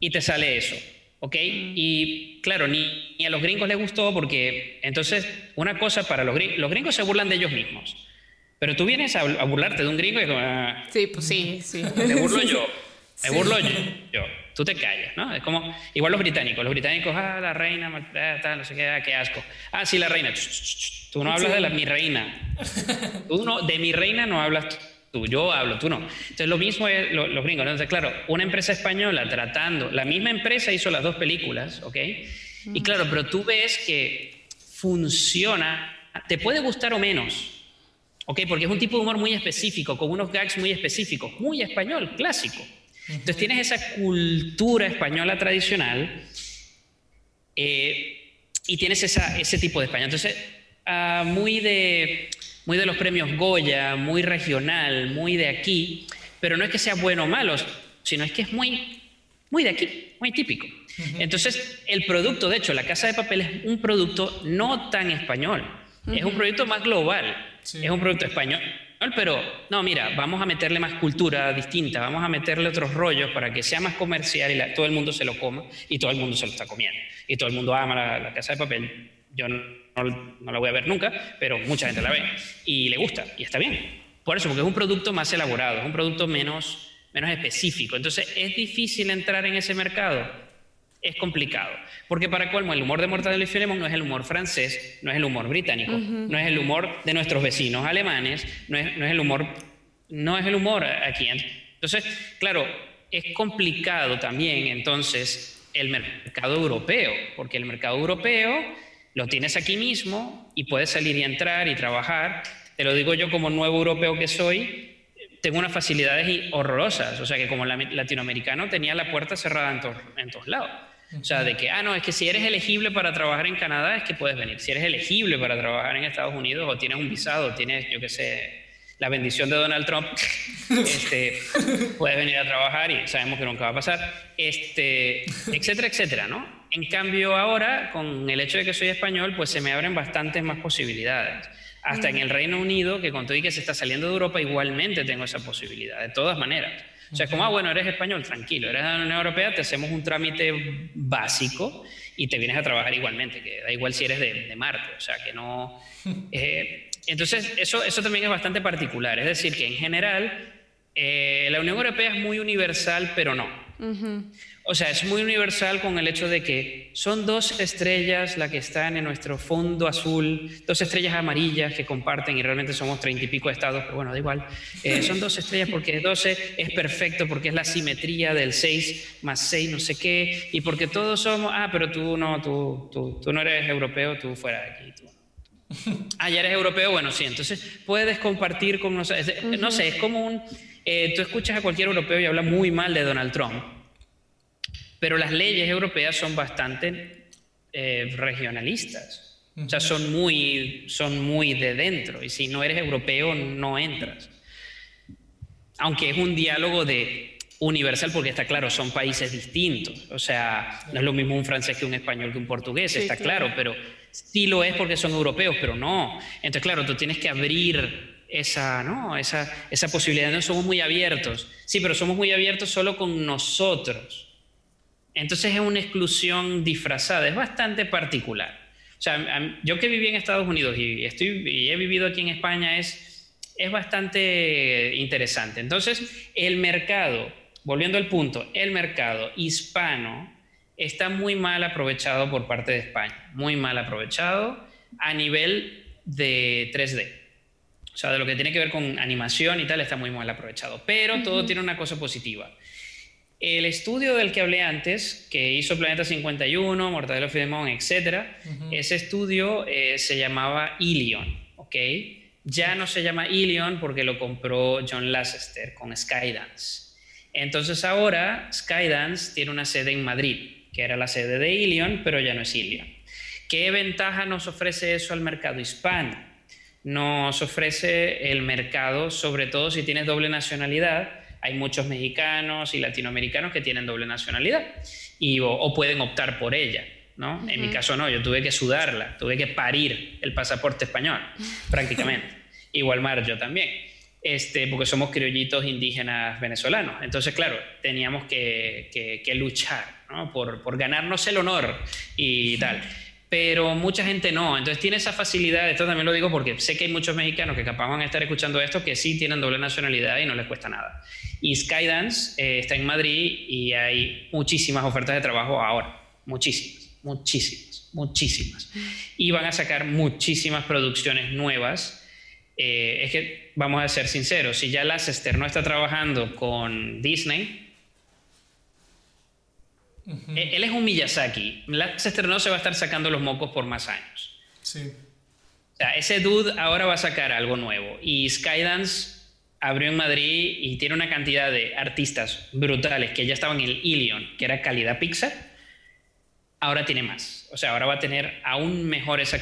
Y 0.00 0.10
te 0.10 0.22
sale 0.22 0.56
eso, 0.56 0.76
¿ok? 1.18 1.36
Y 1.38 2.40
claro, 2.42 2.66
ni, 2.66 3.16
a 3.24 3.30
los 3.30 3.42
gringos 3.42 3.68
les 3.68 3.76
gustó 3.76 4.14
porque 4.14 4.80
entonces 4.82 5.28
una 5.56 5.78
cosa 5.78 6.08
para 6.08 6.24
los 6.24 6.34
gringos, 6.34 6.58
los 6.58 6.70
gringos 6.70 6.94
se 6.94 7.02
burlan 7.02 7.28
de 7.28 7.36
ellos 7.36 7.52
mismos. 7.52 7.96
Pero 8.58 8.76
tú 8.76 8.84
vienes 8.84 9.16
a, 9.16 9.44
burlarte 9.44 9.82
de 9.82 9.88
un 9.88 9.96
gringo 9.96 10.20
y 10.20 10.26
como... 10.26 10.38
Ah, 10.38 10.86
sí, 10.90 11.06
pues 11.06 11.26
sí, 11.26 11.60
sí. 11.62 11.82
Me 11.96 12.14
burlo 12.14 12.42
yo. 12.46 12.66
Me 13.22 13.30
burlo 13.30 13.56
yo, 14.12 14.24
Tú 14.54 14.64
te 14.64 14.74
callas, 14.74 15.16
¿no? 15.16 15.34
Es 15.34 15.42
como, 15.42 15.74
igual 15.94 16.12
los 16.12 16.20
británicos. 16.20 16.62
Los 16.64 16.72
británicos, 16.72 17.14
ah, 17.16 17.38
la 17.40 17.52
reina, 17.52 18.10
tal, 18.42 18.58
no 18.58 18.64
sé 18.64 18.74
qué, 18.74 18.88
ah, 18.88 19.02
qué 19.02 19.14
asco. 19.14 19.42
Ah, 19.72 19.86
sí, 19.86 19.98
la 19.98 20.08
reina. 20.08 20.32
Tú 21.12 21.24
no 21.24 21.32
hablas 21.32 21.52
de 21.52 21.60
la, 21.60 21.70
mi 21.70 21.84
reina. 21.84 22.56
Tú 23.28 23.44
no, 23.44 23.62
de 23.62 23.78
mi 23.78 23.92
reina 23.92 24.26
no 24.26 24.40
hablas 24.40 24.78
tú, 25.12 25.26
yo 25.26 25.52
hablo, 25.52 25.78
tú 25.78 25.88
no. 25.88 25.96
Entonces 25.96 26.46
lo 26.46 26.58
mismo 26.58 26.88
es 26.88 27.12
los 27.12 27.44
gringos. 27.44 27.64
Entonces, 27.64 27.88
claro, 27.88 28.12
una 28.28 28.42
empresa 28.42 28.72
española 28.72 29.28
tratando, 29.28 29.90
la 29.90 30.04
misma 30.04 30.30
empresa 30.30 30.72
hizo 30.72 30.90
las 30.90 31.02
dos 31.02 31.16
películas, 31.16 31.82
¿ok? 31.82 31.96
Y 32.72 32.82
claro, 32.82 33.06
pero 33.08 33.26
tú 33.26 33.44
ves 33.44 33.82
que 33.86 34.46
funciona, 34.72 35.96
te 36.28 36.38
puede 36.38 36.60
gustar 36.60 36.94
o 36.94 36.98
menos, 36.98 37.64
¿ok? 38.26 38.40
Porque 38.48 38.66
es 38.66 38.70
un 38.70 38.78
tipo 38.78 38.96
de 38.96 39.02
humor 39.02 39.18
muy 39.18 39.32
específico, 39.32 39.96
con 39.98 40.10
unos 40.10 40.30
gags 40.30 40.58
muy 40.58 40.70
específicos, 40.70 41.32
muy 41.40 41.62
español, 41.62 42.12
clásico. 42.16 42.64
Entonces 43.08 43.36
tienes 43.36 43.70
esa 43.70 43.94
cultura 43.94 44.86
española 44.86 45.38
tradicional 45.38 46.24
eh, 47.56 48.32
y 48.66 48.76
tienes 48.76 49.02
ese 49.02 49.58
tipo 49.58 49.80
de 49.80 49.86
España. 49.86 50.04
Entonces, 50.04 50.36
ah, 50.86 51.24
muy 51.26 51.60
de 51.60 52.30
muy 52.66 52.76
de 52.76 52.86
los 52.86 52.96
premios 52.96 53.36
Goya, 53.36 53.96
muy 53.96 54.22
regional, 54.22 55.10
muy 55.10 55.36
de 55.36 55.48
aquí, 55.48 56.06
pero 56.38 56.56
no 56.56 56.64
es 56.64 56.70
que 56.70 56.78
sea 56.78 56.94
bueno 56.94 57.24
o 57.24 57.26
malo, 57.26 57.56
sino 58.02 58.22
es 58.22 58.32
que 58.32 58.42
es 58.42 58.52
muy, 58.52 59.00
muy 59.50 59.64
de 59.64 59.70
aquí, 59.70 60.12
muy 60.20 60.30
típico. 60.30 60.66
Entonces, 61.18 61.82
el 61.86 62.04
producto, 62.04 62.48
de 62.48 62.58
hecho, 62.58 62.72
la 62.72 62.84
Casa 62.84 63.06
de 63.06 63.14
Papel 63.14 63.40
es 63.40 63.64
un 63.64 63.80
producto 63.80 64.42
no 64.44 64.90
tan 64.90 65.10
español, 65.10 65.64
es 66.12 66.24
un 66.24 66.34
producto 66.34 66.64
más 66.66 66.82
global, 66.84 67.36
es 67.64 67.90
un 67.90 67.98
producto 67.98 68.26
español, 68.26 68.60
pero 69.16 69.40
no, 69.70 69.82
mira, 69.82 70.10
vamos 70.14 70.42
a 70.42 70.46
meterle 70.46 70.78
más 70.78 70.94
cultura 70.94 71.52
distinta, 71.52 72.00
vamos 72.00 72.22
a 72.22 72.28
meterle 72.28 72.68
otros 72.68 72.92
rollos 72.92 73.30
para 73.30 73.52
que 73.52 73.62
sea 73.62 73.80
más 73.80 73.94
comercial 73.94 74.52
y 74.52 74.74
todo 74.74 74.84
el 74.84 74.92
mundo 74.92 75.12
se 75.12 75.24
lo 75.24 75.38
coma 75.38 75.64
y 75.88 75.98
todo 75.98 76.10
el 76.10 76.18
mundo 76.18 76.36
se 76.36 76.46
lo 76.46 76.52
está 76.52 76.66
comiendo 76.66 77.00
y 77.26 77.36
todo 77.36 77.48
el 77.48 77.54
mundo 77.54 77.74
ama 77.74 77.94
la, 77.94 78.34
Casa 78.34 78.52
de 78.52 78.58
Papel. 78.58 79.10
Yo 79.34 79.48
no 79.48 79.80
no, 79.96 80.52
la 80.52 80.58
voy 80.58 80.68
a 80.68 80.72
ver 80.72 80.88
nunca, 80.88 81.36
pero 81.38 81.58
mucha 81.58 81.86
gente 81.86 82.02
la 82.02 82.10
ve 82.10 82.22
y 82.64 82.88
le 82.88 82.96
gusta 82.96 83.24
y 83.36 83.42
está 83.42 83.58
bien. 83.58 84.02
Por 84.24 84.36
eso, 84.36 84.48
porque 84.48 84.60
es 84.60 84.66
un 84.66 84.74
producto 84.74 85.12
más 85.12 85.32
elaborado, 85.32 85.78
es 85.78 85.84
un 85.84 85.92
producto 85.92 86.26
menos, 86.26 86.90
menos 87.12 87.30
específico. 87.30 87.96
Entonces, 87.96 88.32
¿es 88.36 88.56
difícil 88.56 89.10
entrar 89.10 89.46
en 89.46 89.54
ese 89.54 89.74
mercado? 89.74 90.49
Es 91.02 91.16
complicado. 91.16 91.70
Porque 92.08 92.28
para 92.28 92.50
colmo, 92.50 92.72
el 92.72 92.82
humor 92.82 93.00
de 93.00 93.06
Mortadelo 93.06 93.42
y 93.42 93.46
Filemón 93.46 93.78
no 93.78 93.86
es 93.86 93.92
el 93.92 94.02
humor 94.02 94.24
francés, 94.24 94.98
no 95.02 95.10
es 95.10 95.16
el 95.16 95.24
humor 95.24 95.48
británico, 95.48 95.92
no 95.92 96.38
es 96.38 96.46
el 96.46 96.58
humor 96.58 97.02
de 97.04 97.14
nuestros 97.14 97.42
vecinos 97.42 97.86
alemanes, 97.86 98.46
no 98.68 98.76
es, 98.76 98.96
no 98.96 99.06
es 99.06 99.10
el 99.10 99.20
humor, 99.20 99.46
no 100.10 100.38
es 100.38 100.46
el 100.46 100.54
humor 100.54 100.84
aquí. 100.84 101.28
Entonces, 101.28 102.04
claro, 102.38 102.66
es 103.10 103.32
complicado 103.34 104.18
también 104.18 104.66
entonces 104.68 105.68
el 105.72 105.88
mercado 105.88 106.56
europeo, 106.56 107.12
porque 107.36 107.56
el 107.56 107.64
mercado 107.64 107.96
europeo 107.98 108.62
lo 109.14 109.26
tienes 109.26 109.56
aquí 109.56 109.76
mismo 109.76 110.50
y 110.54 110.64
puedes 110.64 110.90
salir 110.90 111.16
y 111.16 111.22
entrar 111.22 111.68
y 111.68 111.74
trabajar. 111.74 112.42
Te 112.76 112.84
lo 112.84 112.94
digo 112.94 113.14
yo 113.14 113.30
como 113.30 113.50
nuevo 113.50 113.78
europeo 113.78 114.18
que 114.18 114.28
soy, 114.28 114.96
tengo 115.40 115.58
unas 115.58 115.72
facilidades 115.72 116.48
horrorosas. 116.52 117.20
O 117.20 117.26
sea 117.26 117.36
que 117.36 117.48
como 117.48 117.64
latinoamericano 117.64 118.68
tenía 118.68 118.94
la 118.94 119.10
puerta 119.10 119.36
cerrada 119.36 119.72
en, 120.16 120.30
todos 120.30 120.46
lados. 120.46 120.70
O 121.18 121.24
sea, 121.24 121.42
de 121.42 121.56
que, 121.56 121.70
ah, 121.70 121.82
no, 121.82 121.94
es 121.94 122.02
que 122.02 122.12
si 122.12 122.28
eres 122.28 122.44
elegible 122.44 122.92
para 122.92 123.12
trabajar 123.12 123.46
en 123.46 123.56
Canadá 123.56 123.96
es 123.96 124.04
que 124.04 124.14
puedes 124.14 124.36
venir. 124.36 124.60
Si 124.60 124.70
eres 124.70 124.84
elegible 124.84 125.38
para 125.38 125.58
trabajar 125.58 125.96
en 125.96 126.04
Estados 126.04 126.34
Unidos 126.34 126.68
o 126.68 126.78
tienes 126.78 126.98
un 126.98 127.10
visado, 127.10 127.54
tienes, 127.54 127.90
yo 127.90 127.98
qué 127.98 128.08
sé, 128.08 128.64
la 129.00 129.08
bendición 129.08 129.50
de 129.50 129.56
Donald 129.56 129.86
Trump, 129.86 130.06
este, 130.70 131.40
puedes 131.98 132.16
venir 132.16 132.36
a 132.36 132.44
trabajar 132.44 132.90
y 132.90 133.08
sabemos 133.08 133.38
que 133.38 133.44
nunca 133.44 133.64
va 133.64 133.70
a 133.70 133.74
pasar, 133.74 134.14
este, 134.36 135.24
etcétera, 135.24 135.88
etcétera, 135.88 136.28
¿no? 136.28 136.60
En 136.70 136.84
cambio 136.84 137.36
ahora, 137.36 137.90
con 137.92 138.30
el 138.30 138.40
hecho 138.40 138.58
de 138.58 138.64
que 138.64 138.72
soy 138.72 138.88
español, 138.88 139.34
pues 139.36 139.50
se 139.50 139.60
me 139.60 139.72
abren 139.72 139.94
bastantes 139.94 140.42
más 140.44 140.58
posibilidades. 140.58 141.48
Hasta 141.82 142.10
en 142.10 142.18
el 142.18 142.28
Reino 142.28 142.60
Unido, 142.60 143.00
que 143.00 143.10
con 143.10 143.26
todo 143.26 143.36
y 143.36 143.42
que 143.42 143.50
se 143.50 143.60
está 143.60 143.74
saliendo 143.74 144.06
de 144.06 144.12
Europa, 144.12 144.40
igualmente 144.40 145.04
tengo 145.04 145.24
esa 145.24 145.38
posibilidad, 145.38 146.00
de 146.00 146.10
todas 146.10 146.38
maneras. 146.38 146.82
O 147.12 147.16
sea, 147.16 147.26
como, 147.26 147.44
ah, 147.44 147.48
bueno, 147.48 147.70
eres 147.70 147.86
español, 147.86 148.22
tranquilo, 148.22 148.70
eres 148.70 148.82
de 148.82 148.88
la 148.88 148.96
Unión 148.96 149.12
Europea, 149.12 149.52
te 149.54 149.62
hacemos 149.62 149.90
un 149.90 150.02
trámite 150.02 150.90
básico 150.94 151.84
y 152.16 152.28
te 152.28 152.38
vienes 152.38 152.56
a 152.56 152.62
trabajar 152.62 152.94
igualmente, 152.94 153.42
que 153.42 153.62
da 153.62 153.72
igual 153.72 153.92
si 153.92 154.04
eres 154.04 154.20
de, 154.20 154.54
Marte, 154.56 154.88
o 154.96 155.00
sea, 155.00 155.16
que 155.24 155.32
no... 155.32 155.80
Eh, 156.32 156.90
entonces, 157.06 157.54
eso, 157.56 157.82
eso 157.82 158.02
también 158.02 158.24
es 158.24 158.30
bastante 158.30 158.60
particular, 158.60 159.18
es 159.18 159.24
decir, 159.24 159.56
que 159.56 159.66
en 159.66 159.74
general 159.74 160.52
eh, 160.94 161.48
la 161.50 161.60
Unión 161.60 161.76
Europea 161.76 162.14
es 162.14 162.20
muy 162.20 162.38
universal, 162.38 163.12
pero 163.16 163.34
no. 163.34 163.48
O 164.64 164.74
sea, 164.74 164.90
es 164.90 165.04
muy 165.04 165.22
universal 165.22 165.80
con 165.80 165.98
el 165.98 166.06
hecho 166.06 166.28
de 166.28 166.42
que 166.42 166.90
son 166.92 167.26
dos 167.26 167.58
estrellas 167.60 168.36
las 168.36 168.50
que 168.50 168.58
están 168.58 168.96
en 168.96 169.04
nuestro 169.04 169.38
fondo 169.38 169.88
azul, 169.88 170.50
dos 170.66 170.80
estrellas 170.80 171.14
amarillas 171.14 171.74
que 171.74 171.86
comparten 171.86 172.38
y 172.38 172.42
realmente 172.42 172.72
somos 172.72 173.00
treinta 173.00 173.24
y 173.24 173.28
pico 173.28 173.50
estados, 173.50 173.82
pero 173.84 173.96
bueno, 173.96 174.12
da 174.12 174.18
igual. 174.18 174.46
Eh, 174.84 175.02
son 175.02 175.18
dos 175.18 175.38
estrellas 175.38 175.70
porque 175.70 176.00
12 176.00 176.54
es 176.58 176.70
perfecto, 176.70 177.26
porque 177.26 177.48
es 177.48 177.54
la 177.54 177.64
simetría 177.64 178.34
del 178.34 178.52
6 178.52 179.18
más 179.22 179.40
6 179.48 179.70
no 179.70 179.80
sé 179.80 179.96
qué, 179.96 180.50
y 180.52 180.60
porque 180.60 180.86
todos 180.86 181.20
somos, 181.20 181.52
ah, 181.54 181.68
pero 181.72 181.90
tú 181.90 182.16
no, 182.16 182.40
tú, 182.40 182.88
tú, 182.92 183.20
tú 183.20 183.32
no 183.32 183.40
eres 183.40 183.68
europeo, 183.68 184.18
tú 184.18 184.36
fuera 184.36 184.60
de 184.62 184.68
aquí. 184.68 184.92
Tú. 185.00 185.09
Ah, 186.18 186.28
ya 186.28 186.40
eres 186.40 186.52
europeo, 186.52 186.90
bueno, 186.90 187.10
sí, 187.12 187.24
entonces 187.24 187.80
puedes 187.86 188.18
compartir 188.18 188.78
con 188.78 188.94
nosotros, 188.94 189.26
no 189.58 189.70
sé, 189.70 189.88
es 189.88 189.94
como 189.94 190.26
un, 190.26 190.42
eh, 190.84 191.14
tú 191.16 191.22
escuchas 191.22 191.56
a 191.56 191.62
cualquier 191.62 191.88
europeo 191.88 192.20
y 192.20 192.26
habla 192.26 192.42
muy 192.42 192.70
mal 192.70 192.92
de 192.92 193.02
Donald 193.02 193.32
Trump 193.32 193.62
pero 195.00 195.16
las 195.16 195.32
leyes 195.32 195.68
europeas 195.68 196.14
son 196.14 196.36
bastante 196.36 197.30
eh, 197.72 198.14
regionalistas. 198.16 199.26
O 199.56 199.68
sea, 199.68 199.80
son 199.80 200.12
muy, 200.12 200.84
son 200.88 201.20
muy 201.20 201.54
de 201.54 201.74
dentro. 201.74 202.22
Y 202.22 202.28
si 202.28 202.46
no 202.46 202.62
eres 202.62 202.78
europeo, 202.78 203.34
no 203.34 203.78
entras. 203.78 204.30
Aunque 205.78 206.10
es 206.10 206.18
un 206.18 206.36
diálogo 206.36 206.84
de 206.84 207.38
universal, 207.58 208.10
porque 208.12 208.28
está 208.28 208.44
claro, 208.44 208.70
son 208.70 208.90
países 208.90 209.32
distintos. 209.32 210.06
O 210.10 210.18
sea, 210.18 210.80
no 210.92 211.00
es 211.00 211.04
lo 211.04 211.12
mismo 211.12 211.34
un 211.34 211.44
francés 211.44 211.78
que 211.78 211.86
un 211.86 211.94
español 211.94 212.32
que 212.32 212.38
un 212.38 212.46
portugués, 212.46 212.94
está 212.94 213.16
claro, 213.16 213.52
pero 213.56 213.74
sí 214.10 214.46
lo 214.46 214.64
es 214.64 214.74
porque 214.76 214.96
son 214.96 215.12
europeos, 215.12 215.56
pero 215.60 215.76
no. 215.76 216.18
Entonces, 216.42 216.62
claro, 216.62 216.84
tú 216.86 216.94
tienes 216.94 217.18
que 217.18 217.28
abrir 217.28 218.24
esa, 218.28 218.82
¿no? 218.82 219.16
esa, 219.16 219.52
esa 219.70 219.88
posibilidad. 219.88 220.30
No 220.30 220.42
somos 220.42 220.64
muy 220.64 220.80
abiertos. 220.80 221.48
Sí, 221.64 221.80
pero 221.80 221.94
somos 221.94 222.16
muy 222.16 222.32
abiertos 222.32 222.70
solo 222.70 222.96
con 222.96 223.26
nosotros. 223.26 224.28
Entonces 225.14 225.54
es 225.54 225.60
una 225.60 225.80
exclusión 225.80 226.64
disfrazada, 226.64 227.28
es 227.28 227.34
bastante 227.34 227.84
particular. 227.84 228.58
O 228.98 229.02
sea, 229.02 229.58
yo 229.64 229.78
que 229.78 229.88
viví 229.88 230.08
en 230.08 230.14
Estados 230.14 230.46
Unidos 230.46 230.76
y, 230.78 231.04
estoy, 231.04 231.48
y 231.48 231.70
he 231.70 231.76
vivido 231.76 232.06
aquí 232.06 232.20
en 232.20 232.28
España 232.28 232.78
es, 232.78 233.34
es 233.56 233.70
bastante 233.70 234.94
interesante. 234.94 235.60
Entonces, 235.60 236.30
el 236.34 236.56
mercado, 236.58 237.32
volviendo 237.64 237.98
al 237.98 238.08
punto, 238.08 238.48
el 238.54 238.70
mercado 238.72 239.32
hispano 239.36 240.32
está 240.80 241.10
muy 241.10 241.36
mal 241.36 241.62
aprovechado 241.62 242.30
por 242.30 242.46
parte 242.46 242.72
de 242.72 242.78
España, 242.78 243.30
muy 243.34 243.54
mal 243.54 243.76
aprovechado 243.76 244.66
a 244.98 245.12
nivel 245.12 245.84
de 246.06 246.70
3D. 246.74 247.12
O 247.92 247.96
sea, 247.96 248.12
de 248.12 248.18
lo 248.18 248.24
que 248.24 248.34
tiene 248.34 248.50
que 248.50 248.58
ver 248.58 248.70
con 248.70 248.98
animación 248.98 249.60
y 249.60 249.66
tal, 249.66 249.80
está 249.82 249.96
muy 249.96 250.10
mal 250.10 250.28
aprovechado. 250.30 250.82
Pero 250.86 251.22
todo 251.22 251.44
tiene 251.44 251.60
una 251.60 251.76
cosa 251.76 251.98
positiva. 251.98 252.50
El 253.40 253.66
estudio 253.66 254.14
del 254.16 254.32
que 254.32 254.40
hablé 254.40 254.62
antes, 254.62 255.28
que 255.30 255.52
hizo 255.52 255.78
Planeta 255.78 256.04
51, 256.04 256.90
Mortadelo 256.90 257.28
Filemón, 257.28 257.68
etc., 257.68 258.24
ese 258.70 258.96
estudio 258.96 259.66
eh, 259.66 259.98
se 259.98 260.16
llamaba 260.18 260.76
Ilion, 260.78 261.38
¿ok? 261.56 261.76
Ya 262.44 262.74
no 262.74 262.86
se 262.86 263.02
llama 263.02 263.28
Ilion 263.28 263.80
porque 263.80 264.04
lo 264.04 264.18
compró 264.18 264.80
John 264.88 265.12
Lasseter 265.12 265.74
con 265.74 265.94
Skydance. 265.94 266.96
Entonces 267.32 267.84
ahora 267.84 268.48
Skydance 268.52 269.34
tiene 269.34 269.50
una 269.50 269.64
sede 269.64 269.92
en 269.92 270.02
Madrid, 270.04 270.59
que 270.80 270.84
era 270.84 270.96
la 270.96 271.08
sede 271.08 271.38
de 271.38 271.52
Ilion, 271.52 272.00
pero 272.02 272.20
ya 272.20 272.32
no 272.32 272.40
es 272.40 272.54
Ilion. 272.54 272.88
¿Qué 273.50 273.70
ventaja 273.70 274.24
nos 274.24 274.46
ofrece 274.46 274.94
eso 274.94 275.12
al 275.12 275.20
mercado 275.20 275.60
hispano? 275.60 276.16
Nos 276.84 277.42
ofrece 277.42 278.32
el 278.32 278.40
mercado, 278.40 279.10
sobre 279.10 279.46
todo 279.46 279.70
si 279.70 279.82
tienes 279.82 280.06
doble 280.06 280.30
nacionalidad, 280.30 281.10
hay 281.42 281.52
muchos 281.52 281.84
mexicanos 281.84 282.72
y 282.72 282.80
latinoamericanos 282.80 283.52
que 283.52 283.60
tienen 283.60 283.84
doble 283.84 284.06
nacionalidad 284.06 284.62
y, 285.18 285.40
o, 285.40 285.74
pueden 285.74 286.00
optar 286.00 286.38
por 286.38 286.54
ella. 286.54 286.82
¿no? 287.18 287.46
En 287.46 287.60
mi 287.60 287.68
caso 287.68 287.94
no, 287.94 288.08
yo 288.08 288.22
tuve 288.22 288.40
que 288.40 288.50
sudarla, 288.50 289.18
tuve 289.18 289.36
que 289.36 289.48
parir 289.48 290.18
el 290.22 290.32
pasaporte 290.32 290.86
español, 290.86 291.20
prácticamente. 291.70 292.28
Igual 292.72 293.02
Mar, 293.02 293.22
yo 293.26 293.36
también, 293.36 293.68
este, 294.22 294.66
porque 294.66 294.86
somos 294.86 295.10
criollitos 295.10 295.64
indígenas 295.64 296.40
venezolanos. 296.40 297.02
Entonces, 297.02 297.34
claro, 297.34 297.56
teníamos 297.82 298.24
que, 298.24 298.90
que, 299.24 299.34
luchar 299.34 299.84
¿no? 300.10 300.32
por, 300.32 300.62
por 300.62 300.76
ganarnos 300.76 301.26
el 301.26 301.38
honor 301.38 301.76
y 302.16 302.58
tal 302.58 302.82
pero 303.30 303.76
mucha 303.76 304.04
gente 304.04 304.32
no. 304.32 304.58
Entonces 304.58 304.80
tiene 304.82 304.98
esa 304.98 305.12
facilidad, 305.12 305.70
esto 305.70 305.86
también 305.86 306.04
lo 306.04 306.12
digo 306.12 306.30
porque 306.30 306.60
sé 306.60 306.76
que 306.76 306.84
hay 306.84 306.92
muchos 306.92 307.14
mexicanos 307.14 307.56
que 307.56 307.64
capaz 307.64 307.86
van 307.86 308.00
a 308.00 308.04
estar 308.04 308.20
escuchando 308.22 308.60
esto 308.60 308.84
que 308.84 308.96
sí 308.96 309.16
tienen 309.16 309.40
doble 309.40 309.56
nacionalidad 309.56 310.18
y 310.18 310.26
no 310.26 310.34
les 310.34 310.46
cuesta 310.48 310.68
nada. 310.68 311.02
Y 311.40 311.54
Skydance 311.54 312.42
eh, 312.42 312.58
está 312.58 312.74
en 312.74 312.84
Madrid 312.84 313.44
y 313.48 313.72
hay 313.72 314.28
muchísimas 314.32 314.84
ofertas 314.84 315.14
de 315.14 315.20
trabajo 315.20 315.62
ahora, 315.62 316.02
muchísimas, 316.26 316.90
muchísimas, 317.04 317.88
muchísimas. 317.92 318.72
Y 319.16 319.30
van 319.30 319.44
a 319.44 319.52
sacar 319.52 319.84
muchísimas 319.84 320.64
producciones 320.64 321.30
nuevas. 321.30 322.04
Eh, 322.56 323.04
es 323.04 323.12
que 323.12 323.49
vamos 323.60 323.84
a 323.84 323.88
ser 323.88 324.08
sinceros, 324.08 324.56
si 324.56 324.70
ya 324.70 324.84
Leicester 324.84 325.36
no 325.36 325.44
está 325.44 325.62
trabajando 325.62 326.34
con 326.34 327.02
Disney, 327.02 327.74
e-, 330.34 330.56
él 330.56 330.64
es 330.64 330.70
un 330.70 330.82
Miyazaki. 330.82 331.64
Leicester 331.66 332.26
no 332.26 332.40
se 332.40 332.48
va 332.48 332.56
a 332.56 332.58
estar 332.58 332.74
sacando 332.74 333.10
los 333.10 333.20
mocos 333.20 333.50
por 333.50 333.66
más 333.66 333.88
años. 333.88 334.40
Sí. 334.62 334.90
O 335.74 335.76
sea, 335.76 335.90
ese 335.90 336.20
dude 336.20 336.58
ahora 336.58 336.86
va 336.86 336.94
a 336.94 336.96
sacar 336.96 337.32
algo 337.32 337.58
nuevo. 337.58 337.98
Y 338.00 338.30
Skydance 338.30 339.20
abrió 339.60 339.90
en 339.90 339.96
Madrid 339.96 340.56
y 340.58 340.78
tiene 340.78 340.94
una 340.94 341.10
cantidad 341.10 341.50
de 341.50 341.76
artistas 341.76 342.48
brutales 342.52 343.10
que 343.10 343.26
ya 343.26 343.34
estaban 343.34 343.60
en 343.60 343.68
el 343.68 343.80
Ilion, 343.84 344.26
que 344.38 344.46
era 344.46 344.62
calidad 344.62 344.98
Pixar. 344.98 345.49
Ahora 346.60 346.84
tiene 346.84 347.02
más. 347.02 347.48
O 347.52 347.56
sea, 347.56 347.72
ahora 347.72 347.86
va 347.86 347.94
a 347.94 347.98
tener 347.98 348.40
aún 348.44 348.86
mejores 348.86 349.34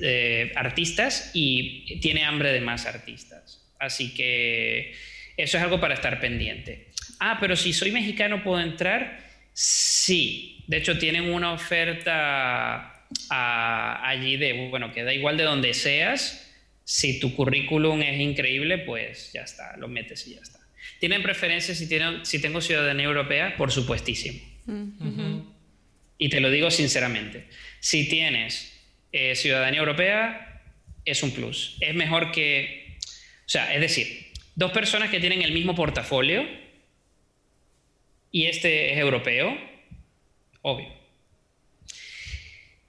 eh, 0.00 0.52
artistas 0.54 1.30
y 1.32 1.98
tiene 2.00 2.24
hambre 2.24 2.52
de 2.52 2.60
más 2.60 2.84
artistas. 2.86 3.72
Así 3.78 4.14
que 4.14 4.94
eso 5.36 5.56
es 5.56 5.62
algo 5.62 5.80
para 5.80 5.94
estar 5.94 6.20
pendiente. 6.20 6.90
Ah, 7.20 7.38
pero 7.40 7.56
si 7.56 7.72
soy 7.72 7.90
mexicano, 7.90 8.42
¿puedo 8.42 8.60
entrar? 8.60 9.18
Sí. 9.52 10.64
De 10.66 10.76
hecho, 10.76 10.98
tienen 10.98 11.32
una 11.32 11.52
oferta 11.52 13.06
ah, 13.30 14.08
allí 14.08 14.36
de, 14.36 14.68
bueno, 14.68 14.92
que 14.92 15.04
da 15.04 15.14
igual 15.14 15.36
de 15.36 15.44
donde 15.44 15.74
seas, 15.74 16.50
si 16.84 17.18
tu 17.18 17.34
currículum 17.34 18.02
es 18.02 18.20
increíble, 18.20 18.78
pues 18.78 19.32
ya 19.32 19.42
está, 19.42 19.76
lo 19.78 19.88
metes 19.88 20.26
y 20.26 20.34
ya 20.34 20.40
está. 20.40 20.60
¿Tienen 21.00 21.22
preferencias 21.22 21.78
si, 21.78 21.88
tienen, 21.88 22.24
si 22.26 22.40
tengo 22.40 22.60
ciudadanía 22.60 23.06
europea? 23.06 23.56
Por 23.56 23.72
supuestísimo. 23.72 24.38
Y 26.22 26.28
te 26.28 26.38
lo 26.38 26.52
digo 26.52 26.70
sinceramente. 26.70 27.48
Si 27.80 28.08
tienes 28.08 28.72
eh, 29.10 29.34
ciudadanía 29.34 29.80
europea, 29.80 30.62
es 31.04 31.20
un 31.24 31.32
plus. 31.32 31.76
Es 31.80 31.96
mejor 31.96 32.30
que... 32.30 32.96
O 33.44 33.48
sea, 33.48 33.74
es 33.74 33.80
decir, 33.80 34.30
dos 34.54 34.70
personas 34.70 35.10
que 35.10 35.18
tienen 35.18 35.42
el 35.42 35.50
mismo 35.50 35.74
portafolio 35.74 36.46
y 38.30 38.46
este 38.46 38.92
es 38.92 38.98
europeo, 38.98 39.58
obvio. 40.60 40.94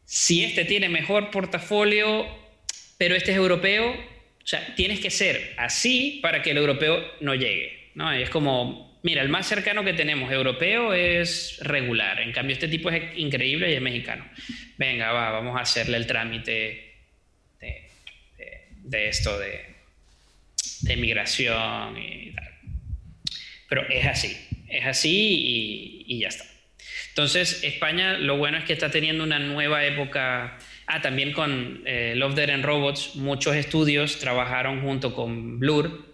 Si 0.05 0.43
este 0.43 0.63
tiene 0.63 0.87
mejor 0.87 1.31
portafolio 1.31 2.27
pero 2.99 3.15
este 3.15 3.31
es 3.31 3.37
europeo, 3.37 3.93
o 3.93 4.47
sea, 4.47 4.75
tienes 4.75 4.99
que 4.99 5.09
ser 5.09 5.55
así 5.57 6.19
para 6.21 6.43
que 6.43 6.51
el 6.51 6.57
europeo 6.57 7.03
no 7.19 7.33
llegue, 7.33 7.89
¿no? 7.95 8.11
Es 8.13 8.29
como, 8.29 8.92
mira, 9.03 9.21
el 9.21 9.29
más 9.29 9.47
cercano 9.47 9.83
que 9.83 9.93
tenemos 9.93 10.31
europeo 10.31 10.93
es 10.93 11.59
regular, 11.61 12.19
en 12.19 12.31
cambio 12.31 12.53
este 12.53 12.67
tipo 12.67 12.89
es 12.89 13.17
increíble 13.17 13.71
y 13.71 13.75
es 13.75 13.81
mexicano. 13.81 14.25
Venga, 14.77 15.11
va, 15.11 15.29
vamos 15.31 15.57
a 15.57 15.61
hacerle 15.61 15.97
el 15.97 16.07
trámite 16.07 16.91
de, 17.59 19.07
esto, 19.07 19.39
de, 19.39 19.61
de 20.81 20.97
migración 20.97 21.97
y 21.97 22.31
tal. 22.31 22.49
Pero 23.69 23.87
es 23.89 24.05
así, 24.05 24.37
es 24.67 24.85
así 24.85 26.05
y, 26.07 26.19
ya 26.19 26.27
está. 26.29 26.45
Entonces, 27.09 27.63
España 27.63 28.17
lo 28.17 28.37
bueno 28.37 28.57
es 28.57 28.63
que 28.65 28.73
está 28.73 28.89
teniendo 28.89 29.23
una 29.23 29.39
nueva 29.39 29.85
época 29.85 30.57
Ah, 30.85 31.01
también 31.01 31.31
con 31.31 31.81
eh, 31.85 32.13
Love, 32.15 32.35
Dead 32.35 32.49
and 32.49 32.65
Robots, 32.65 33.15
muchos 33.15 33.55
estudios 33.55 34.19
trabajaron 34.19 34.81
junto 34.81 35.15
con 35.15 35.59
Blur 35.59 36.12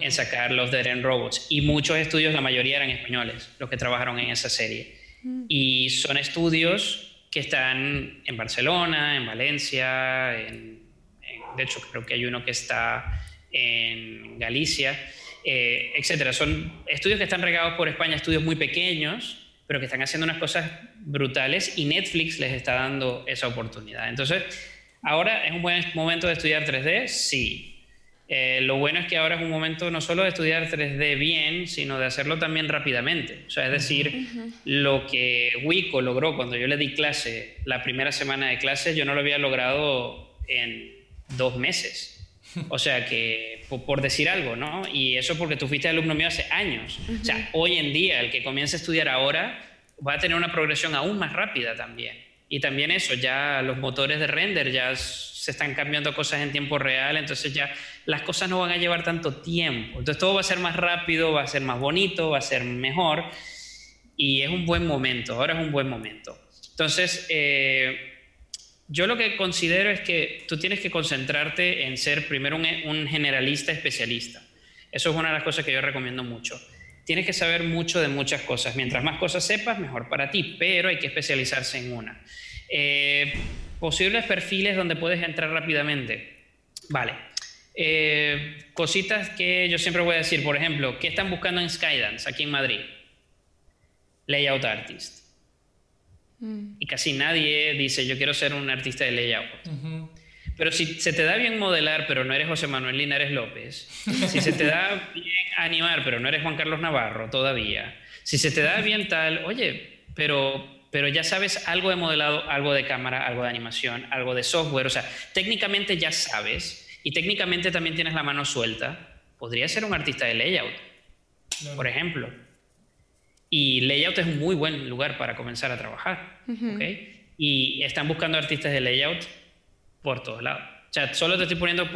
en 0.00 0.10
sacar 0.10 0.50
Love, 0.50 0.70
Dead 0.70 0.86
and 0.88 1.04
Robots. 1.04 1.46
Y 1.50 1.60
muchos 1.60 1.96
estudios, 1.96 2.34
la 2.34 2.40
mayoría 2.40 2.76
eran 2.76 2.90
españoles, 2.90 3.50
los 3.58 3.70
que 3.70 3.76
trabajaron 3.76 4.18
en 4.18 4.30
esa 4.30 4.48
serie. 4.48 4.96
Mm. 5.22 5.44
Y 5.48 5.90
son 5.90 6.16
estudios 6.16 7.08
que 7.30 7.40
están 7.40 8.22
en 8.24 8.36
Barcelona, 8.36 9.16
en 9.16 9.26
Valencia, 9.26 10.32
de 11.56 11.62
hecho 11.62 11.80
creo 11.90 12.06
que 12.06 12.14
hay 12.14 12.24
uno 12.24 12.44
que 12.44 12.52
está 12.52 13.20
en 13.50 14.38
Galicia, 14.38 14.98
eh, 15.44 15.92
etcétera. 15.96 16.32
Son 16.32 16.82
estudios 16.86 17.18
que 17.18 17.24
están 17.24 17.42
regados 17.42 17.74
por 17.74 17.88
España, 17.88 18.16
estudios 18.16 18.42
muy 18.42 18.56
pequeños, 18.56 19.46
pero 19.66 19.80
que 19.80 19.86
están 19.86 20.02
haciendo 20.02 20.24
unas 20.24 20.38
cosas 20.38 20.70
brutales 21.00 21.76
y 21.76 21.84
Netflix 21.84 22.38
les 22.38 22.52
está 22.52 22.74
dando 22.74 23.24
esa 23.26 23.48
oportunidad. 23.48 24.08
Entonces, 24.08 24.42
ahora 25.02 25.46
es 25.46 25.52
un 25.52 25.62
buen 25.62 25.84
momento 25.94 26.26
de 26.26 26.34
estudiar 26.34 26.64
3D, 26.64 27.08
sí. 27.08 27.77
Eh, 28.30 28.60
lo 28.60 28.76
bueno 28.76 29.00
es 29.00 29.06
que 29.06 29.16
ahora 29.16 29.36
es 29.36 29.42
un 29.42 29.48
momento 29.48 29.90
no 29.90 30.02
solo 30.02 30.22
de 30.22 30.28
estudiar 30.28 30.68
3D 30.68 31.18
bien, 31.18 31.66
sino 31.66 31.98
de 31.98 32.04
hacerlo 32.04 32.38
también 32.38 32.68
rápidamente. 32.68 33.44
O 33.46 33.50
sea, 33.50 33.64
es 33.66 33.72
decir, 33.72 34.28
lo 34.66 35.06
que 35.06 35.52
Wico 35.64 36.02
logró 36.02 36.36
cuando 36.36 36.56
yo 36.56 36.66
le 36.66 36.76
di 36.76 36.92
clase, 36.92 37.56
la 37.64 37.82
primera 37.82 38.12
semana 38.12 38.48
de 38.48 38.58
clase, 38.58 38.94
yo 38.94 39.06
no 39.06 39.14
lo 39.14 39.20
había 39.20 39.38
logrado 39.38 40.36
en 40.46 40.92
dos 41.36 41.56
meses. 41.56 42.14
O 42.68 42.78
sea 42.78 43.06
que, 43.06 43.64
por, 43.68 44.00
decir 44.02 44.28
algo, 44.28 44.56
¿no? 44.56 44.82
Y 44.92 45.16
eso 45.16 45.36
porque 45.38 45.56
tú 45.56 45.68
fuiste 45.68 45.88
alumno 45.88 46.14
mío 46.14 46.28
hace 46.28 46.44
años. 46.50 46.98
O 47.20 47.24
sea, 47.24 47.50
hoy 47.52 47.76
en 47.76 47.92
día, 47.92 48.20
el 48.20 48.30
que 48.30 48.42
comienza 48.42 48.76
a 48.76 48.80
estudiar 48.80 49.08
ahora 49.08 49.62
va 50.06 50.14
a 50.14 50.18
tener 50.18 50.36
una 50.36 50.52
progresión 50.52 50.94
aún 50.94 51.18
más 51.18 51.32
rápida 51.32 51.76
también. 51.76 52.16
Y 52.48 52.60
también 52.60 52.90
eso, 52.90 53.14
ya 53.14 53.62
los 53.62 53.76
motores 53.76 54.18
de 54.20 54.26
render 54.26 54.72
ya 54.72 54.94
se 55.48 55.52
están 55.52 55.74
cambiando 55.74 56.14
cosas 56.14 56.42
en 56.42 56.52
tiempo 56.52 56.78
real, 56.78 57.16
entonces 57.16 57.54
ya 57.54 57.74
las 58.04 58.20
cosas 58.20 58.50
no 58.50 58.60
van 58.60 58.70
a 58.70 58.76
llevar 58.76 59.02
tanto 59.02 59.36
tiempo. 59.36 59.98
Entonces 59.98 60.18
todo 60.18 60.34
va 60.34 60.40
a 60.40 60.44
ser 60.44 60.58
más 60.58 60.76
rápido, 60.76 61.32
va 61.32 61.40
a 61.40 61.46
ser 61.46 61.62
más 61.62 61.80
bonito, 61.80 62.28
va 62.28 62.36
a 62.36 62.42
ser 62.42 62.64
mejor. 62.64 63.24
Y 64.14 64.42
es 64.42 64.50
un 64.50 64.66
buen 64.66 64.86
momento, 64.86 65.36
ahora 65.36 65.54
es 65.58 65.60
un 65.64 65.72
buen 65.72 65.88
momento. 65.88 66.38
Entonces, 66.72 67.24
eh, 67.30 67.96
yo 68.88 69.06
lo 69.06 69.16
que 69.16 69.38
considero 69.38 69.88
es 69.88 70.00
que 70.00 70.44
tú 70.46 70.58
tienes 70.58 70.80
que 70.80 70.90
concentrarte 70.90 71.86
en 71.86 71.96
ser 71.96 72.28
primero 72.28 72.56
un, 72.56 73.06
generalista 73.06 73.72
especialista. 73.72 74.42
Eso 74.92 75.08
es 75.08 75.16
una 75.16 75.28
de 75.28 75.34
las 75.34 75.44
cosas 75.44 75.64
que 75.64 75.72
yo 75.72 75.80
recomiendo 75.80 76.24
mucho. 76.24 76.60
Tienes 77.06 77.24
que 77.24 77.32
saber 77.32 77.62
mucho 77.62 78.02
de 78.02 78.08
muchas 78.08 78.42
cosas. 78.42 78.76
Mientras 78.76 79.02
más 79.02 79.18
cosas 79.18 79.46
sepas, 79.46 79.78
mejor 79.78 80.10
para 80.10 80.30
ti, 80.30 80.56
pero 80.58 80.90
hay 80.90 80.98
que 80.98 81.06
especializarse 81.06 81.78
en 81.78 81.94
una. 81.94 82.22
Eh, 82.68 83.32
posibles 83.78 84.24
perfiles 84.24 84.76
donde 84.76 84.96
puedes 84.96 85.22
entrar 85.22 85.50
rápidamente. 85.50 86.36
Vale. 86.90 87.12
Eh, 87.74 88.64
cositas 88.74 89.30
que 89.30 89.68
yo 89.68 89.78
siempre 89.78 90.02
voy 90.02 90.14
a 90.14 90.18
decir, 90.18 90.42
por 90.42 90.56
ejemplo, 90.56 90.98
¿qué 90.98 91.08
están 91.08 91.30
buscando 91.30 91.60
en 91.60 91.70
Skydance 91.70 92.28
aquí 92.28 92.42
en 92.42 92.50
Madrid? 92.50 92.80
Layout 94.26 94.64
Artist. 94.64 95.26
Y 96.78 96.86
casi 96.86 97.14
nadie 97.14 97.74
dice, 97.74 98.06
yo 98.06 98.16
quiero 98.16 98.32
ser 98.32 98.54
un 98.54 98.70
artista 98.70 99.04
de 99.04 99.10
layout. 99.12 99.46
Pero 100.56 100.72
si 100.72 101.00
se 101.00 101.12
te 101.12 101.22
da 101.24 101.36
bien 101.36 101.58
modelar, 101.58 102.06
pero 102.06 102.24
no 102.24 102.34
eres 102.34 102.48
José 102.48 102.66
Manuel 102.66 102.98
Linares 102.98 103.30
López, 103.30 103.88
si 104.28 104.40
se 104.40 104.52
te 104.52 104.64
da 104.64 105.10
bien 105.14 105.46
animar, 105.56 106.02
pero 106.04 106.20
no 106.20 106.28
eres 106.28 106.42
Juan 106.42 106.56
Carlos 106.56 106.80
Navarro 106.80 107.30
todavía, 107.30 107.96
si 108.24 108.38
se 108.38 108.50
te 108.50 108.62
da 108.62 108.80
bien 108.80 109.08
tal, 109.08 109.44
oye, 109.44 110.00
pero, 110.14 110.77
pero 110.90 111.08
ya 111.08 111.24
sabes 111.24 111.68
algo 111.68 111.90
de 111.90 111.96
modelado, 111.96 112.48
algo 112.50 112.72
de 112.72 112.86
cámara, 112.86 113.26
algo 113.26 113.42
de 113.42 113.48
animación, 113.48 114.06
algo 114.10 114.34
de 114.34 114.42
software, 114.42 114.86
o 114.86 114.90
sea, 114.90 115.08
técnicamente 115.34 115.96
ya 115.96 116.12
sabes 116.12 116.88
y 117.02 117.12
técnicamente 117.12 117.70
también 117.70 117.94
tienes 117.94 118.14
la 118.14 118.22
mano 118.22 118.44
suelta, 118.44 118.98
podría 119.38 119.68
ser 119.68 119.84
un 119.84 119.94
artista 119.94 120.26
de 120.26 120.34
layout, 120.34 120.72
por 121.76 121.86
ejemplo. 121.86 122.28
Y 123.50 123.82
layout 123.82 124.18
es 124.18 124.26
un 124.26 124.38
muy 124.38 124.54
buen 124.54 124.88
lugar 124.88 125.16
para 125.16 125.36
comenzar 125.36 125.70
a 125.70 125.78
trabajar. 125.78 126.40
Y 127.38 127.82
están 127.82 128.08
buscando 128.08 128.36
artistas 128.36 128.72
de 128.72 128.80
layout 128.80 129.26
por 130.02 130.22
todos 130.22 130.42
lados. 130.42 130.62
O 130.90 130.92
sea, 130.92 131.14
solo 131.14 131.36
te 131.36 131.44
estoy 131.44 131.56
poniendo 131.56 131.86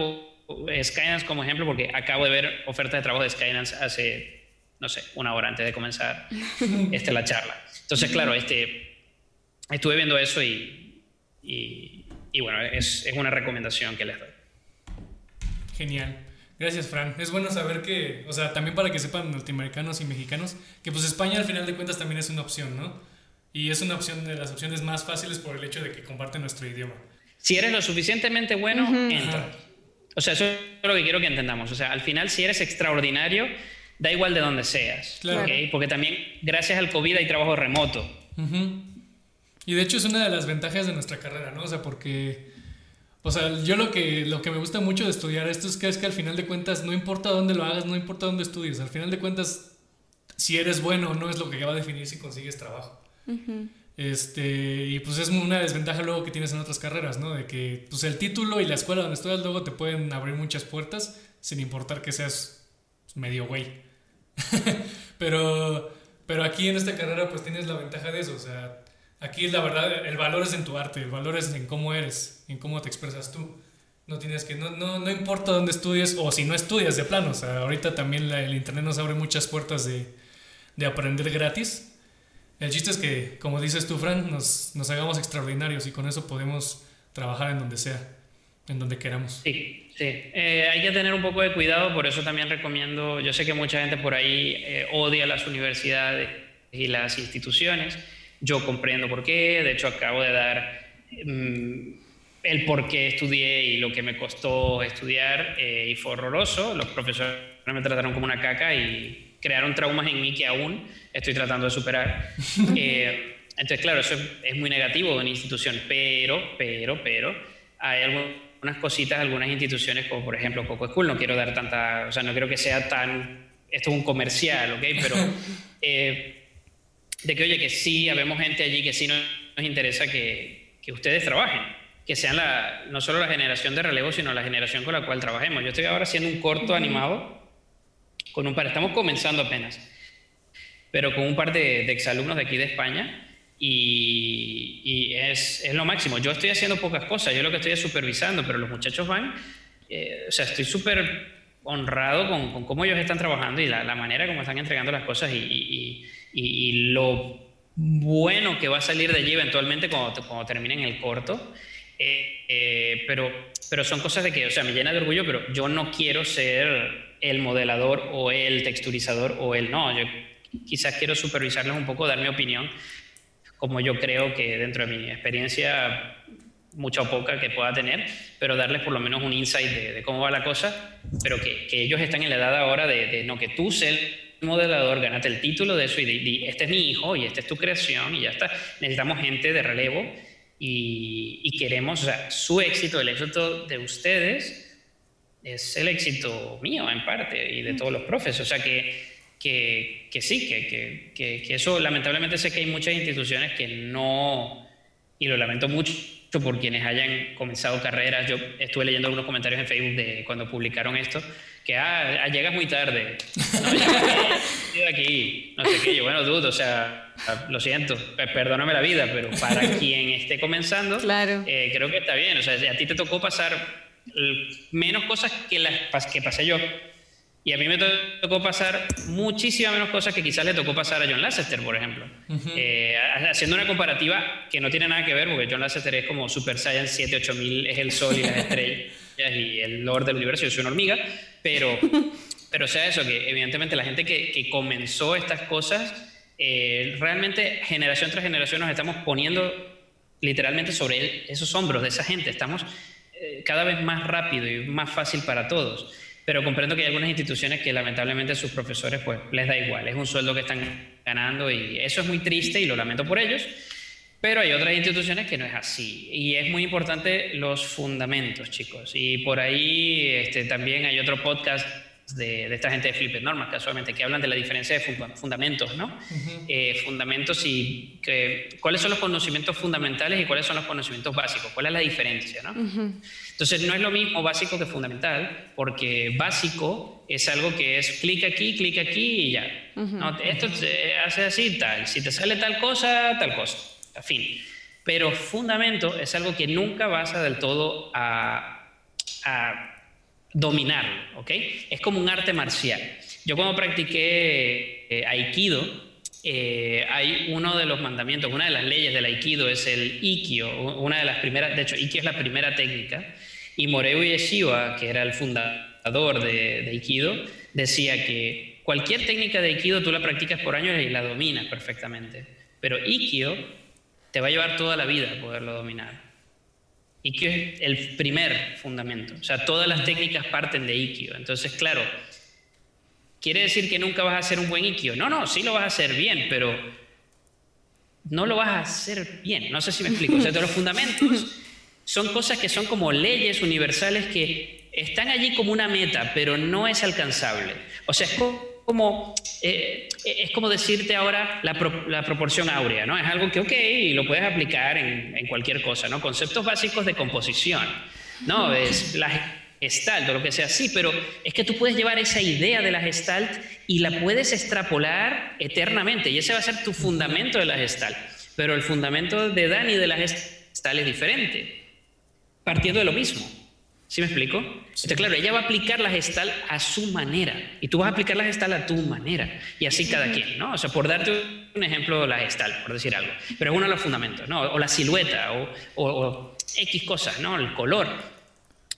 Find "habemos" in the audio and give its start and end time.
128.08-128.38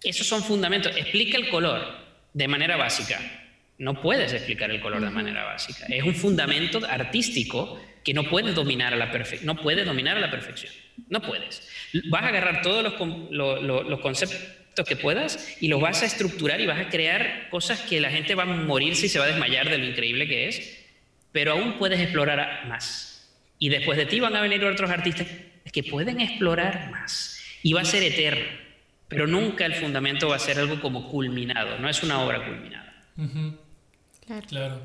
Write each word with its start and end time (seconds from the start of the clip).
Esos 0.02 0.26
son 0.26 0.42
fundamentos. 0.42 0.90
Explica 0.96 1.36
el 1.36 1.48
color 1.48 1.96
de 2.32 2.48
manera 2.48 2.76
básica. 2.76 3.20
No 3.78 4.00
puedes 4.00 4.32
explicar 4.32 4.72
el 4.72 4.80
color 4.80 5.00
de 5.00 5.10
manera 5.10 5.44
básica. 5.44 5.86
Es 5.90 6.02
un 6.02 6.16
fundamento 6.16 6.80
artístico 6.84 7.80
que 8.02 8.14
no 8.14 8.24
puedes 8.24 8.56
dominar 8.56 8.92
a 8.92 8.96
la 8.96 9.12
perfección. 9.12 9.46
No 9.46 9.62
puedes 9.62 9.86
dominar 9.86 10.16
a 10.16 10.20
la 10.20 10.32
perfección. 10.32 10.72
No 11.08 11.22
puedes. 11.22 11.70
Vas 12.06 12.24
a 12.24 12.28
agarrar 12.30 12.62
todos 12.62 12.82
los, 13.30 13.62
los 13.62 14.00
conceptos 14.00 14.40
que 14.82 14.96
puedas 14.96 15.56
y 15.60 15.68
los 15.68 15.80
vas 15.80 16.02
a 16.02 16.06
estructurar 16.06 16.60
y 16.60 16.66
vas 16.66 16.80
a 16.80 16.88
crear 16.88 17.48
cosas 17.50 17.80
que 17.82 18.00
la 18.00 18.10
gente 18.10 18.34
va 18.34 18.42
a 18.42 18.46
morirse 18.46 19.06
y 19.06 19.08
se 19.08 19.20
va 19.20 19.26
a 19.26 19.28
desmayar 19.28 19.70
de 19.70 19.78
lo 19.78 19.84
increíble 19.84 20.26
que 20.26 20.48
es, 20.48 20.78
pero 21.30 21.52
aún 21.52 21.78
puedes 21.78 22.00
explorar 22.00 22.66
más. 22.66 23.30
Y 23.60 23.68
después 23.68 23.96
de 23.96 24.06
ti 24.06 24.18
van 24.18 24.34
a 24.34 24.40
venir 24.40 24.64
otros 24.64 24.90
artistas 24.90 25.28
que 25.72 25.82
pueden 25.84 26.20
explorar 26.20 26.90
más 26.90 27.38
y 27.62 27.72
va 27.72 27.82
a 27.82 27.84
ser 27.84 28.02
eterno, 28.02 28.44
pero 29.06 29.26
nunca 29.26 29.66
el 29.66 29.74
fundamento 29.74 30.28
va 30.28 30.36
a 30.36 30.40
ser 30.40 30.58
algo 30.58 30.80
como 30.80 31.08
culminado, 31.08 31.78
no 31.78 31.88
es 31.88 32.02
una 32.02 32.20
obra 32.20 32.44
culminada. 32.44 32.92
Claro. 34.26 34.46
claro. 34.48 34.80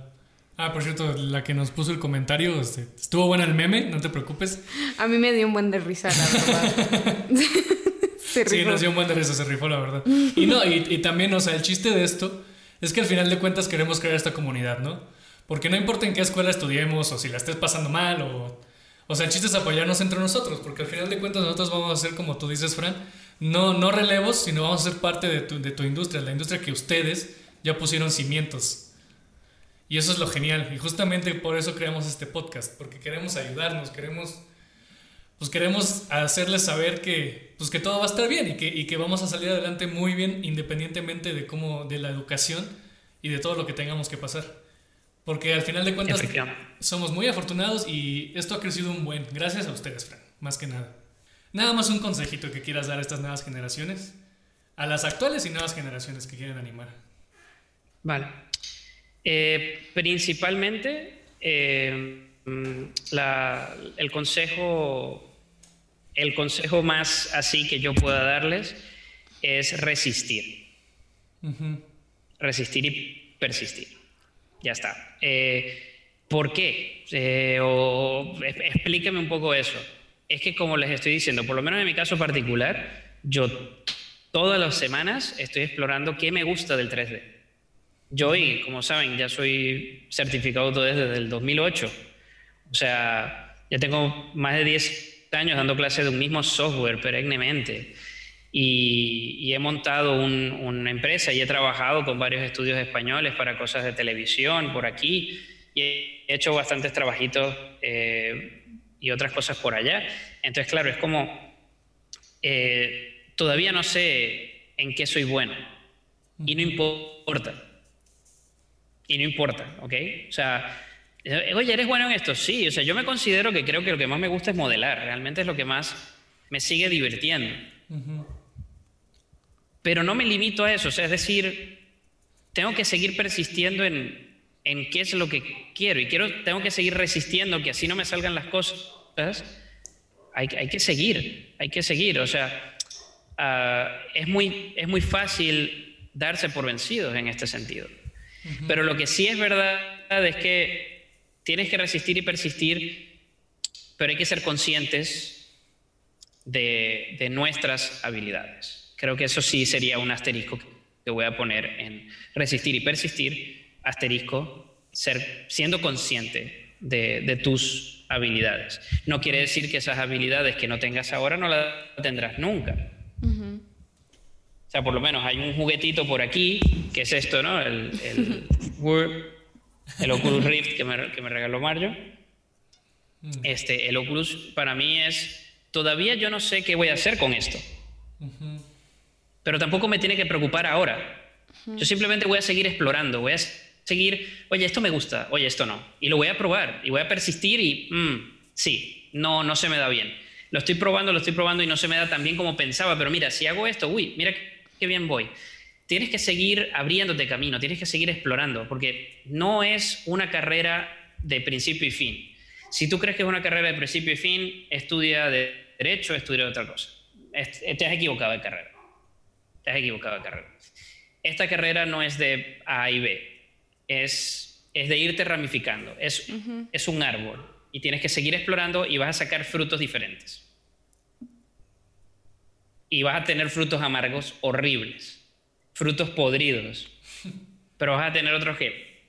Ah, 0.62 0.74
por 0.74 0.84
cierto, 0.84 1.14
la 1.14 1.42
que 1.42 1.54
nos 1.54 1.72
puso 1.72 1.92
el 1.92 2.00
comentario, 2.00 2.60
este, 2.60 2.82
estuvo 2.98 3.28
buena 3.28 3.46
el 3.46 3.56
meme, 3.56 3.86
no 3.90 4.02
te 4.02 4.10
preocupes. 4.10 4.62
A 4.98 5.08
mí 5.08 5.18
me 5.18 5.32
dio 5.32 5.48
un 5.48 5.54
buen 5.54 5.72
de 5.72 5.80
risa, 5.80 6.10
la 6.10 6.28
verdad. 6.28 7.26
Sí, 8.24 8.66
nos 8.66 8.82
dio 8.82 8.90
un 8.90 8.96
buen 8.96 9.08
de 9.08 9.14
risa, 9.14 9.34
se 9.34 9.44
rifó, 9.44 9.68
la 9.68 9.80
verdad. 9.80 10.04
Y 10.06 10.46
no, 10.46 10.64
y, 10.66 10.98
también, 11.00 11.34
o 11.34 11.40
sea, 11.40 11.56
el 11.56 11.62
chiste 11.62 11.92
de 11.92 12.04
esto 12.04 12.44
es 12.82 12.94
que 12.94 13.02
al 13.02 13.08
final 13.08 13.30
de 13.30 13.40
cuentas 13.40 13.68
queremos 13.68 14.00
crear 14.00 14.16
esta 14.16 14.34
comunidad, 14.34 14.80
¿no? 14.80 15.00
Porque 15.48 15.70
no 15.70 15.78
importa 15.78 16.06
en 16.06 16.14
qué 16.14 16.22
escuela 16.22 16.50
estudiemos 16.50 17.12
o 17.12 17.18
si 17.18 17.30
la 17.30 17.38
estés 17.38 17.56
pasando 17.56 17.90
mal 17.90 18.22
o... 18.22 18.62
O 19.08 19.16
sea, 19.16 19.26
el 19.26 19.32
chiste 19.32 19.48
es 19.48 19.56
apoyarnos 19.56 20.02
entre 20.02 20.20
nosotros, 20.20 20.60
porque 20.62 20.84
al 20.84 20.88
final 20.88 21.10
de 21.10 21.18
cuentas 21.18 21.42
nosotros 21.42 21.72
vamos 21.72 21.92
a 21.92 21.96
ser, 21.96 22.16
como 22.16 22.38
tú 22.38 22.48
dices, 22.48 22.76
Fran, 22.76 22.96
no, 23.40 23.74
no 23.74 23.90
relevos, 23.90 24.44
sino 24.44 24.62
vamos 24.62 24.86
a 24.86 24.92
ser 24.92 25.00
parte 25.00 25.28
de 25.28 25.42
tu, 25.42 25.60
de 25.60 25.72
tu 25.72 25.82
industria, 25.82 26.22
la 26.22 26.32
industria 26.32 26.62
que 26.62 26.72
ustedes 26.72 27.38
ya 27.64 27.80
pusieron 27.80 28.12
cimientos. 28.12 28.92
Y 29.88 29.98
eso 29.98 30.12
es 30.12 30.20
lo 30.20 30.28
genial. 30.28 30.72
Y 30.76 30.78
justamente 30.78 31.34
por 31.34 31.58
eso 31.58 31.74
creamos 31.74 32.06
este 32.06 32.28
podcast, 32.28 32.78
porque 32.78 33.00
queremos 33.00 33.36
ayudarnos, 33.36 33.90
queremos 33.90 34.36
pues 35.40 35.50
queremos 35.50 36.04
hacerles 36.10 36.64
saber 36.64 37.02
que, 37.02 37.49
pues 37.60 37.70
que 37.70 37.82
todo 37.82 37.98
va 37.98 38.06
a 38.06 38.08
estar 38.08 38.30
bien 38.30 38.48
y 38.48 38.56
que, 38.56 38.68
y 38.68 38.88
que 38.88 38.96
vamos 38.96 39.22
a 39.22 39.28
salir 39.28 39.50
adelante 39.50 39.86
muy 39.86 40.16
bien 40.16 40.46
independientemente 40.46 41.34
de 41.34 41.46
cómo, 41.46 41.84
de 41.84 42.00
la 42.00 42.10
educación 42.10 42.66
y 43.22 43.28
de 43.28 43.40
todo 43.40 43.56
lo 43.56 43.68
que 43.68 43.74
tengamos 43.74 44.08
que 44.08 44.16
pasar. 44.16 44.46
Porque 45.26 45.54
al 45.54 45.62
final 45.62 45.84
de 45.84 45.94
cuentas 45.94 46.22
somos 46.80 47.12
muy 47.12 47.28
afortunados 47.28 47.86
y 47.86 48.32
esto 48.34 48.56
ha 48.56 48.62
crecido 48.62 48.90
un 48.92 49.04
buen. 49.04 49.28
Gracias 49.34 49.68
a 49.68 49.74
ustedes, 49.74 50.06
Fran, 50.06 50.22
más 50.40 50.58
que 50.58 50.68
nada. 50.68 50.96
Nada 51.52 51.74
más 51.74 51.90
un 51.90 52.00
consejito 52.00 52.50
que 52.50 52.62
quieras 52.62 52.88
dar 52.88 52.98
a 52.98 53.02
estas 53.02 53.20
nuevas 53.20 53.44
generaciones, 53.44 54.16
a 54.78 54.86
las 54.86 55.04
actuales 55.04 55.46
y 55.46 55.50
nuevas 55.50 55.76
generaciones 55.76 56.28
que 56.28 56.38
quieren 56.38 56.58
animar. 56.58 56.88
Vale. 58.04 58.28
Eh, 59.26 59.90
principalmente, 59.94 61.24
eh, 61.42 62.26
mm, 62.46 62.84
el 63.98 64.12
consejo 64.14 65.29
el 66.20 66.34
consejo 66.34 66.84
más 66.84 67.34
así 67.34 67.68
que 67.68 67.80
yo 67.80 67.94
pueda 67.94 68.24
darles 68.24 68.76
es 69.42 69.80
resistir. 69.80 70.68
Resistir 72.40 72.86
y 72.86 73.36
persistir. 73.40 73.88
Ya 74.62 74.74
está. 74.74 75.18
Eh, 75.22 75.82
¿Por 76.28 76.52
qué? 76.52 77.06
Eh, 77.12 77.60
explíqueme 78.66 79.20
un 79.20 79.30
poco 79.30 79.54
eso. 79.54 79.80
Es 80.28 80.42
que 80.42 80.54
como 80.56 80.76
les 80.76 80.92
estoy 80.92 81.14
diciendo, 81.14 81.46
por 81.46 81.56
lo 81.56 81.62
menos 81.62 81.80
en 81.80 81.86
mi 81.86 81.94
caso 81.94 82.18
particular, 82.18 83.16
yo 83.24 83.48
todas 84.32 84.60
las 84.60 84.76
semanas 84.76 85.40
estoy 85.40 85.64
explorando 85.64 86.18
qué 86.18 86.34
me 86.34 86.44
gusta 86.44 86.76
del 86.76 86.90
3D. 86.90 87.22
Yo 88.12 88.36
y, 88.36 88.62
como 88.62 88.82
saben, 88.82 89.18
ya 89.18 89.30
soy 89.30 90.08
certificado 90.10 90.72
desde 90.72 91.16
el 91.16 91.30
2008. 91.30 91.90
O 92.72 92.74
sea, 92.74 93.56
ya 93.72 93.78
tengo 93.80 94.32
más 94.34 94.56
de 94.56 94.66
10 94.66 95.09
años 95.32 95.58
dando 95.58 95.76
clases 95.76 96.06
de 96.06 96.12
un 96.12 96.20
mismo 96.20 96.44
software 96.44 97.00
perennemente. 97.02 97.96
Y, 98.52 99.54
he 99.54 99.60
montado 99.60 100.24
una 100.24 100.92
empresa 100.92 101.34
y 101.34 101.42
he 101.42 101.46
trabajado 101.46 102.06
con 102.06 102.20
varios 102.20 102.44
estudios 102.44 102.78
españoles 102.78 103.34
para 103.36 103.58
cosas 103.58 103.84
de 103.84 103.94
televisión 103.94 104.72
por 104.74 104.86
aquí 104.86 105.40
y 105.74 105.82
he 105.82 106.24
hecho 106.28 106.54
bastantes 106.54 106.94
trabajitos 106.94 107.56
eh, 107.82 108.64
y 109.00 109.12
otras 109.12 109.32
cosas 109.32 109.58
por 109.58 109.76
allá. 109.76 110.08
Entonces, 110.44 110.72
claro, 110.72 110.90
es 110.90 110.98
como, 110.98 111.56
eh, 112.42 113.32
todavía 113.36 113.72
no 113.72 113.84
sé 113.84 114.74
en 114.78 114.94
qué 114.94 115.06
soy 115.06 115.24
bueno 115.24 115.54
y 116.46 116.56
no 116.56 116.62
importa. 116.62 117.54
Y 119.08 119.18
no 119.18 119.24
importa, 119.24 119.76
¿ok? 119.82 119.94
O 120.30 120.32
sea, 120.32 120.89
oye, 121.26 121.74
¿eres 121.74 121.88
bueno 121.88 122.06
en 122.06 122.14
esto? 122.14 122.36
Sí, 122.36 122.68
o 122.68 122.72
sea, 122.72 122.84
yo 122.84 122.96
me 122.96 123.04
considero 123.04 123.52
que 123.52 123.66
creo 123.66 123.84
que 123.84 123.92
lo 123.92 123.98
que 123.98 124.08
más 124.08 124.20
me 124.20 124.28
gusta 124.28 124.52
es 124.52 124.58
modelar, 124.58 125.00
realmente 125.00 125.42
es 125.42 125.48
lo 125.48 125.56
que 125.56 125.66
más 125.66 126.16
me 126.50 126.60
sigue 126.60 126.90
divirtiendo. 126.90 127.56
Pero 129.82 130.04
no 130.04 130.16
me 130.16 130.26
limito 130.26 130.64
a 130.64 130.74
eso, 130.74 130.90
o 130.90 130.92
sea, 130.92 131.06
es 131.06 131.12
decir, 131.12 131.80
tengo 132.54 132.74
que 132.74 132.86
seguir 132.86 133.16
persistiendo 133.16 133.84
en, 133.84 134.30
en 134.64 134.90
qué 134.90 135.02
es 135.02 135.14
lo 135.14 135.30
que 135.30 135.72
quiero 135.74 136.00
y 136.00 136.08
quiero, 136.08 136.44
tengo 136.44 136.62
que 136.62 136.72
seguir 136.72 136.96
resistiendo 136.96 137.62
que 137.62 137.72
así 137.72 137.88
no 137.88 137.96
me 137.96 138.06
salgan 138.06 138.36
las 138.36 138.46
cosas. 138.46 138.94
Hay, 140.34 140.48
hay 140.58 140.70
que 140.70 140.80
seguir, 140.80 141.56
hay 141.60 141.70
que 141.70 141.84
seguir, 141.84 142.20
o 142.20 142.28
sea, 142.28 142.78
ah, 143.38 144.02
es, 144.14 144.28
muy, 144.28 144.74
es 144.78 144.88
muy 144.88 145.02
fácil 145.02 145.98
darse 146.14 146.50
por 146.50 146.66
vencidos 146.66 147.16
en 147.16 147.28
este 147.28 147.48
sentido. 147.48 147.88
Pero 148.68 148.84
lo 148.84 148.96
que 148.96 149.06
sí 149.06 149.28
es 149.28 149.38
verdad 149.38 149.80
es 150.26 150.36
que 150.38 150.99
tienes 151.44 151.70
que 151.70 151.78
resistir 151.78 152.18
y 152.18 152.22
persistir, 152.22 153.20
pero 153.98 154.12
hay 154.12 154.18
que 154.18 154.26
ser 154.26 154.42
conscientes 154.42 155.40
de, 156.46 157.28
nuestras 157.32 158.04
habilidades. 158.04 158.94
Creo 158.96 159.16
que 159.16 159.26
eso 159.26 159.42
sí 159.42 159.66
sería 159.66 160.00
un 160.00 160.12
asterisco 160.12 160.60
que 161.06 161.12
voy 161.12 161.26
a 161.26 161.38
poner 161.38 161.66
en 161.66 162.10
resistir 162.36 162.76
y 162.76 162.82
persistir, 162.82 163.78
asterisco, 163.84 164.84
ser, 164.92 165.46
siendo 165.48 165.82
consciente 165.82 166.76
de, 166.80 167.40
tus 167.44 168.06
habilidades. 168.10 168.82
No 169.06 169.22
quiere 169.22 169.40
decir 169.40 169.70
que 169.70 169.78
esas 169.78 169.98
habilidades 169.98 170.56
que 170.56 170.68
no 170.68 170.80
tengas 170.80 171.14
ahora 171.14 171.38
no 171.38 171.48
las 171.48 171.74
tendrás 172.02 172.40
nunca. 172.40 172.92
O 173.22 174.72
sea, 174.72 174.84
por 174.84 174.94
lo 174.94 175.00
menos 175.00 175.26
hay 175.26 175.38
un 175.40 175.54
juguetito 175.56 176.06
por 176.06 176.22
aquí, 176.22 176.60
que 176.94 177.02
es 177.02 177.12
esto, 177.12 177.42
¿no? 177.42 177.60
El, 177.60 177.92
el 178.04 178.48
Word 178.80 179.39
el 180.00 180.12
Oculus 180.12 180.44
Rift 180.44 180.76
que 180.76 180.84
me, 180.84 181.12
que 181.12 181.22
me 181.22 181.30
regaló 181.30 181.60
Mario. 181.60 181.96
Mm. 183.22 183.32
Este, 183.44 183.90
el 183.90 183.98
Oculus 183.98 184.52
para 184.54 184.76
mí 184.76 185.00
es, 185.00 185.46
todavía 185.72 186.16
yo 186.16 186.30
no 186.30 186.40
sé 186.40 186.64
qué 186.64 186.76
voy 186.76 186.90
a 186.90 186.94
hacer 186.94 187.18
con 187.18 187.34
esto. 187.34 187.58
Pero 189.44 189.60
tampoco 189.60 189.88
me 189.88 190.00
tiene 190.00 190.16
que 190.16 190.26
preocupar 190.26 190.66
ahora. 190.66 191.16
Yo 191.66 191.86
simplemente 191.86 192.28
voy 192.28 192.38
a 192.38 192.42
seguir 192.42 192.68
explorando, 192.68 193.22
voy 193.22 193.34
a 193.34 193.38
seguir, 193.38 194.46
oye, 194.50 194.66
esto 194.66 194.82
me 194.82 194.90
gusta, 194.90 195.28
oye, 195.32 195.46
esto 195.46 195.66
no. 195.66 195.84
Y 196.00 196.10
lo 196.10 196.18
voy 196.18 196.28
a 196.28 196.38
probar 196.38 196.82
y 196.84 196.90
voy 196.90 197.02
a 197.02 197.08
persistir 197.08 197.60
y, 197.60 197.88
mm, 197.92 198.38
sí, 198.54 199.10
no, 199.14 199.44
no 199.44 199.56
se 199.56 199.70
me 199.70 199.78
da 199.78 199.90
bien. 199.90 200.14
Lo 200.52 200.60
estoy 200.60 200.76
probando, 200.76 201.12
lo 201.12 201.20
estoy 201.20 201.34
probando 201.34 201.64
y 201.64 201.68
no 201.68 201.78
se 201.78 201.88
me 201.88 201.96
da 201.96 202.10
tan 202.10 202.24
bien 202.24 202.36
como 202.36 202.56
pensaba, 202.56 202.98
pero 202.98 203.10
mira, 203.10 203.30
si 203.32 203.48
hago 203.48 203.68
esto, 203.68 203.88
uy, 203.88 204.14
mira 204.18 204.34
qué 204.80 204.88
bien 204.88 205.08
voy 205.08 205.30
tienes 205.90 206.12
que 206.12 206.20
seguir 206.20 206.70
abriéndote 206.76 207.28
camino, 207.28 207.60
tienes 207.60 207.80
que 207.80 207.88
seguir 207.88 208.12
explorando, 208.12 208.70
porque 208.70 209.24
no 209.26 209.64
es 209.64 210.04
una 210.06 210.30
carrera 210.30 210.88
de 211.18 211.42
principio 211.42 211.88
y 211.88 211.92
fin. 211.92 212.36
Si 212.70 212.88
tú 212.88 213.00
crees 213.00 213.18
que 213.18 213.24
es 213.24 213.28
una 213.28 213.42
carrera 213.42 213.70
de 213.70 213.74
principio 213.74 214.14
y 214.14 214.16
fin, 214.16 214.68
estudia 214.70 215.32
de 215.32 215.74
derecho, 215.80 216.14
estudia 216.14 216.48
otra 216.48 216.68
cosa. 216.68 216.92
Te 217.32 217.88
has 217.88 217.94
equivocado 217.94 218.34
de 218.34 218.40
carrera. 218.40 218.70
Te 219.64 219.72
has 219.72 219.78
equivocado 219.78 220.18
de 220.18 220.22
carrera. 220.22 220.56
Esta 221.24 221.50
carrera 221.50 221.88
no 221.88 222.04
es 222.04 222.20
de 222.20 222.62
A 222.68 222.92
y 222.92 223.00
B, 223.00 223.42
es, 223.88 224.70
es 224.76 224.90
de 224.90 224.98
irte 225.00 225.24
ramificando, 225.24 225.98
es, 226.00 226.32
es 226.72 226.88
un 226.88 227.02
árbol 227.02 227.44
y 227.72 227.80
tienes 227.80 228.00
que 228.00 228.10
seguir 228.10 228.36
explorando 228.36 228.86
y 228.86 229.00
vas 229.00 229.10
a 229.10 229.26
sacar 229.26 229.44
frutos 229.44 229.80
diferentes. 229.80 230.48
Y 232.90 233.02
vas 233.02 233.24
a 233.24 233.24
tener 233.24 233.50
frutos 233.50 233.82
amargos 233.82 234.36
horribles 234.42 235.19
frutos 235.80 236.10
podridos, 236.10 236.92
pero 237.78 237.94
vas 237.94 238.10
a 238.10 238.12
tener 238.12 238.34
otros 238.34 238.58
que 238.58 239.00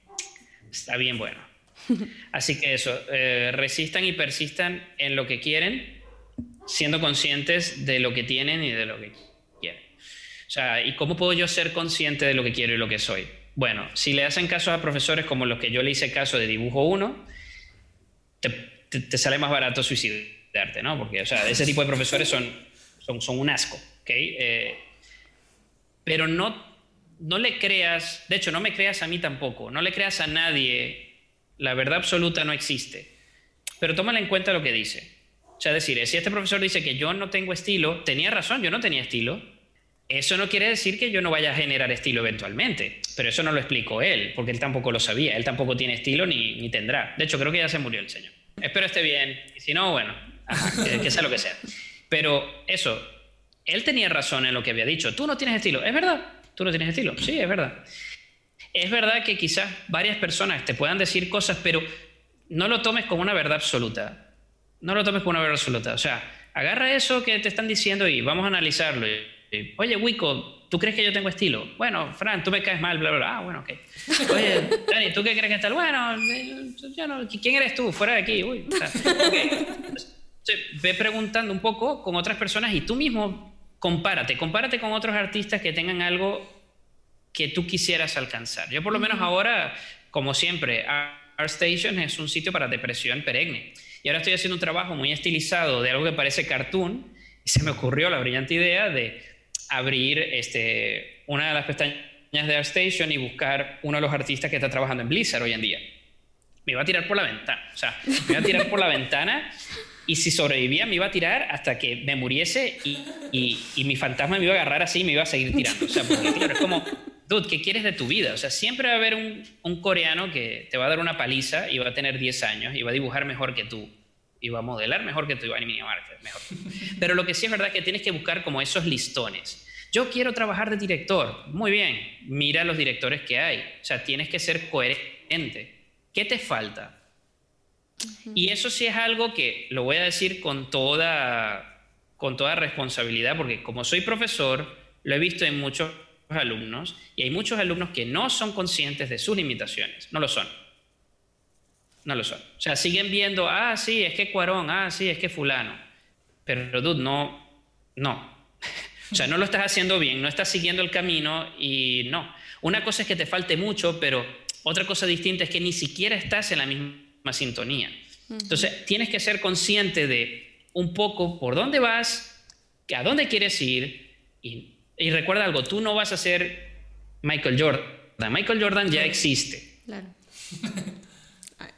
está 0.71 0.97
bien 0.97 1.19
bueno. 1.19 1.41
Así 2.33 2.61
que 2.61 2.75
eso, 2.75 2.97
eh, 3.11 3.51
resistan 3.53 4.05
y 4.05 4.13
persistan 4.13 4.89
en 4.97 5.17
lo 5.17 5.27
que 5.27 5.41
quieren, 5.41 6.01
siendo 6.69 7.01
conscientes 7.01 7.87
de 7.87 7.99
lo 7.99 8.15
que 8.15 8.23
tienen 8.23 8.63
y 8.63 8.71
de 8.71 8.87
lo 8.87 9.01
que 9.01 9.11
quieren. 9.61 9.83
O 10.47 10.51
sea, 10.51 10.87
¿y 10.87 10.95
cómo 10.95 11.17
puedo 11.17 11.33
yo 11.33 11.49
ser 11.49 11.73
consciente 11.73 12.25
de 12.25 12.35
lo 12.35 12.45
que 12.45 12.53
quiero 12.53 12.73
y 12.73 12.77
lo 12.77 12.89
que 12.89 13.01
soy? 13.01 13.27
Bueno, 13.57 13.89
si 13.95 14.13
le 14.13 14.25
hacen 14.25 14.47
caso 14.47 14.73
a 14.73 14.81
profesores 14.81 15.25
como 15.25 15.47
los 15.47 15.59
que 15.59 15.73
yo 15.73 15.83
le 15.83 15.91
hice 15.91 16.13
caso 16.13 16.39
de 16.39 16.47
dibujo 16.47 16.85
1, 16.85 17.27
te, 18.39 19.19
sale 19.19 19.39
más 19.39 19.51
barato 19.51 19.83
suicidarte, 19.83 20.85
¿no? 20.85 20.97
Porque, 20.97 21.23
o 21.23 21.27
sea, 21.27 21.49
ese 21.49 21.67
tipo 21.67 21.81
de 21.81 21.89
profesores 21.89 22.29
son, 22.29 22.49
son, 23.01 23.21
son 23.21 23.41
un 23.41 23.51
asco, 23.51 23.77
¿ok? 24.03 24.11
Eh, 24.11 24.79
pero 26.05 26.27
no, 26.27 26.71
no 27.21 27.39
le 27.39 27.59
creas, 27.59 28.25
de 28.29 28.37
hecho, 28.37 28.51
no 28.51 28.61
me 28.61 28.75
creas 28.75 29.03
a 29.03 29.07
mí 29.07 29.19
tampoco, 29.19 29.71
no 29.71 29.83
le 29.83 29.93
creas 29.93 30.21
a 30.21 30.27
nadie, 30.27 31.11
la 31.59 31.75
verdad 31.75 31.99
absoluta 31.99 32.45
no 32.45 32.53
existe. 32.53 33.17
Pero 33.79 33.95
tómala 33.95 34.19
en 34.19 34.29
cuenta 34.29 34.53
lo 34.53 34.63
que 34.63 34.73
dice. 34.73 35.21
O 35.45 35.61
sea, 35.61 35.73
decir, 35.73 36.05
si 36.07 36.17
este 36.17 36.31
profesor 36.31 36.61
dice 36.61 36.83
que 36.83 36.97
yo 36.97 37.13
no 37.13 37.29
tengo 37.29 37.53
estilo, 37.53 38.03
tenía 38.05 38.31
razón, 38.31 38.63
yo 38.63 38.71
no 38.71 38.81
tenía 38.81 39.03
estilo. 39.03 39.43
Eso 40.09 40.37
no 40.37 40.49
quiere 40.49 40.69
decir 40.69 40.99
que 40.99 41.11
yo 41.11 41.21
no 41.21 41.31
vaya 41.31 41.53
a 41.53 41.55
generar 41.55 41.93
estilo 41.93 42.23
eventualmente, 42.23 43.01
pero 43.15 43.29
eso 43.29 43.43
no 43.43 43.53
lo 43.53 43.59
explicó 43.59 44.03
él, 44.03 44.33
porque 44.35 44.51
él 44.51 44.59
tampoco 44.59 44.91
lo 44.91 44.99
sabía, 44.99 45.37
él 45.37 45.45
tampoco 45.45 45.77
tiene 45.77 45.95
estilo 45.95 46.27
ni, 46.27 46.57
ni 46.57 46.69
tendrá. 46.69 47.15
De 47.17 47.25
hecho, 47.25 47.39
creo 47.39 47.53
que 47.53 47.59
ya 47.59 47.69
se 47.69 47.79
murió 47.79 48.01
el 48.01 48.09
señor. 48.09 48.33
Espero 48.61 48.87
esté 48.87 49.03
bien, 49.03 49.39
y 49.55 49.61
si 49.61 49.73
no, 49.73 49.93
bueno, 49.93 50.15
que, 50.85 51.01
que 51.01 51.11
sea 51.11 51.23
lo 51.23 51.31
que 51.31 51.39
sea. 51.39 51.57
Pero 52.09 52.65
eso, 52.67 53.01
él 53.71 53.85
tenía 53.85 54.09
razón 54.09 54.47
en 54.47 54.55
lo 54.55 54.63
que 54.63 54.71
había 54.71 54.85
dicho. 54.85 55.15
Tú 55.15 55.27
no 55.27 55.37
tienes 55.37 55.57
estilo. 55.57 55.85
Es 55.85 55.95
verdad, 55.95 56.21
tú 56.55 56.65
no 56.65 56.71
tienes 56.71 56.89
estilo. 56.89 57.17
Sí, 57.19 57.39
es 57.39 57.49
verdad. 57.49 57.85
Es 58.73 58.91
verdad 58.91 59.25
que 59.25 59.37
quizás 59.37 59.73
varias 59.89 60.17
personas 60.19 60.65
te 60.65 60.75
puedan 60.75 60.99
decir 60.99 61.29
cosas, 61.29 61.59
pero 61.63 61.83
no 62.49 62.69
lo 62.69 62.83
tomes 62.83 63.07
como 63.07 63.23
una 63.23 63.33
verdad 63.33 63.55
absoluta. 63.55 64.35
No 64.81 64.95
lo 64.95 65.05
tomes 65.05 65.23
como 65.23 65.31
una 65.31 65.41
verdad 65.41 65.57
absoluta. 65.57 65.95
O 65.95 65.99
sea, 65.99 66.23
agarra 66.55 66.93
eso 66.95 67.23
que 67.23 67.39
te 67.39 67.49
están 67.49 67.69
diciendo 67.69 68.07
y 68.09 68.21
vamos 68.21 68.45
a 68.45 68.49
analizarlo. 68.49 69.07
Oye, 69.77 69.97
Wico, 69.97 70.67
¿tú 70.71 70.79
crees 70.79 70.95
que 70.95 71.05
yo 71.05 71.13
tengo 71.13 71.29
estilo? 71.29 71.67
Bueno, 71.77 72.15
Fran, 72.15 72.45
tú 72.45 72.51
me 72.51 72.63
caes 72.63 72.81
mal, 72.81 72.99
bla, 72.99 73.11
bla, 73.11 73.19
bla. 73.19 73.37
Ah, 73.37 73.41
bueno, 73.43 73.61
ok. 73.61 73.71
Oye, 74.35 74.69
Dani, 74.91 75.13
¿tú 75.13 75.23
qué 75.25 75.33
crees 75.33 75.49
que 75.49 75.55
está? 75.55 75.73
Bueno, 75.73 76.17
yo 76.97 77.07
no, 77.07 77.29
¿quién 77.29 77.57
eres 77.57 77.75
tú? 77.75 77.93
Fuera 77.93 78.15
de 78.15 78.21
aquí. 78.21 78.45
Uy, 78.45 78.67
ve 80.83 80.95
preguntando 80.95 81.53
un 81.53 81.61
poco 81.61 82.03
con 82.03 82.15
otras 82.17 82.37
personas 82.37 82.73
y 82.75 82.81
tú 82.83 82.95
mismo 82.95 83.51
compárate, 83.81 84.37
compárate 84.37 84.79
con 84.79 84.93
otros 84.93 85.17
artistas 85.17 85.61
que 85.61 85.73
tengan 85.73 86.03
algo 86.03 86.49
que 87.33 87.49
tú 87.49 87.67
quisieras 87.67 88.17
alcanzar. 88.17 88.71
Yo 88.71 88.83
por 88.83 88.93
lo 88.93 89.01
menos 89.01 89.21
ahora, 89.21 89.75
como 90.11 90.35
siempre, 90.35 90.85
ArtStation 91.37 91.99
es 91.99 92.19
un 92.19 92.29
sitio 92.29 92.53
para 92.53 92.69
depresión 92.69 93.23
perenne. 93.23 93.73
Y 94.03 94.09
ahora 94.09 94.19
estoy 94.19 94.35
haciendo 94.35 94.55
un 94.55 94.61
trabajo 94.61 94.95
muy 94.95 95.13
estilizado 95.13 95.83
de 95.83 95.91
algo 95.91 96.05
que 96.05 96.13
parece 96.13 96.47
cartoon 96.47 97.13
y 97.45 97.49
se 97.49 97.63
me 97.63 97.71
ocurrió 97.71 98.11
la 98.11 98.19
brillante 98.19 98.55
idea 98.55 98.91
de 98.91 99.23
abrir 99.71 100.19
este, 100.19 101.23
una 101.27 101.49
de 101.49 101.55
las 101.55 101.65
pestañas 101.65 102.47
de 102.47 102.57
ArtStation 102.57 103.11
y 103.11 103.17
buscar 103.17 103.79
uno 103.83 103.97
de 103.97 104.03
los 104.03 104.13
artistas 104.13 104.51
que 104.51 104.57
está 104.57 104.69
trabajando 104.69 105.03
en 105.03 105.09
Blizzard 105.09 105.43
hoy 105.43 105.55
en 105.55 105.61
día. 105.61 105.79
Me 106.67 106.73
iba 106.73 106.83
a 106.83 106.85
tirar 106.85 107.09
por 107.09 107.17
la 107.17 107.23
ventana, 107.23 107.71
o 107.73 107.77
sea, 107.77 107.99
me 108.05 108.35
iba 108.35 108.41
a 108.41 108.45
tirar 108.45 108.69
por 108.69 108.79
la 108.79 108.89
ventana 108.99 109.51
y 110.07 110.17
si 110.17 110.31
sobrevivía 110.31 110.87
me 110.87 110.97
iba 110.97 111.07
a 111.07 111.11
tirar 111.11 111.49
hasta 111.51 111.79
que 111.79 111.97
me 111.97 112.17
muriese 112.17 112.79
y, 112.85 113.59
y, 113.77 113.85
mi 113.85 113.97
fantasma 113.97 114.39
me 114.39 114.45
iba 114.45 114.55
a 114.55 114.57
agarrar 114.57 114.83
así 114.83 115.01
y 115.01 115.05
me 115.05 115.13
iba 115.13 115.23
a 115.23 115.27
seguir 115.27 115.55
tirando. 115.55 115.85
O 115.85 115.89
sea, 115.89 116.05
porque 116.05 116.33
claro, 116.33 116.55
es 116.55 116.59
como, 116.59 116.85
dude, 117.29 117.49
¿qué 117.49 117.63
quieres 117.63 117.83
de 117.83 117.93
tu 117.93 118.07
vida? 118.07 118.35
O 118.35 118.37
sea, 118.37 118.51
siempre 118.51 118.89
va 118.89 118.95
a 118.95 118.97
haber 118.97 119.15
un, 119.15 119.45
un 119.63 119.81
coreano 119.81 120.33
que 120.33 120.69
te 120.71 120.79
va 120.79 120.87
a 120.87 120.89
dar 120.89 120.99
una 120.99 121.17
paliza 121.17 121.71
y 121.71 121.79
va 121.79 121.89
a 121.89 121.95
tener 121.95 122.19
10 122.19 122.43
años 122.43 122.75
y 122.75 122.83
va 122.83 122.91
a 122.91 122.95
dibujar 122.95 123.25
mejor 123.25 123.55
que 123.55 123.65
tú 123.65 123.89
y 124.41 124.49
va 124.49 124.61
a 124.61 124.63
modelar 124.63 125.05
mejor 125.05 125.27
que 125.27 125.37
tú 125.37 125.47
y 125.47 125.49
va 125.51 125.59
a 125.59 125.61
mejor. 125.61 126.43
Pero 126.99 127.15
lo 127.15 127.27
que 127.27 127.35
sí 127.35 127.47
es 127.47 127.53
verdad 127.53 127.69
es 127.69 127.75
que 127.75 127.83
tienes 127.83 128.03
que 128.03 128.11
buscar 128.11 128.43
como 128.43 128.61
esos 128.61 128.87
listones. 128.87 129.67
Yo 129.93 130.11
quiero 130.11 130.33
trabajar 130.33 130.71
de 130.71 130.77
director. 130.77 131.49
Muy 131.49 131.71
bien, 131.71 132.01
mira 132.23 132.65
los 132.65 132.77
directores 132.77 133.23
que 133.23 133.39
hay. 133.39 133.59
O 133.59 133.85
sea, 133.85 134.05
tienes 134.05 134.29
que 134.29 134.39
ser 134.39 134.71
coherente. 134.71 135.75
¿Qué 136.13 136.25
te 136.25 136.39
falta? 136.39 137.00
Y 138.35 138.51
eso 138.51 138.71
sí 138.71 138.87
es 138.87 138.97
algo 138.97 139.35
que 139.35 139.67
lo 139.71 139.83
voy 139.83 139.97
a 139.97 140.03
decir 140.03 140.41
con 140.41 140.71
toda, 140.71 141.83
con 142.17 142.37
toda 142.37 142.55
responsabilidad, 142.55 143.37
porque 143.37 143.63
como 143.63 143.85
soy 143.85 144.01
profesor, 144.01 144.77
lo 145.03 145.15
he 145.15 145.19
visto 145.19 145.45
en 145.45 145.59
muchos 145.59 145.93
alumnos, 146.29 146.97
y 147.17 147.25
hay 147.25 147.31
muchos 147.31 147.59
alumnos 147.59 147.91
que 147.91 148.07
no 148.07 148.31
son 148.31 148.53
conscientes 148.53 149.09
de 149.09 149.19
sus 149.19 149.37
limitaciones, 149.37 150.09
no 150.13 150.21
lo 150.21 150.29
son. 150.29 150.47
No 152.05 152.15
lo 152.15 152.25
son. 152.25 152.39
O 152.57 152.61
sea, 152.61 152.77
siguen 152.77 153.11
viendo, 153.11 153.49
ah, 153.49 153.77
sí, 153.77 154.03
es 154.03 154.15
que 154.15 154.31
Cuarón, 154.33 154.71
ah, 154.71 154.91
sí, 154.91 155.09
es 155.09 155.19
que 155.19 155.29
fulano. 155.29 155.77
Pero, 156.45 156.81
dude, 156.81 157.03
no, 157.03 157.47
no. 157.97 158.41
O 159.13 159.17
sea, 159.17 159.27
no 159.27 159.39
lo 159.39 159.45
estás 159.45 159.65
haciendo 159.65 159.99
bien, 159.99 160.23
no 160.23 160.29
estás 160.29 160.49
siguiendo 160.49 160.83
el 160.83 160.91
camino 160.93 161.53
y 161.59 162.05
no. 162.11 162.33
Una 162.61 162.85
cosa 162.85 163.03
es 163.03 163.09
que 163.09 163.17
te 163.17 163.27
falte 163.27 163.57
mucho, 163.57 163.99
pero 163.99 164.25
otra 164.63 164.87
cosa 164.87 165.05
distinta 165.05 165.43
es 165.43 165.51
que 165.51 165.59
ni 165.59 165.73
siquiera 165.73 166.15
estás 166.15 166.53
en 166.53 166.59
la 166.59 166.67
misma 166.67 166.95
sintonía. 167.33 167.91
Entonces, 168.31 168.87
tienes 168.87 169.09
que 169.09 169.21
ser 169.21 169.41
consciente 169.41 170.07
de 170.07 170.51
un 170.73 170.95
poco 170.95 171.39
por 171.41 171.55
dónde 171.55 171.81
vas, 171.81 172.45
a 172.95 173.03
dónde 173.03 173.29
quieres 173.29 173.61
ir, 173.61 174.11
y, 174.43 174.77
recuerda 175.11 175.45
algo, 175.45 175.63
tú 175.63 175.81
no 175.81 175.95
vas 175.95 176.13
a 176.13 176.17
ser 176.17 176.71
Michael 177.23 177.61
Jordan. 177.61 178.33
Michael 178.33 178.63
Jordan 178.63 178.91
ya 178.91 179.05
existe. 179.05 179.81
Claro. 179.87 180.07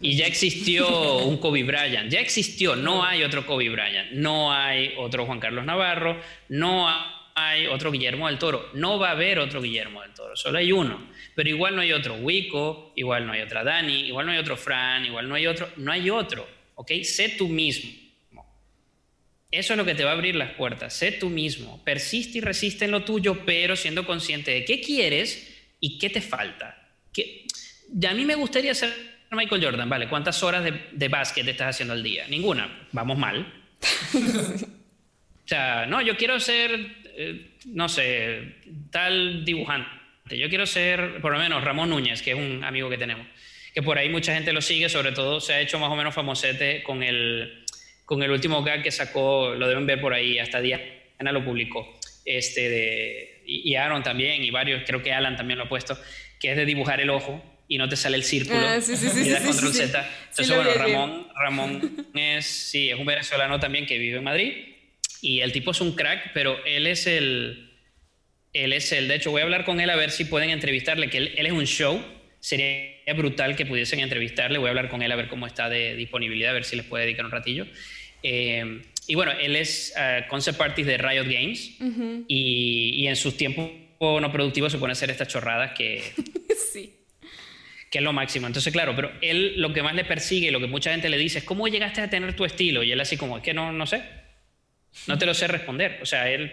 Y 0.01 0.17
ya 0.17 0.27
existió 0.27 1.19
un 1.19 1.39
Kobe 1.39 1.63
Bryant, 1.63 2.11
ya 2.11 2.21
existió, 2.21 2.75
no 2.75 3.05
hay 3.05 3.23
otro 3.23 3.47
Kobe 3.47 3.69
Bryant, 3.69 4.13
no 4.13 4.53
hay 4.53 4.95
otro 4.99 5.27
Juan 5.27 5.39
Carlos 5.39 5.65
Navarro, 5.65 6.21
no 6.49 6.89
hay 7.37 7.67
otro 7.67 7.93
Guillermo 7.93 8.27
del 8.27 8.39
Toro, 8.39 8.71
no 8.75 8.99
va 8.99 9.11
a 9.11 9.13
haber 9.13 9.39
otro 9.39 9.63
Guillermo 9.63 10.03
del 10.03 10.13
Toro, 10.13 10.37
solo 10.37 10.59
hay 10.59 10.73
uno. 10.73 11.07
Pero 11.35 11.49
igual 11.49 11.75
no 11.75 11.83
hay 11.83 11.93
otro 11.93 12.15
Wico, 12.17 12.93
igual 12.95 13.27
no 13.27 13.33
hay 13.33 13.41
otra 13.41 13.65
Dani, 13.65 14.07
igual 14.07 14.27
no 14.27 14.33
hay 14.33 14.39
otro 14.39 14.57
Fran, 14.57 15.07
igual 15.07 15.29
no 15.29 15.35
hay 15.35 15.47
otro, 15.47 15.71
no 15.77 15.93
hay 15.93 16.11
otro, 16.11 16.47
¿ok? 16.75 16.93
Sé 17.03 17.31
tú 17.31 17.49
mismo. 17.49 17.91
Eso 19.51 19.75
es 19.75 19.77
lo 19.77 19.85
que 19.85 19.95
te 19.95 20.05
va 20.05 20.11
a 20.11 20.15
abrir 20.15 20.35
las 20.35 20.53
puertas, 20.53 20.95
sé 20.95 21.13
tú 21.13 21.29
mismo, 21.29 21.83
persiste 21.85 22.39
y 22.39 22.41
resiste 22.41 22.87
en 22.87 22.91
lo 22.91 23.05
tuyo, 23.05 23.45
pero 23.45 23.77
siendo 23.77 24.07
consciente 24.07 24.51
de 24.51 24.65
qué 24.65 24.81
quieres 24.81 25.61
y 25.79 25.99
qué 25.99 26.09
te 26.09 26.23
falta. 26.23 26.89
Que, 27.13 27.47
a 28.09 28.15
mí 28.15 28.25
me 28.25 28.35
gustaría 28.35 28.75
ser 28.75 28.95
Michael 29.31 29.63
Jordan, 29.63 29.89
vale, 29.89 30.09
¿cuántas 30.09 30.43
horas 30.43 30.65
de, 30.65 30.89
de 30.93 31.09
básquet 31.09 31.47
estás 31.47 31.69
haciendo 31.69 31.93
al 31.93 32.03
día? 32.03 32.27
Ninguna, 32.29 32.89
vamos 32.93 33.19
mal. 33.19 33.53
o 34.15 35.49
sea, 35.49 35.85
no, 35.87 36.01
yo 36.01 36.17
quiero 36.17 36.41
ser, 36.41 36.97
eh, 37.15 37.57
no 37.67 37.91
sé, 37.91 38.57
tal 38.91 39.45
dibujante 39.45 40.02
yo 40.31 40.49
quiero 40.49 40.67
ser, 40.67 41.21
por 41.21 41.33
lo 41.33 41.39
menos, 41.39 41.63
Ramón 41.65 41.91
Núñez, 41.91 42.23
que 42.23 42.31
es 42.31 42.37
un 42.37 42.65
amigo 42.65 42.89
que 42.89 42.99
tenemos, 42.99 43.27
que 43.75 43.83
por 43.83 43.99
ahí 43.99 44.09
mucha 44.09 44.35
gente 44.35 44.53
lo 44.53 44.61
sigue, 44.61 44.89
sobre 44.89 45.13
todo 45.13 45.41
se 45.41 45.55
ha 45.55 45.61
hecho 45.61 45.79
más 45.79 45.91
o 45.91 45.97
menos 45.97 46.15
famosete 46.15 46.83
con 46.83 47.03
el, 47.03 47.65
con 48.05 48.23
el 48.23 48.31
último 48.31 48.63
gag 48.63 48.83
que 48.83 48.91
sacó, 48.91 49.55
lo 49.55 49.69
deben 49.69 49.87
ver 49.87 50.01
por 50.01 50.15
ahí, 50.15 50.39
hasta 50.39 50.61
Diana 50.61 51.33
lo 51.33 51.45
publicó, 51.45 51.99
este 52.25 52.69
de, 52.69 53.43
y 53.47 53.75
Aaron 53.75 54.03
también, 54.03 54.43
y 54.43 54.51
varios, 54.51 54.83
creo 54.87 55.03
que 55.03 55.13
Alan 55.13 55.37
también 55.37 55.59
lo 55.59 55.65
ha 55.65 55.69
puesto, 55.69 55.99
que 56.39 56.51
es 56.51 56.57
de 56.57 56.65
dibujar 56.65 57.01
el 57.01 57.11
ojo 57.11 57.43
y 57.69 57.79
no 57.79 57.89
te 57.89 57.97
sale 57.97 58.17
el 58.17 58.25
círculo 58.25 58.61
ah, 58.61 58.81
sí, 58.81 58.97
sí, 58.97 59.07
y 59.25 59.31
das 59.31 59.43
control 59.43 59.73
Z. 59.73 60.11
Entonces, 60.31 60.55
bueno, 60.55 60.75
Ramón, 60.75 61.29
Ramón 61.35 62.07
es, 62.15 62.45
sí, 62.45 62.91
es 62.91 62.99
un 62.99 63.07
venezolano 63.07 63.59
también 63.61 63.87
que 63.87 63.97
vive 63.99 64.19
en 64.19 64.25
Madrid 64.25 64.53
y 65.23 65.41
el 65.41 65.53
tipo 65.53 65.71
es 65.71 65.81
un 65.81 65.95
crack, 65.95 66.33
pero 66.35 66.63
él 66.67 66.87
es 66.87 67.07
el 67.07 67.72
él 68.53 68.73
es 68.73 68.93
el, 68.93 69.09
de 69.09 69.17
hecho 69.17 69.31
voy 69.31 69.41
a 69.41 69.45
hablar 69.45 69.65
con 69.65 69.81
él 69.81 69.91
a 69.91 69.97
ver 69.97 70.11
si 70.11 70.25
pueden 70.25 70.51
entrevistarle, 70.51 71.09
que 71.09 71.19
él, 71.19 71.33
es 71.37 71.53
un 71.53 71.67
show, 71.67 72.03
sería 72.41 72.93
brutal 73.17 73.57
que 73.57 73.67
pudiesen 73.67 74.01
entrevistarle, 74.01 74.59
voy 74.59 74.69
a 74.69 74.71
hablar 74.71 74.89
con 74.89 75.03
él 75.03 75.11
a 75.13 75.17
ver 75.17 75.29
cómo 75.29 75.47
está 75.47 75.69
de 75.69 75.97
disponibilidad, 75.97 76.51
a 76.51 76.55
ver 76.55 76.65
si 76.65 76.77
les 76.77 76.85
puede 76.85 77.05
dedicar 77.05 77.25
un 77.25 77.31
ratillo. 77.31 77.67
Eh, 78.23 78.83
y 79.07 79.15
bueno, 79.15 79.33
él 79.33 79.57
es 79.57 79.95
uh, 79.97 80.29
concept 80.29 80.61
artist 80.61 80.89
de 80.89 80.97
Riot 80.97 81.25
Games 81.25 81.77
y, 82.29 82.93
y, 82.95 83.07
en 83.09 83.17
sus 83.17 83.37
tiempos 83.37 83.69
no 84.01 84.33
productivos 84.33 84.73
se 84.73 84.79
pone 84.79 84.93
a 84.93 84.95
hacer 84.95 85.11
estas 85.11 85.29
chorradas 85.29 85.73
que, 85.73 86.03
sí. 86.73 86.95
que 87.91 87.99
es 87.99 88.05
lo 88.05 88.13
máximo. 88.13 88.47
Entonces, 88.47 88.73
claro, 88.73 88.95
pero 88.95 89.13
él 89.21 89.61
lo 89.61 89.73
que 89.73 89.83
más 89.83 89.95
le 89.95 90.05
persigue, 90.05 90.51
lo 90.51 90.61
que 90.61 90.67
mucha 90.67 90.93
gente 90.93 91.09
le 91.09 91.19
dice 91.19 91.39
es, 91.39 91.45
¿cómo 91.45 91.69
llegaste 91.69 92.01
a 92.01 92.11
tener 92.11 92.35
tu 92.35 92.45
estilo? 92.45 92.83
Y 92.83 92.93
él 92.93 93.01
así 93.01 93.17
como, 93.17 93.39
es 93.39 93.43
que 93.43 93.55
no, 93.55 93.73
no 93.73 93.87
sé, 93.87 94.03
no 95.07 95.19
te 95.19 95.27
lo 95.27 95.35
sé 95.35 95.47
responder. 95.47 95.99
O 96.03 96.07
sea, 96.07 96.31
él 96.31 96.53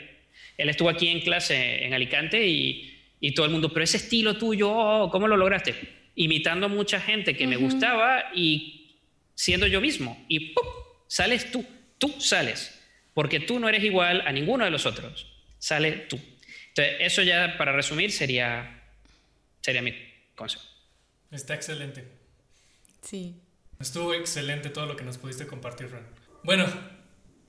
él 0.59 0.67
estuvo 0.67 0.89
aquí 0.89 1.07
en 1.07 1.21
clase 1.21 1.85
en 1.85 1.93
Alicante 1.93 2.45
y, 2.45 2.85
todo 3.33 3.45
el 3.45 3.51
mundo, 3.51 3.71
pero 3.71 3.83
ese 3.83 3.97
estilo 3.97 4.37
tuyo, 4.37 4.71
oh, 4.71 5.09
¿cómo 5.09 5.27
lo 5.27 5.37
lograste? 5.37 5.73
Imitando 6.15 6.65
a 6.65 6.69
mucha 6.69 6.99
gente 6.99 7.35
que 7.35 7.47
me 7.47 7.55
gustaba 7.55 8.25
y 8.35 8.97
siendo 9.35 9.67
yo 9.67 9.79
mismo. 9.81 10.25
Y 10.27 10.53
¡pum! 10.53 10.65
sales 11.07 11.49
tú, 11.51 11.65
tú 11.97 12.13
sales, 12.19 12.77
porque 13.13 13.39
tú 13.39 13.59
no 13.59 13.69
eres 13.69 13.83
igual 13.83 14.21
a 14.25 14.31
ninguno 14.31 14.65
de 14.65 14.71
los 14.71 14.85
otros, 14.85 15.27
sale 15.57 15.91
tú. 16.09 16.19
Entonces, 16.69 16.95
eso 16.99 17.23
ya 17.23 17.55
para 17.57 17.71
resumir 17.71 18.11
sería, 18.11 18.83
sería 19.61 19.81
mi 19.81 19.93
consejo. 20.35 20.65
Está 21.31 21.55
excelente. 21.55 22.05
Sí. 23.01 23.35
Estuvo 23.79 24.13
excelente 24.13 24.69
todo 24.69 24.85
lo 24.85 24.97
que 24.97 25.05
nos 25.05 25.17
pudiste 25.17 25.47
compartir, 25.47 25.87
Fran. 25.87 26.05
Bueno, 26.43 26.65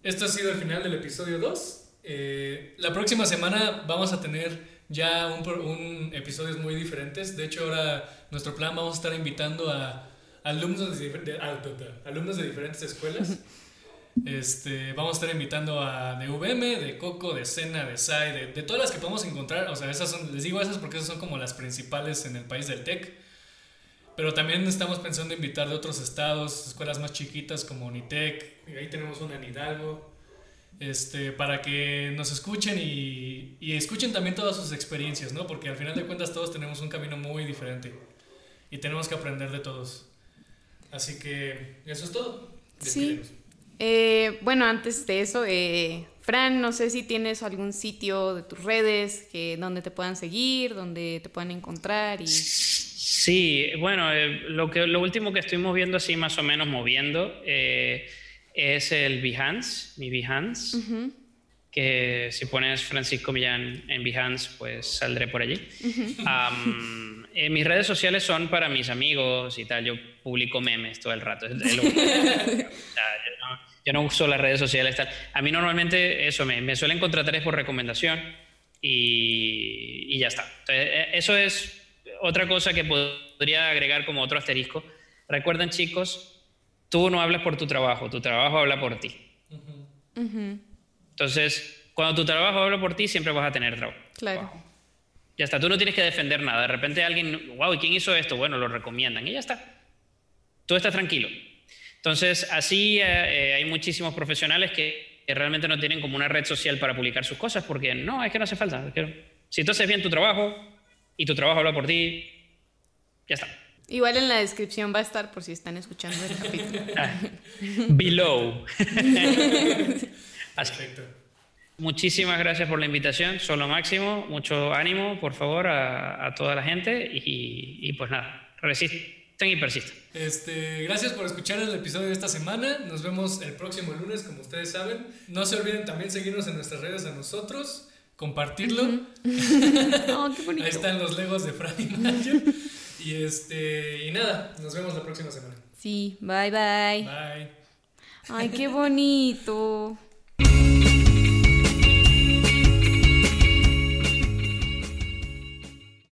esto 0.05 0.27
ha 0.27 0.28
sido 0.28 0.53
el 0.53 0.59
final 0.59 0.82
del 0.82 0.95
episodio 0.95 1.39
2. 1.39 1.80
Eh, 2.03 2.75
la 2.79 2.93
próxima 2.93 3.27
semana 3.27 3.85
vamos 3.87 4.13
a 4.13 4.21
tener 4.21 4.81
ya 4.89 5.29
un, 5.29 5.49
un, 5.49 6.11
episodios 6.15 6.59
muy 6.59 6.75
diferentes. 6.75 7.37
De 7.37 7.45
hecho, 7.45 7.65
ahora 7.65 8.27
nuestro 8.31 8.55
plan 8.55 8.75
vamos 8.75 8.95
a 8.95 8.97
estar 8.97 9.15
invitando 9.15 9.71
a 9.71 10.09
alumnos 10.45 10.99
de, 10.99 11.39
alumnos 12.05 12.37
de 12.37 12.45
diferentes 12.45 12.83
escuelas. 12.83 13.39
Este, 14.27 14.93
vamos 14.93 15.13
a 15.13 15.21
estar 15.21 15.31
invitando 15.31 15.81
a 15.81 16.17
de 16.17 16.29
VM, 16.29 16.81
de 16.81 16.99
Coco, 16.99 17.33
de 17.33 17.45
Sena, 17.45 17.85
de 17.85 17.97
SAI, 17.97 18.33
de, 18.33 18.47
de, 18.49 18.63
todas 18.65 18.83
las 18.83 18.91
que 18.91 18.99
podemos 18.99 19.25
encontrar. 19.25 19.71
O 19.71 19.77
sea, 19.77 19.89
esas 19.89 20.11
son, 20.11 20.35
les 20.35 20.43
digo 20.43 20.61
esas 20.61 20.79
porque 20.79 20.97
esas 20.97 21.09
son 21.09 21.21
como 21.21 21.39
las 21.39 21.55
principales 21.55 22.27
en 22.27 22.35
el 22.35 22.45
país 22.45 22.67
del 22.67 22.83
TEC. 22.83 23.15
Pero 24.17 24.35
también 24.35 24.67
estamos 24.67 24.99
pensando 24.99 25.33
en 25.33 25.39
invitar 25.39 25.69
de 25.69 25.77
otros 25.77 26.01
estados, 26.01 26.67
escuelas 26.67 26.99
más 26.99 27.13
chiquitas 27.13 27.65
como 27.65 27.87
Unitec. 27.87 28.67
Ahí 28.77 28.91
tenemos 28.91 29.21
una 29.21 29.37
en 29.37 29.45
Hidalgo. 29.45 30.11
Este, 30.81 31.31
para 31.31 31.61
que 31.61 32.11
nos 32.16 32.32
escuchen 32.32 32.78
y, 32.78 33.59
y 33.61 33.74
escuchen 33.74 34.15
también 34.15 34.35
todas 34.35 34.57
sus 34.57 34.73
experiencias, 34.73 35.35
¿no? 35.35 35.47
Porque 35.47 35.69
al 35.69 35.77
final 35.77 35.94
de 35.94 36.07
cuentas 36.07 36.32
todos 36.32 36.51
tenemos 36.51 36.81
un 36.81 36.89
camino 36.89 37.19
muy 37.19 37.44
diferente 37.44 37.93
y 38.70 38.78
tenemos 38.78 39.07
que 39.07 39.15
aprender 39.15 39.51
de 39.51 39.59
todos. 39.59 40.07
Así 40.90 41.19
que 41.19 41.77
eso 41.85 42.05
es 42.07 42.12
todo. 42.12 42.51
Sí. 42.78 43.20
Eh, 43.78 44.39
bueno, 44.40 44.65
antes 44.65 45.07
de 45.07 45.20
eso, 45.20 45.44
eh, 45.47 46.07
Fran, 46.23 46.62
no 46.62 46.73
sé 46.73 46.89
si 46.89 47.02
tienes 47.02 47.43
algún 47.43 47.74
sitio 47.74 48.35
de 48.35 48.43
tus 48.43 48.65
redes 48.65 49.28
que, 49.31 49.59
donde 49.59 49.82
te 49.82 49.90
puedan 49.90 50.16
seguir, 50.16 50.74
donde 50.74 51.20
te 51.23 51.28
puedan 51.28 51.51
encontrar. 51.51 52.23
Y... 52.23 52.27
Sí, 52.27 53.70
bueno, 53.78 54.11
eh, 54.12 54.44
lo, 54.48 54.70
que, 54.70 54.86
lo 54.86 55.01
último 55.01 55.31
que 55.31 55.40
estuvimos 55.40 55.74
viendo 55.74 55.98
así 55.98 56.16
más 56.16 56.39
o 56.39 56.43
menos 56.43 56.66
moviendo 56.66 57.35
es 58.55 58.93
el 58.93 59.21
Behance, 59.21 60.01
mi 60.01 60.11
Behance. 60.11 60.79
Que 61.71 62.31
si 62.33 62.47
pones 62.47 62.83
Francisco 62.83 63.33
Millán 63.33 63.85
en 63.89 64.03
Behance, 64.03 64.51
pues 64.59 64.87
saldré 64.87 65.29
por 65.29 65.43
allí. 65.43 65.61
mis 67.49 67.65
redes 67.65 67.87
sociales 67.87 68.25
son 68.25 68.49
para 68.49 68.69
mis 68.69 68.89
amigos 68.89 69.57
y 69.59 69.65
tal. 69.65 69.85
Yo 69.85 69.95
publico 70.23 70.61
memes 70.61 70.99
todo 70.99 71.13
el 71.13 71.21
rato. 71.21 71.47
yo, 73.85 73.93
no, 73.93 74.03
uso 74.03 74.27
las 74.27 74.41
redes 74.41 74.59
sociales. 74.59 74.97
Tal. 74.97 75.09
A 75.33 75.43
mí 75.43 75.53
normalmente 75.53 76.27
eso 76.27 76.45
me, 76.45 76.61
me 76.61 76.75
suelen 76.75 76.99
contratar 76.99 77.37
es 77.37 77.43
por 77.43 77.55
recomendación 77.55 78.21
y, 78.81 80.17
y 80.17 80.19
ya 80.19 80.29
está. 80.29 80.51
E, 80.69 81.11
eso 81.13 81.37
es 81.37 81.81
otra 82.21 82.47
cosa 82.47 82.73
que 82.73 82.85
podría 82.85 83.71
agregar 83.71 84.05
como 84.05 84.23
otro 84.23 84.39
asterisco. 84.39 84.85
Recuerden 85.29 85.71
chicos, 85.71 86.30
tú 86.91 87.09
no 87.09 87.23
hablas 87.23 87.41
por 87.41 87.57
tu 87.57 87.67
trabajo, 87.67 88.11
tu 88.11 88.21
trabajo 88.21 88.59
habla 88.59 88.79
por 88.79 89.01
ti. 89.01 89.17
Entonces, 90.15 91.91
cuando 91.95 92.15
tu 92.15 92.27
trabajo 92.27 92.59
habla 92.59 92.79
por 92.79 92.95
ti, 92.95 93.09
siempre 93.09 93.33
vas 93.33 93.49
a 93.49 93.53
tener 93.53 93.77
trabajo. 93.77 93.99
Claro. 94.19 94.53
Ya 95.39 95.45
está, 95.45 95.59
tú 95.59 95.71
no 95.71 95.79
tienes 95.79 95.95
que 95.95 96.03
defender 96.03 96.43
nada. 96.43 96.62
De 96.62 96.67
repente 96.67 97.03
alguien, 97.03 97.57
wow, 97.57 97.73
¿y 97.73 97.79
quién 97.79 97.95
hizo 97.95 98.15
esto? 98.15 98.37
Bueno, 98.37 98.59
lo 98.59 98.69
recomiendan 98.69 99.27
y 99.27 99.33
ya 99.33 99.39
está. 99.39 99.65
Tú 100.67 100.77
estás 100.77 100.93
tranquilo. 100.93 101.29
Entonces, 101.97 102.47
así 102.51 102.99
eh, 102.99 103.05
eh, 103.05 103.55
hay 103.55 103.65
muchísimos 103.65 104.12
profesionales 104.15 104.73
que, 104.73 105.09
realmente 105.29 105.69
no 105.69 105.79
tienen 105.79 106.01
como 106.01 106.17
una 106.17 106.27
red 106.27 106.45
social 106.45 106.77
para 106.79 106.97
publicar 106.97 107.25
sus 107.25 107.39
cosas 107.39 107.62
porque 107.62 107.95
no, 107.95 108.25
es 108.25 108.33
que 108.33 108.39
no 108.39 108.43
hace 108.43 108.57
falta. 108.57 108.93
Si 109.49 109.62
tú 109.62 109.71
haces 109.71 109.87
bien 109.87 110.03
tu 110.03 110.11
trabajo 110.11 110.57
y 111.17 111.25
tu 111.25 111.37
trabajo 111.37 111.61
habla 111.61 111.73
por 111.73 111.87
ti, 111.87 112.29
ya 113.29 113.35
está. 113.35 113.47
Igual 113.91 114.17
en 114.17 114.29
la 114.29 114.37
descripción 114.37 114.95
va 114.95 115.01
a 115.01 115.03
estar 115.03 115.33
por 115.33 115.43
si 115.43 115.51
están 115.51 115.77
escuchando 115.77 116.17
el 116.25 116.37
capítulo. 116.37 116.81
Ah, 116.97 117.21
below. 117.89 118.65
Perfecto. 120.55 121.03
Muchísimas 121.77 122.39
gracias 122.39 122.69
por 122.69 122.79
la 122.79 122.87
invitación, 122.87 123.41
solo 123.41 123.67
máximo, 123.67 124.27
mucho 124.29 124.73
ánimo, 124.73 125.19
por 125.19 125.35
favor, 125.35 125.67
a, 125.67 126.33
toda 126.37 126.55
la 126.55 126.62
gente 126.62 127.11
y, 127.12 127.93
pues 127.95 128.11
nada, 128.11 128.55
resisten 128.62 129.49
y 129.49 129.57
persisten. 129.57 129.95
Este, 130.15 130.85
gracias 130.85 131.12
por 131.15 131.27
escuchar 131.27 131.59
el 131.59 131.75
episodio 131.75 132.07
de 132.07 132.12
esta 132.12 132.29
semana, 132.29 132.81
nos 132.87 133.03
vemos 133.03 133.43
el 133.43 133.55
próximo 133.55 133.93
lunes, 133.95 134.23
como 134.23 134.43
ustedes 134.43 134.71
saben. 134.71 135.07
No 135.27 135.47
se 135.47 135.57
olviden 135.57 135.85
también 135.85 136.12
seguirnos 136.12 136.47
en 136.47 136.55
nuestras 136.55 136.81
redes 136.81 137.07
a 137.07 137.12
nosotros, 137.12 137.89
compartirlo. 138.15 138.85
Oh, 140.12 140.33
qué 140.37 140.43
bonito. 140.43 140.65
Ahí 140.65 140.71
están 140.71 140.99
los 140.99 141.17
legos 141.17 141.45
de 141.45 141.53
Fran 141.53 141.75
y 141.79 141.87
Y, 143.05 143.25
este, 143.25 144.07
y 144.07 144.11
nada, 144.13 144.55
nos 144.61 144.75
vemos 144.75 144.95
la 144.95 145.03
próxima 145.03 145.31
semana. 145.31 145.55
Sí, 145.77 146.19
bye 146.21 146.51
bye. 146.51 147.05
Bye. 147.05 147.51
Ay, 148.29 148.49
qué 148.51 148.69
bonito. 148.69 149.97